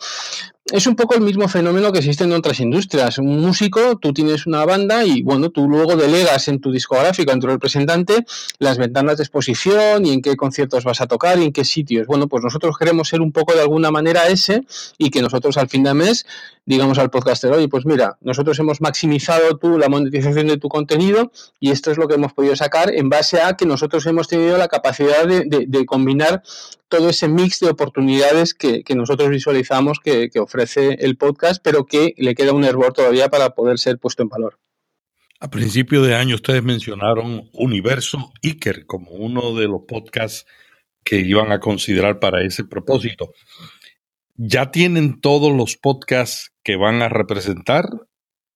es 0.65 0.87
un 0.87 0.95
poco 0.95 1.15
el 1.15 1.21
mismo 1.21 1.47
fenómeno 1.47 1.91
que 1.91 1.99
existe 1.99 2.23
en 2.23 2.31
otras 2.33 2.59
industrias. 2.59 3.17
Un 3.17 3.41
músico, 3.41 3.97
tú 3.97 4.13
tienes 4.13 4.45
una 4.45 4.63
banda 4.63 5.03
y 5.03 5.21
bueno, 5.21 5.49
tú 5.49 5.67
luego 5.67 5.95
delegas 5.95 6.47
en 6.47 6.61
tu 6.61 6.71
discográfica, 6.71 7.33
en 7.33 7.39
tu 7.39 7.47
representante, 7.47 8.25
las 8.59 8.77
ventanas 8.77 9.17
de 9.17 9.23
exposición 9.23 10.05
y 10.05 10.13
en 10.13 10.21
qué 10.21 10.35
conciertos 10.37 10.83
vas 10.83 11.01
a 11.01 11.07
tocar 11.07 11.39
y 11.39 11.45
en 11.45 11.51
qué 11.51 11.65
sitios. 11.65 12.07
Bueno, 12.07 12.27
pues 12.27 12.43
nosotros 12.43 12.77
queremos 12.77 13.09
ser 13.09 13.21
un 13.21 13.31
poco 13.31 13.53
de 13.53 13.61
alguna 13.61 13.91
manera 13.91 14.27
ese 14.27 14.63
y 14.97 15.09
que 15.09 15.21
nosotros 15.21 15.57
al 15.57 15.67
fin 15.67 15.83
de 15.83 15.93
mes 15.93 16.25
digamos 16.63 16.99
al 16.99 17.09
podcaster, 17.09 17.51
oye, 17.51 17.67
pues 17.67 17.85
mira, 17.85 18.17
nosotros 18.21 18.57
hemos 18.59 18.81
maximizado 18.81 19.57
tú 19.57 19.79
la 19.79 19.89
monetización 19.89 20.47
de 20.47 20.57
tu 20.57 20.69
contenido 20.69 21.31
y 21.59 21.71
esto 21.71 21.91
es 21.91 21.97
lo 21.97 22.07
que 22.07 22.15
hemos 22.15 22.33
podido 22.33 22.55
sacar 22.55 22.93
en 22.93 23.09
base 23.09 23.41
a 23.41 23.57
que 23.57 23.65
nosotros 23.65 24.05
hemos 24.05 24.27
tenido 24.27 24.57
la 24.57 24.67
capacidad 24.67 25.25
de, 25.25 25.43
de 25.67 25.85
combinar 25.85 26.43
todo 26.91 27.09
ese 27.09 27.27
mix 27.27 27.61
de 27.61 27.69
oportunidades 27.69 28.53
que, 28.53 28.83
nosotros 28.95 29.29
visualizamos 29.29 29.99
que, 29.99 30.29
ofrece 30.39 30.97
el 30.99 31.17
podcast, 31.17 31.63
pero 31.63 31.85
que 31.85 32.13
le 32.17 32.35
queda 32.35 32.53
un 32.53 32.65
hervor 32.65 32.93
todavía 32.93 33.29
para 33.29 33.55
poder 33.55 33.79
ser 33.79 33.97
puesto 33.97 34.21
en 34.21 34.29
valor. 34.29 34.59
A 35.39 35.49
principio 35.49 36.03
de 36.03 36.13
año 36.13 36.35
ustedes 36.35 36.61
mencionaron 36.61 37.49
Universo 37.53 38.31
Iker 38.43 38.85
como 38.85 39.11
uno 39.11 39.55
de 39.55 39.67
los 39.67 39.81
podcasts 39.87 40.45
que 41.03 41.21
iban 41.21 41.51
a 41.51 41.59
considerar 41.59 42.19
para 42.19 42.43
ese 42.43 42.65
propósito. 42.65 43.33
¿Ya 44.35 44.69
tienen 44.69 45.19
todos 45.19 45.51
los 45.51 45.77
podcasts 45.77 46.51
que 46.63 46.75
van 46.75 47.01
a 47.01 47.09
representar 47.09 47.85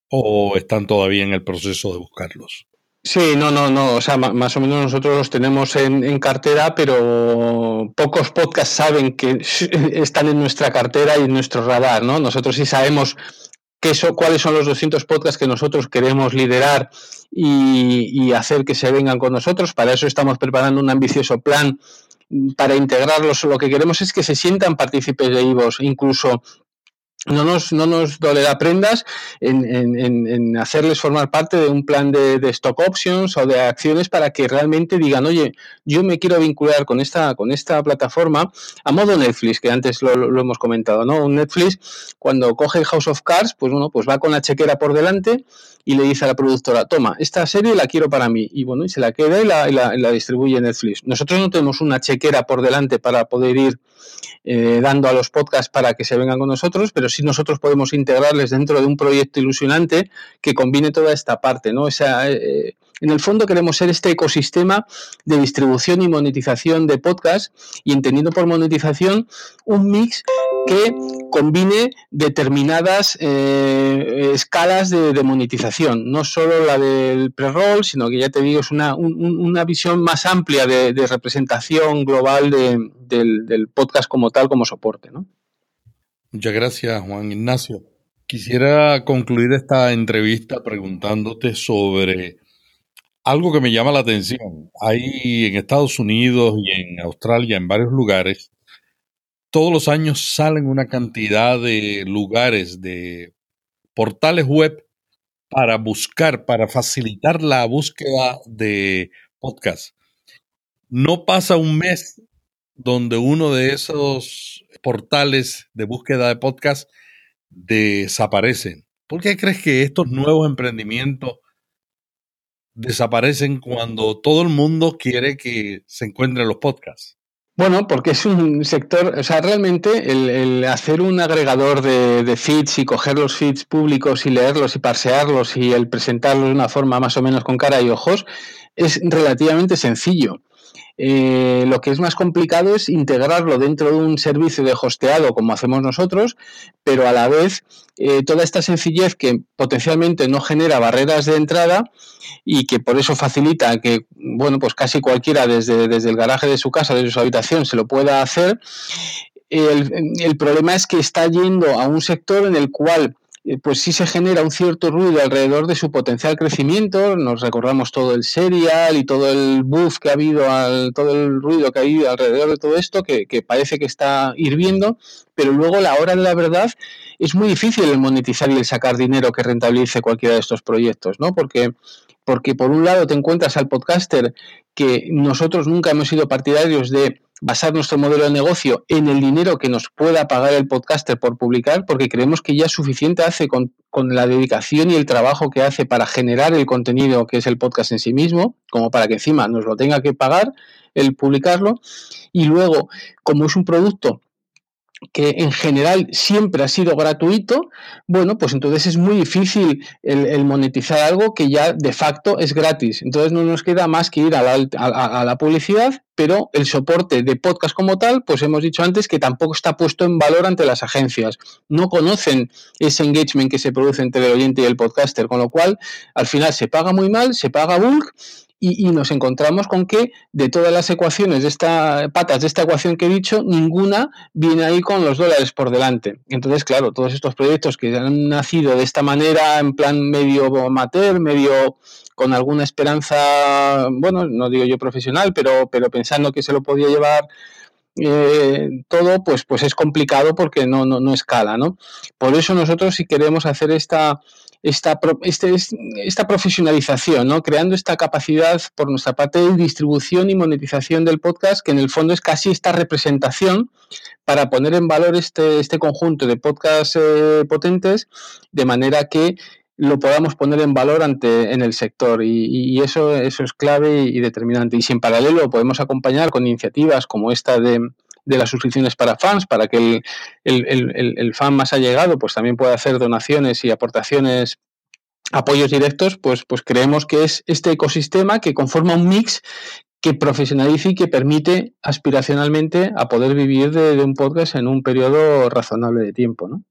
o 0.09 0.57
están 0.57 0.85
todavía 0.85 1.23
en 1.23 1.33
el 1.33 1.43
proceso 1.43 1.93
de 1.93 1.99
buscarlos? 1.99 2.67
Sí, 3.07 3.35
no, 3.37 3.51
no, 3.51 3.69
no. 3.69 3.93
O 3.93 4.01
sea, 4.01 4.17
más 4.17 4.57
o 4.57 4.59
menos 4.59 4.81
nosotros 4.85 5.15
los 5.15 5.29
tenemos 5.29 5.75
en, 5.75 6.17
cartera, 6.19 6.73
pero 6.73 7.93
pocos 7.95 8.31
podcasts 8.31 8.73
saben 8.75 9.15
que 9.15 9.37
están 9.93 10.27
en 10.27 10.39
nuestra 10.39 10.71
cartera 10.71 11.15
y 11.15 11.21
en 11.21 11.31
nuestro 11.31 11.63
radar, 11.63 12.01
¿no? 12.01 12.19
Nosotros 12.19 12.55
sí 12.55 12.65
sabemos 12.65 13.15
qué 13.79 13.91
cuáles 14.15 14.41
son 14.41 14.55
los 14.55 14.65
200 14.65 15.05
podcasts 15.05 15.37
que 15.37 15.45
nosotros 15.45 15.87
queremos 15.87 16.33
liderar 16.33 16.89
y, 17.29 18.31
hacer 18.31 18.65
que 18.65 18.73
se 18.73 18.91
vengan 18.91 19.19
con 19.19 19.33
nosotros. 19.33 19.75
Para 19.75 19.93
eso 19.93 20.07
estamos 20.07 20.39
preparando 20.39 20.81
un 20.81 20.89
ambicioso 20.89 21.39
plan 21.41 21.79
para 22.57 22.75
integrarlos. 22.75 23.43
Lo 23.43 23.59
que 23.59 23.69
queremos 23.69 24.01
es 24.01 24.13
que 24.13 24.23
se 24.23 24.35
sientan 24.35 24.77
partícipes 24.77 25.29
de 25.29 25.43
IVOS, 25.43 25.77
incluso 25.81 26.41
no 27.25 27.43
nos, 27.43 27.73
no 27.73 27.87
nos 27.87 28.19
dolerá 28.19 28.57
prendas 28.57 29.03
en, 29.39 29.65
en, 29.65 30.27
en, 30.27 30.57
hacerles 30.57 31.01
formar 31.01 31.31
parte 31.31 31.57
de 31.57 31.67
un 31.69 31.83
plan 31.83 32.11
de, 32.11 32.37
de, 32.37 32.49
stock 32.49 32.79
options 32.87 33.35
o 33.37 33.47
de 33.47 33.59
acciones 33.59 34.09
para 34.09 34.29
que 34.29 34.47
realmente 34.47 34.99
digan, 34.99 35.25
oye, 35.25 35.53
yo 35.85 36.03
me 36.03 36.19
quiero 36.19 36.39
vincular 36.39 36.85
con 36.85 36.99
esta, 36.99 37.33
con 37.33 37.51
esta 37.51 37.81
plataforma 37.81 38.51
a 38.83 38.91
modo 38.91 39.17
Netflix, 39.17 39.59
que 39.59 39.71
antes 39.71 40.03
lo, 40.03 40.39
hemos 40.39 40.59
comentado, 40.59 41.03
¿no? 41.03 41.25
Un 41.25 41.35
Netflix, 41.35 42.15
cuando 42.19 42.55
coge 42.55 42.85
House 42.85 43.07
of 43.07 43.21
Cards, 43.23 43.55
pues 43.57 43.71
bueno, 43.71 43.89
pues 43.89 44.07
va 44.07 44.19
con 44.19 44.31
la 44.31 44.41
chequera 44.41 44.77
por 44.77 44.93
delante 44.93 45.45
y 45.83 45.95
le 45.95 46.03
dice 46.03 46.25
a 46.25 46.27
la 46.27 46.35
productora, 46.35 46.85
toma, 46.85 47.15
esta 47.17 47.45
serie 47.47 47.73
la 47.75 47.87
quiero 47.87 48.09
para 48.09 48.29
mí. 48.29 48.49
Y 48.51 48.65
bueno, 48.65 48.85
y 48.85 48.89
se 48.89 48.99
la 48.99 49.11
queda 49.11 49.41
y 49.41 49.45
la, 49.45 49.69
y 49.69 49.73
la, 49.73 49.97
la 49.97 50.11
distribuye 50.11 50.61
Netflix. 50.61 51.03
Nosotros 51.05 51.39
no 51.39 51.49
tenemos 51.49 51.81
una 51.81 51.99
chequera 51.99 52.43
por 52.43 52.61
delante 52.61 52.99
para 52.99 53.25
poder 53.25 53.57
ir 53.57 53.79
eh, 54.43 54.79
dando 54.81 55.07
a 55.07 55.13
los 55.13 55.29
podcasts 55.29 55.69
para 55.69 55.93
que 55.95 56.05
se 56.05 56.17
vengan 56.17 56.39
con 56.39 56.49
nosotros, 56.49 56.91
pero 56.91 57.09
sí 57.09 57.23
nosotros 57.23 57.59
podemos 57.59 57.93
integrarles 57.93 58.51
dentro 58.51 58.79
de 58.79 58.85
un 58.85 58.97
proyecto 58.97 59.39
ilusionante 59.39 60.11
que 60.41 60.53
combine 60.53 60.91
toda 60.91 61.13
esta 61.13 61.41
parte, 61.41 61.73
¿no? 61.73 61.83
O 61.83 61.91
sea, 61.91 62.29
eh, 62.29 62.77
en 63.01 63.09
el 63.09 63.19
fondo 63.19 63.45
queremos 63.45 63.77
ser 63.77 63.89
este 63.89 64.11
ecosistema 64.11 64.85
de 65.25 65.37
distribución 65.37 66.01
y 66.01 66.07
monetización 66.07 66.87
de 66.87 66.97
podcast 66.97 67.53
y 67.83 67.91
entendiendo 67.91 68.31
por 68.31 68.45
monetización 68.45 69.27
un 69.65 69.91
mix 69.91 70.23
que 70.65 70.95
combine 71.29 71.91
determinadas 72.11 73.17
eh, 73.19 74.31
escalas 74.33 74.89
de, 74.89 75.23
monetización, 75.23 76.09
no 76.09 76.23
solo 76.23 76.65
la 76.65 76.77
del 76.77 77.31
pre-roll, 77.31 77.83
sino 77.83 78.09
que 78.09 78.19
ya 78.19 78.29
te 78.29 78.41
digo, 78.41 78.61
es 78.61 78.71
una, 78.71 78.95
una 78.95 79.65
visión 79.65 80.01
más 80.01 80.25
amplia 80.25 80.65
de, 80.65 80.93
representación 81.07 82.05
global 82.05 82.49
del, 82.49 82.91
del, 83.07 83.67
podcast 83.67 83.94
como 84.07 84.29
tal, 84.29 84.49
como 84.49 84.65
soporte. 84.65 85.11
¿no? 85.11 85.25
Muchas 86.31 86.53
gracias, 86.53 87.01
Juan 87.01 87.31
Ignacio. 87.31 87.83
Quisiera 88.27 89.05
concluir 89.05 89.51
esta 89.53 89.93
entrevista 89.93 90.63
preguntándote 90.63 91.55
sobre 91.55 92.37
algo 93.23 93.53
que 93.53 93.61
me 93.61 93.71
llama 93.71 93.91
la 93.91 93.99
atención. 93.99 94.71
Hay 94.81 95.45
en 95.45 95.55
Estados 95.55 95.99
Unidos 95.99 96.55
y 96.57 96.71
en 96.71 96.99
Australia, 97.01 97.57
en 97.57 97.67
varios 97.67 97.91
lugares, 97.91 98.51
todos 99.49 99.71
los 99.71 99.87
años 99.87 100.33
salen 100.35 100.67
una 100.67 100.87
cantidad 100.87 101.59
de 101.59 102.03
lugares, 102.05 102.81
de 102.81 103.33
portales 103.93 104.45
web 104.45 104.85
para 105.49 105.77
buscar, 105.77 106.45
para 106.45 106.67
facilitar 106.67 107.41
la 107.41 107.63
búsqueda 107.65 108.39
de 108.45 109.11
podcast. 109.39 109.95
No 110.89 111.25
pasa 111.25 111.55
un 111.55 111.77
mes 111.77 112.21
donde 112.75 113.17
uno 113.17 113.53
de 113.53 113.73
esos 113.73 114.63
portales 114.83 115.69
de 115.73 115.85
búsqueda 115.85 116.27
de 116.27 116.35
podcast 116.35 116.89
desaparecen. 117.49 118.85
¿Por 119.07 119.21
qué 119.21 119.37
crees 119.37 119.61
que 119.61 119.83
estos 119.83 120.07
nuevos 120.07 120.47
emprendimientos 120.47 121.39
desaparecen 122.73 123.59
cuando 123.59 124.19
todo 124.19 124.41
el 124.41 124.49
mundo 124.49 124.97
quiere 124.99 125.37
que 125.37 125.83
se 125.87 126.05
encuentren 126.05 126.47
los 126.47 126.57
podcasts? 126.57 127.17
Bueno, 127.57 127.87
porque 127.87 128.11
es 128.11 128.25
un 128.25 128.65
sector, 128.65 129.17
o 129.17 129.23
sea, 129.23 129.39
realmente 129.39 130.11
el, 130.11 130.65
hacer 130.65 130.99
un 130.99 131.21
agregador 131.21 131.81
de, 131.81 132.35
feeds 132.35 132.79
y 132.79 132.85
coger 132.85 133.17
los 133.17 133.33
feeds 133.33 133.63
públicos 133.63 134.25
y 134.25 134.29
leerlos 134.29 134.75
y 134.75 134.79
parsearlos 134.79 135.55
y 135.55 135.71
el 135.71 135.87
presentarlos 135.87 136.47
de 136.47 136.51
una 136.51 136.67
forma 136.67 136.99
más 136.99 137.15
o 137.15 137.21
menos 137.21 137.45
con 137.45 137.55
cara 137.55 137.81
y 137.81 137.89
ojos 137.89 138.25
es 138.75 138.99
relativamente 139.01 139.77
sencillo. 139.77 140.41
Eh, 140.97 141.65
lo 141.67 141.81
que 141.81 141.91
es 141.91 141.99
más 141.99 142.15
complicado 142.15 142.75
es 142.75 142.89
integrarlo 142.89 143.57
dentro 143.57 143.91
de 143.91 143.97
un 143.97 144.17
servicio 144.17 144.63
de 144.63 144.73
hosteado 144.79 145.33
como 145.33 145.53
hacemos 145.53 145.81
nosotros, 145.81 146.37
pero 146.83 147.07
a 147.07 147.11
la 147.11 147.27
vez 147.27 147.63
eh, 147.97 148.23
toda 148.23 148.43
esta 148.43 148.61
sencillez 148.61 149.15
que 149.15 149.41
potencialmente 149.55 150.27
no 150.27 150.41
genera 150.41 150.79
barreras 150.79 151.25
de 151.25 151.35
entrada 151.35 151.91
y 152.43 152.65
que 152.65 152.79
por 152.79 152.97
eso 152.97 153.15
facilita 153.15 153.79
que, 153.79 154.05
bueno, 154.15 154.59
pues 154.59 154.73
casi 154.73 155.01
cualquiera 155.01 155.47
desde, 155.47 155.87
desde 155.87 156.09
el 156.09 156.15
garaje 156.15 156.47
de 156.47 156.57
su 156.57 156.71
casa, 156.71 156.95
desde 156.95 157.11
su 157.11 157.19
habitación, 157.19 157.65
se 157.65 157.75
lo 157.75 157.87
pueda 157.87 158.21
hacer. 158.21 158.59
El, 159.49 160.37
problema 160.37 160.75
es 160.75 160.87
que 160.87 160.97
está 160.97 161.27
yendo 161.27 161.79
a 161.79 161.87
un 161.87 162.01
sector 162.01 162.45
en 162.47 162.55
el 162.55 162.71
cual 162.71 163.15
pues 163.61 163.79
sí 163.79 163.91
se 163.91 164.07
genera 164.07 164.41
un 164.41 164.49
cierto 164.49 164.89
ruido 164.89 165.21
alrededor 165.21 165.67
de 165.67 165.75
su 165.75 165.91
potencial 165.91 166.35
crecimiento. 166.35 167.15
Nos 167.15 167.41
recordamos 167.41 167.91
todo 167.91 168.15
el 168.15 168.23
serial 168.23 168.97
y 168.97 169.03
todo 169.03 169.31
el 169.31 169.63
buff 169.63 169.99
que 169.99 170.09
ha 170.09 170.13
habido, 170.13 170.49
al, 170.49 170.93
todo 170.93 171.13
el 171.13 171.41
ruido 171.41 171.71
que 171.71 171.79
ha 171.79 171.81
habido 171.83 172.09
alrededor 172.09 172.49
de 172.49 172.57
todo 172.57 172.75
esto, 172.75 173.03
que, 173.03 173.27
parece 173.45 173.77
que 173.77 173.85
está 173.85 174.33
hirviendo, 174.35 174.97
pero 175.35 175.51
luego 175.51 175.79
la 175.79 175.93
hora 175.95 176.15
de 176.15 176.23
la 176.23 176.33
verdad 176.33 176.71
es 177.19 177.35
muy 177.35 177.47
difícil 177.47 177.85
el 177.85 177.99
monetizar 177.99 178.49
y 178.49 178.57
el 178.57 178.65
sacar 178.65 178.97
dinero 178.97 179.31
que 179.31 179.43
rentabilice 179.43 180.01
cualquiera 180.01 180.33
de 180.33 180.41
estos 180.41 180.63
proyectos, 180.63 181.19
¿no? 181.19 181.35
Porque 181.35 181.71
porque 182.25 182.55
por 182.55 182.71
un 182.71 182.83
lado 182.83 183.05
te 183.05 183.13
encuentras 183.13 183.55
al 183.55 183.67
podcaster 183.67 184.33
que 184.73 185.07
nosotros 185.11 185.67
nunca 185.67 185.91
hemos 185.91 186.07
sido 186.07 186.27
partidarios 186.27 186.89
de 186.89 187.21
basar 187.41 187.73
nuestro 187.73 187.97
modelo 187.97 188.23
de 188.23 188.29
negocio 188.29 188.85
en 188.87 189.07
el 189.07 189.19
dinero 189.19 189.57
que 189.57 189.69
nos 189.69 189.89
pueda 189.89 190.27
pagar 190.27 190.53
el 190.53 190.67
podcaster 190.67 191.19
por 191.19 191.37
publicar, 191.37 191.85
porque 191.85 192.09
creemos 192.09 192.41
que 192.41 192.55
ya 192.55 192.69
suficiente 192.69 193.23
hace 193.23 193.47
con, 193.47 193.73
la 194.09 194.27
dedicación 194.27 194.91
y 194.91 194.95
el 194.95 195.05
trabajo 195.05 195.49
que 195.49 195.61
hace 195.61 195.85
para 195.85 196.05
generar 196.05 196.53
el 196.53 196.65
contenido 196.65 197.27
que 197.27 197.37
es 197.37 197.47
el 197.47 197.57
podcast 197.57 197.93
en 197.93 197.99
sí 197.99 198.13
mismo, 198.13 198.57
como 198.69 198.91
para 198.91 199.07
que 199.07 199.13
encima 199.13 199.47
nos 199.47 199.63
lo 199.65 199.77
tenga 199.77 200.01
que 200.01 200.13
pagar 200.13 200.51
el 200.95 201.15
publicarlo. 201.15 201.79
Y 202.33 202.45
luego, 202.45 202.89
como 203.23 203.45
es 203.45 203.55
un 203.55 203.63
producto 203.63 204.21
que 205.11 205.35
en 205.37 205.51
general 205.51 206.07
siempre 206.11 206.63
ha 206.63 206.67
sido 206.67 206.95
gratuito, 206.95 207.69
bueno, 208.07 208.37
pues 208.37 208.53
entonces 208.53 208.87
es 208.87 208.97
muy 208.97 209.15
difícil 209.15 209.85
el, 210.03 210.45
monetizar 210.45 210.99
algo 210.99 211.33
que 211.33 211.49
ya 211.49 211.73
de 211.73 211.93
facto 211.93 212.39
es 212.39 212.53
gratis. 212.53 213.01
Entonces 213.01 213.31
no 213.31 213.43
nos 213.43 213.63
queda 213.63 213.87
más 213.87 214.09
que 214.09 214.21
ir 214.21 214.35
a 214.35 214.41
la, 214.41 214.67
a 214.77 215.25
la, 215.25 215.37
publicidad, 215.37 216.03
pero 216.15 216.49
el 216.53 216.65
soporte 216.65 217.23
de 217.23 217.35
podcast 217.35 217.75
como 217.75 217.97
tal, 217.97 218.23
pues 218.23 218.41
hemos 218.41 218.63
dicho 218.63 218.83
antes 218.83 219.07
que 219.07 219.19
tampoco 219.19 219.53
está 219.53 219.75
puesto 219.75 220.05
en 220.05 220.17
valor 220.17 220.45
ante 220.45 220.65
las 220.65 220.81
agencias. 220.81 221.37
No 221.67 221.89
conocen 221.89 222.51
ese 222.79 223.03
engagement 223.03 223.51
que 223.51 223.59
se 223.59 223.73
produce 223.73 224.01
entre 224.01 224.25
el 224.25 224.33
oyente 224.33 224.61
y 224.61 224.65
el 224.65 224.77
podcaster, 224.77 225.27
con 225.27 225.39
lo 225.39 225.49
cual 225.49 225.77
al 226.13 226.25
final 226.25 226.53
se 226.53 226.67
paga 226.67 226.93
muy 226.93 227.09
mal, 227.09 227.33
se 227.33 227.49
paga 227.49 227.77
bulk 227.79 228.13
y, 228.71 228.91
nos 228.91 229.11
encontramos 229.11 229.67
con 229.67 229.85
que 229.85 230.11
de 230.31 230.49
todas 230.49 230.71
las 230.71 230.89
ecuaciones 230.89 231.43
de 231.43 231.49
esta 231.49 232.09
patas 232.13 232.41
de 232.41 232.47
esta 232.47 232.63
ecuación 232.63 232.97
que 232.97 233.05
he 233.05 233.09
dicho, 233.09 233.43
ninguna 233.43 234.09
viene 234.33 234.65
ahí 234.65 234.81
con 234.81 235.03
los 235.03 235.17
dólares 235.17 235.51
por 235.51 235.69
delante. 235.69 236.19
Entonces, 236.29 236.63
claro, 236.63 236.91
todos 236.91 237.13
estos 237.13 237.35
proyectos 237.35 237.77
que 237.77 237.95
han 237.95 238.29
nacido 238.29 238.75
de 238.75 238.83
esta 238.83 239.01
manera, 239.01 239.59
en 239.59 239.73
plan 239.73 240.09
medio 240.09 240.65
amateur, 240.65 241.19
medio 241.19 241.77
con 242.15 242.33
alguna 242.33 242.63
esperanza, 242.63 243.87
bueno, 243.91 244.25
no 244.25 244.49
digo 244.49 244.65
yo 244.65 244.77
profesional, 244.77 245.33
pero, 245.33 245.69
pero 245.69 245.89
pensando 245.89 246.31
que 246.31 246.43
se 246.43 246.53
lo 246.53 246.63
podía 246.63 246.87
llevar 246.87 247.27
eh, 247.97 248.69
todo, 248.87 249.23
pues, 249.23 249.45
pues 249.45 249.63
es 249.63 249.75
complicado 249.75 250.35
porque 250.35 250.67
no, 250.67 250.85
no, 250.85 250.99
no 250.99 251.13
escala, 251.13 251.57
¿no? 251.57 251.77
Por 252.17 252.35
eso 252.35 252.53
nosotros 252.53 252.95
si 252.95 253.05
queremos 253.05 253.45
hacer 253.45 253.71
esta 253.71 254.21
esta, 254.65 254.99
este, 255.21 255.53
esta 256.03 256.27
profesionalización, 256.27 257.27
¿no? 257.27 257.43
creando 257.43 257.75
esta 257.75 257.95
capacidad 257.97 258.59
por 258.73 258.89
nuestra 258.89 259.13
parte 259.13 259.37
de 259.37 259.53
distribución 259.53 260.31
y 260.31 260.35
monetización 260.35 261.05
del 261.05 261.19
podcast, 261.19 261.63
que 261.63 261.69
en 261.69 261.77
el 261.77 261.91
fondo 261.91 262.15
es 262.15 262.21
casi 262.21 262.49
esta 262.49 262.71
representación 262.71 263.69
para 264.25 264.49
poner 264.49 264.73
en 264.73 264.87
valor 264.87 265.15
este, 265.15 265.59
este 265.59 265.77
conjunto 265.77 266.25
de 266.25 266.37
podcasts 266.37 266.97
eh, 266.99 267.45
potentes, 267.47 268.09
de 268.51 268.65
manera 268.65 269.05
que 269.05 269.35
lo 269.77 269.99
podamos 269.99 270.35
poner 270.35 270.61
en 270.61 270.73
valor 270.73 271.03
ante 271.03 271.51
en 271.51 271.61
el 271.61 271.73
sector 271.73 272.23
y, 272.23 272.79
eso 272.79 273.15
eso 273.15 273.43
es 273.43 273.53
clave 273.53 274.03
y, 274.03 274.19
determinante 274.19 274.77
y 274.77 274.81
si 274.81 274.93
en 274.93 274.99
paralelo 274.99 275.49
podemos 275.49 275.79
acompañar 275.79 276.29
con 276.29 276.47
iniciativas 276.47 277.07
como 277.07 277.31
esta 277.31 277.59
de, 277.59 277.79
de 278.25 278.37
las 278.37 278.49
suscripciones 278.49 278.95
para 278.95 279.17
fans, 279.17 279.45
para 279.45 279.67
que 279.67 280.01
el, 280.43 281.33
fan 281.33 281.55
más 281.55 281.73
allegado 281.73 282.17
pues 282.17 282.33
también 282.33 282.57
pueda 282.57 282.73
hacer 282.73 282.99
donaciones 282.99 283.63
y 283.63 283.71
aportaciones 283.71 284.59
apoyos 285.31 285.71
directos, 285.71 286.17
pues, 286.17 286.43
pues 286.45 286.61
creemos 286.61 287.05
que 287.05 287.23
es 287.23 287.43
este 287.47 287.71
ecosistema 287.71 288.39
que 288.39 288.53
conforma 288.53 288.95
un 288.95 289.07
mix 289.07 289.41
que 290.01 290.13
profesionalice 290.13 290.89
y 290.89 290.95
que 290.95 291.07
permite 291.07 291.73
aspiracionalmente 291.81 292.91
a 292.95 293.07
poder 293.09 293.33
vivir 293.33 293.71
de, 293.71 293.95
de, 293.95 294.03
un 294.03 294.13
podcast 294.13 294.55
en 294.55 294.67
un 294.67 294.83
periodo 294.83 295.49
razonable 295.49 296.03
de 296.03 296.13
tiempo. 296.13 296.47
¿no? 296.47 296.63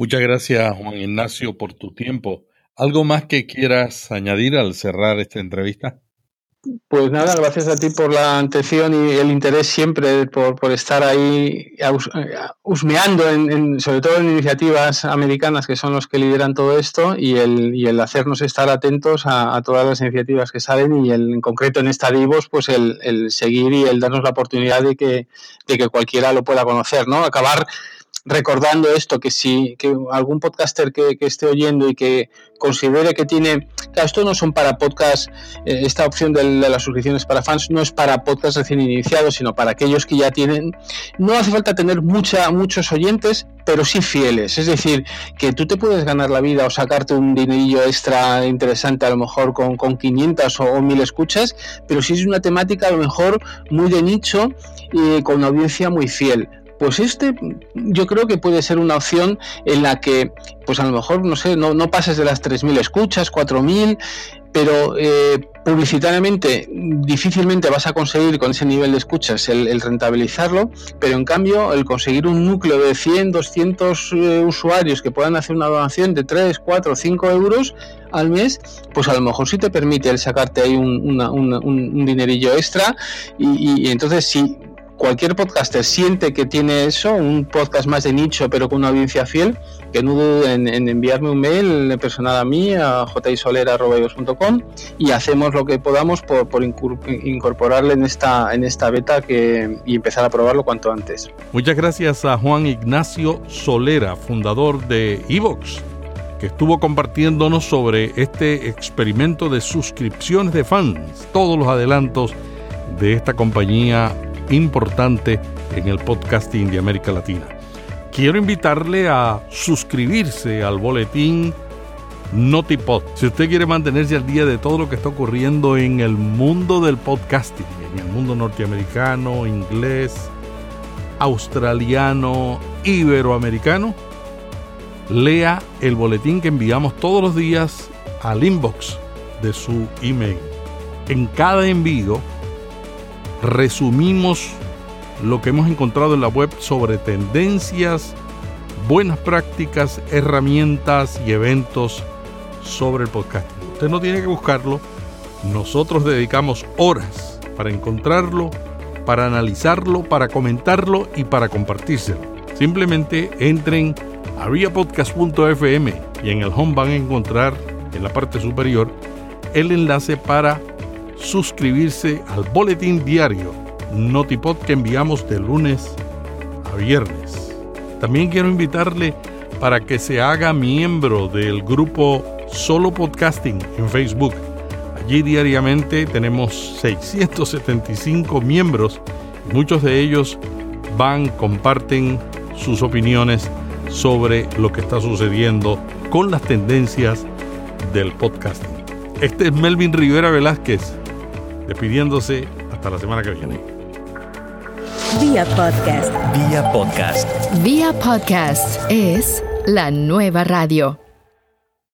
Muchas 0.00 0.22
gracias, 0.22 0.74
Juan 0.78 0.96
Ignacio, 0.96 1.58
por 1.58 1.74
tu 1.74 1.92
tiempo. 1.92 2.46
¿Algo 2.74 3.04
más 3.04 3.26
que 3.26 3.46
quieras 3.46 4.10
añadir 4.10 4.56
al 4.56 4.72
cerrar 4.72 5.18
esta 5.18 5.40
entrevista? 5.40 5.98
Pues 6.88 7.10
nada, 7.10 7.34
gracias 7.36 7.68
a 7.68 7.76
ti 7.76 7.90
por 7.90 8.10
la 8.10 8.38
atención 8.38 8.94
y 8.94 9.12
el 9.12 9.30
interés 9.30 9.66
siempre 9.66 10.24
por, 10.26 10.56
por 10.56 10.72
estar 10.72 11.02
ahí 11.02 11.74
husmeando, 12.62 13.28
en, 13.28 13.78
sobre 13.78 14.00
todo 14.00 14.16
en 14.16 14.30
iniciativas 14.30 15.04
americanas 15.04 15.66
que 15.66 15.76
son 15.76 15.92
los 15.92 16.06
que 16.06 16.18
lideran 16.18 16.54
todo 16.54 16.78
esto 16.78 17.14
y 17.14 17.36
el, 17.36 17.74
y 17.74 17.86
el 17.86 18.00
hacernos 18.00 18.40
estar 18.40 18.70
atentos 18.70 19.24
a, 19.26 19.60
todas 19.60 19.86
las 19.86 20.00
iniciativas 20.00 20.50
que 20.50 20.60
salen 20.60 21.04
y 21.04 21.10
el, 21.10 21.34
en 21.34 21.42
concreto 21.42 21.80
en 21.80 21.88
esta 21.88 22.10
Divos, 22.10 22.48
pues 22.48 22.70
el, 22.70 22.98
el 23.02 23.30
seguir 23.30 23.70
y 23.74 23.82
el 23.82 24.00
darnos 24.00 24.22
la 24.22 24.30
oportunidad 24.30 24.82
de 24.82 24.96
que, 24.96 25.28
de 25.66 25.76
que 25.76 25.88
cualquiera 25.90 26.32
lo 26.32 26.42
pueda 26.42 26.64
conocer, 26.64 27.06
¿no? 27.06 27.22
Acabar 27.22 27.66
recordando 28.24 28.88
esto, 28.94 29.18
que 29.18 29.30
si 29.30 29.76
que 29.78 29.94
algún 30.10 30.40
podcaster 30.40 30.92
que, 30.92 31.16
esté 31.20 31.46
oyendo 31.46 31.88
y 31.88 31.94
que 31.94 32.30
considere 32.58 33.14
que 33.14 33.24
tiene, 33.24 33.68
claro, 33.92 34.06
esto 34.06 34.24
no 34.24 34.34
son 34.34 34.52
para 34.52 34.76
podcast, 34.76 35.28
eh, 35.64 35.82
esta 35.84 36.04
opción 36.04 36.32
de, 36.32 36.44
las 36.44 36.82
suscripciones 36.82 37.24
para 37.24 37.42
fans 37.42 37.70
no 37.70 37.80
es 37.80 37.90
para 37.90 38.22
podcast 38.24 38.58
recién 38.58 38.80
iniciados, 38.80 39.36
sino 39.36 39.54
para 39.54 39.70
aquellos 39.70 40.04
que 40.04 40.16
ya 40.16 40.30
tienen, 40.30 40.72
no 41.18 41.32
hace 41.34 41.50
falta 41.50 41.74
tener 41.74 42.02
mucha, 42.02 42.50
muchos 42.50 42.92
oyentes, 42.92 43.46
pero 43.64 43.84
sí 43.84 44.02
fieles, 44.02 44.58
es 44.58 44.66
decir, 44.66 45.04
que 45.38 45.52
tú 45.52 45.66
te 45.66 45.76
puedes 45.76 46.04
ganar 46.04 46.28
la 46.30 46.40
vida 46.40 46.66
o 46.66 46.70
sacarte 46.70 47.14
un 47.14 47.34
dinerillo 47.34 47.82
extra 47.82 48.44
interesante 48.46 49.06
a 49.06 49.10
lo 49.10 49.16
mejor 49.16 49.52
con, 49.54 49.76
con 49.76 49.96
500 49.96 50.60
o, 50.60 50.82
1000 50.82 51.00
escuchas, 51.00 51.56
pero 51.88 52.02
si 52.02 52.14
es 52.14 52.26
una 52.26 52.40
temática 52.40 52.88
a 52.88 52.90
lo 52.90 52.98
mejor 52.98 53.40
muy 53.70 53.90
de 53.90 54.02
nicho 54.02 54.50
y 54.92 55.22
con 55.22 55.36
una 55.36 55.46
audiencia 55.46 55.88
muy 55.88 56.08
fiel 56.08 56.48
pues 56.80 56.98
este 56.98 57.34
yo 57.74 58.06
creo 58.06 58.26
que 58.26 58.38
puede 58.38 58.62
ser 58.62 58.78
una 58.78 58.96
opción 58.96 59.38
en 59.66 59.82
la 59.82 60.00
que, 60.00 60.32
pues 60.64 60.80
a 60.80 60.84
lo 60.84 60.92
mejor, 60.92 61.22
no 61.22 61.36
sé, 61.36 61.54
no, 61.54 61.74
no 61.74 61.90
pases 61.90 62.16
de 62.16 62.24
las 62.24 62.42
3.000 62.42 62.78
escuchas, 62.78 63.30
4.000, 63.30 63.98
pero 64.50 64.96
eh, 64.96 65.46
publicitariamente 65.62 66.66
difícilmente 66.70 67.68
vas 67.68 67.86
a 67.86 67.92
conseguir 67.92 68.38
con 68.38 68.52
ese 68.52 68.64
nivel 68.64 68.92
de 68.92 68.96
escuchas 68.98 69.50
el, 69.50 69.78
rentabilizarlo, 69.78 70.70
pero 70.98 71.18
en 71.18 71.26
cambio 71.26 71.74
el 71.74 71.84
conseguir 71.84 72.26
un 72.26 72.46
núcleo 72.46 72.78
de 72.78 72.94
100, 72.94 73.30
200 73.30 74.12
eh, 74.12 74.42
usuarios 74.46 75.02
que 75.02 75.10
puedan 75.10 75.36
hacer 75.36 75.54
una 75.54 75.66
donación 75.66 76.14
de 76.14 76.24
3, 76.24 76.60
4, 76.60 76.96
5 76.96 77.30
euros 77.30 77.74
al 78.10 78.30
mes, 78.30 78.58
pues 78.94 79.06
a 79.06 79.12
lo 79.12 79.20
mejor 79.20 79.46
sí 79.46 79.58
te 79.58 79.68
permite 79.68 80.08
el 80.08 80.18
sacarte 80.18 80.62
ahí 80.62 80.74
un, 80.74 81.20
un, 81.20 82.06
dinerillo 82.06 82.54
extra 82.54 82.96
y, 83.38 83.82
y 83.86 83.90
entonces 83.90 84.24
si 84.24 84.56
cualquier 85.00 85.34
podcaster 85.34 85.82
siente 85.82 86.34
que 86.34 86.44
tiene 86.44 86.84
eso, 86.84 87.14
un 87.14 87.46
podcast 87.46 87.86
más 87.86 88.04
de 88.04 88.12
nicho 88.12 88.50
pero 88.50 88.68
con 88.68 88.80
una 88.80 88.88
audiencia 88.88 89.24
fiel, 89.24 89.56
que 89.94 90.02
no 90.02 90.12
dude 90.12 90.52
en, 90.52 90.68
enviarme 90.88 91.30
un 91.30 91.40
mail 91.40 91.96
personal 91.98 92.36
a 92.36 92.44
mí, 92.44 92.74
a 92.74 93.06
jisolera.com 93.24 94.60
y 94.98 95.10
hacemos 95.12 95.54
lo 95.54 95.64
que 95.64 95.78
podamos 95.78 96.20
por, 96.20 96.62
incorporarle 96.62 97.94
en 97.94 98.04
esta, 98.04 98.52
en 98.52 98.62
esta 98.62 98.90
beta 98.90 99.22
que, 99.22 99.78
y 99.86 99.96
empezar 99.96 100.22
a 100.26 100.28
probarlo 100.28 100.64
cuanto 100.64 100.92
antes. 100.92 101.30
Muchas 101.52 101.76
gracias 101.76 102.26
a 102.26 102.36
Juan 102.36 102.66
Ignacio 102.66 103.40
Solera, 103.48 104.16
fundador 104.16 104.86
de 104.86 105.24
Evox 105.30 105.82
que 106.38 106.46
estuvo 106.46 106.78
compartiéndonos 106.78 107.64
sobre 107.66 108.12
este 108.16 108.68
experimento 108.68 109.48
de 109.50 109.60
suscripciones 109.60 110.54
de 110.54 110.64
fans, 110.64 110.98
todos 111.34 111.58
los 111.58 111.68
adelantos 111.68 112.32
de 112.98 113.12
esta 113.12 113.34
compañía 113.34 114.14
importante 114.50 115.40
en 115.74 115.88
el 115.88 115.98
podcasting 115.98 116.70
de 116.70 116.78
América 116.78 117.12
Latina. 117.12 117.46
Quiero 118.12 118.38
invitarle 118.38 119.08
a 119.08 119.40
suscribirse 119.50 120.62
al 120.62 120.78
boletín 120.78 121.54
Notipod. 122.32 123.02
Si 123.14 123.26
usted 123.26 123.48
quiere 123.48 123.66
mantenerse 123.66 124.16
al 124.16 124.26
día 124.26 124.44
de 124.44 124.58
todo 124.58 124.78
lo 124.78 124.88
que 124.88 124.96
está 124.96 125.08
ocurriendo 125.08 125.76
en 125.76 126.00
el 126.00 126.12
mundo 126.12 126.80
del 126.80 126.96
podcasting, 126.96 127.66
en 127.92 127.98
el 128.00 128.06
mundo 128.06 128.34
norteamericano, 128.34 129.46
inglés, 129.46 130.14
australiano, 131.18 132.58
iberoamericano, 132.84 133.94
lea 135.08 135.60
el 135.80 135.96
boletín 135.96 136.40
que 136.40 136.48
enviamos 136.48 136.96
todos 136.96 137.22
los 137.22 137.34
días 137.34 137.88
al 138.22 138.44
inbox 138.44 138.98
de 139.42 139.52
su 139.52 139.86
email. 140.02 140.38
En 141.08 141.26
cada 141.26 141.66
envío 141.66 142.20
resumimos 143.42 144.50
lo 145.22 145.40
que 145.40 145.50
hemos 145.50 145.68
encontrado 145.68 146.14
en 146.14 146.20
la 146.20 146.28
web 146.28 146.50
sobre 146.58 146.98
tendencias, 146.98 148.14
buenas 148.88 149.18
prácticas, 149.18 150.00
herramientas 150.10 151.20
y 151.26 151.32
eventos 151.32 152.02
sobre 152.62 153.04
el 153.04 153.10
podcasting. 153.10 153.72
Usted 153.72 153.88
no 153.88 154.00
tiene 154.00 154.20
que 154.20 154.26
buscarlo, 154.26 154.80
nosotros 155.52 156.04
dedicamos 156.04 156.66
horas 156.76 157.40
para 157.56 157.70
encontrarlo, 157.70 158.50
para 159.04 159.26
analizarlo, 159.26 160.02
para 160.02 160.28
comentarlo 160.28 161.08
y 161.16 161.24
para 161.24 161.48
compartírselo. 161.48 162.20
Simplemente 162.58 163.30
entren 163.38 163.94
a 164.38 164.48
riapodcast.fm 164.48 165.94
y 166.22 166.30
en 166.30 166.42
el 166.42 166.52
home 166.54 166.74
van 166.74 166.88
a 166.88 166.94
encontrar 166.94 167.54
en 167.94 168.02
la 168.02 168.10
parte 168.10 168.40
superior 168.40 168.90
el 169.54 169.72
enlace 169.72 170.16
para 170.16 170.60
suscribirse 171.20 172.22
al 172.28 172.44
boletín 172.44 173.04
diario 173.04 173.52
Notipod 173.92 174.56
que 174.58 174.72
enviamos 174.72 175.28
de 175.28 175.38
lunes 175.38 175.94
a 176.72 176.76
viernes. 176.76 177.54
También 178.00 178.28
quiero 178.30 178.48
invitarle 178.48 179.14
para 179.58 179.80
que 179.80 179.98
se 179.98 180.20
haga 180.20 180.52
miembro 180.52 181.28
del 181.28 181.62
grupo 181.62 182.24
Solo 182.50 182.90
Podcasting 182.90 183.58
en 183.78 183.88
Facebook. 183.88 184.34
Allí 184.96 185.22
diariamente 185.22 186.06
tenemos 186.06 186.78
675 186.80 188.40
miembros 188.40 189.00
muchos 189.52 189.82
de 189.82 190.00
ellos 190.00 190.38
van, 190.96 191.28
comparten 191.30 192.18
sus 192.56 192.82
opiniones 192.82 193.50
sobre 193.88 194.48
lo 194.58 194.70
que 194.70 194.80
está 194.80 195.00
sucediendo 195.00 195.78
con 196.10 196.30
las 196.30 196.42
tendencias 196.42 197.26
del 197.92 198.12
podcasting. 198.12 198.70
Este 199.20 199.48
es 199.48 199.52
Melvin 199.52 199.92
Rivera 199.92 200.30
Velázquez 200.30 200.99
despidiéndose 201.70 202.48
hasta 202.72 202.90
la 202.90 202.98
semana 202.98 203.22
que 203.22 203.30
viene. 203.30 203.60
Vía 205.20 205.44
podcast. 205.44 206.12
Vía 206.34 206.72
podcast. 206.72 207.28
Vía 207.62 207.92
podcast 207.92 208.80
es 208.90 209.42
la 209.66 209.92
nueva 209.92 210.42
radio. 210.42 211.09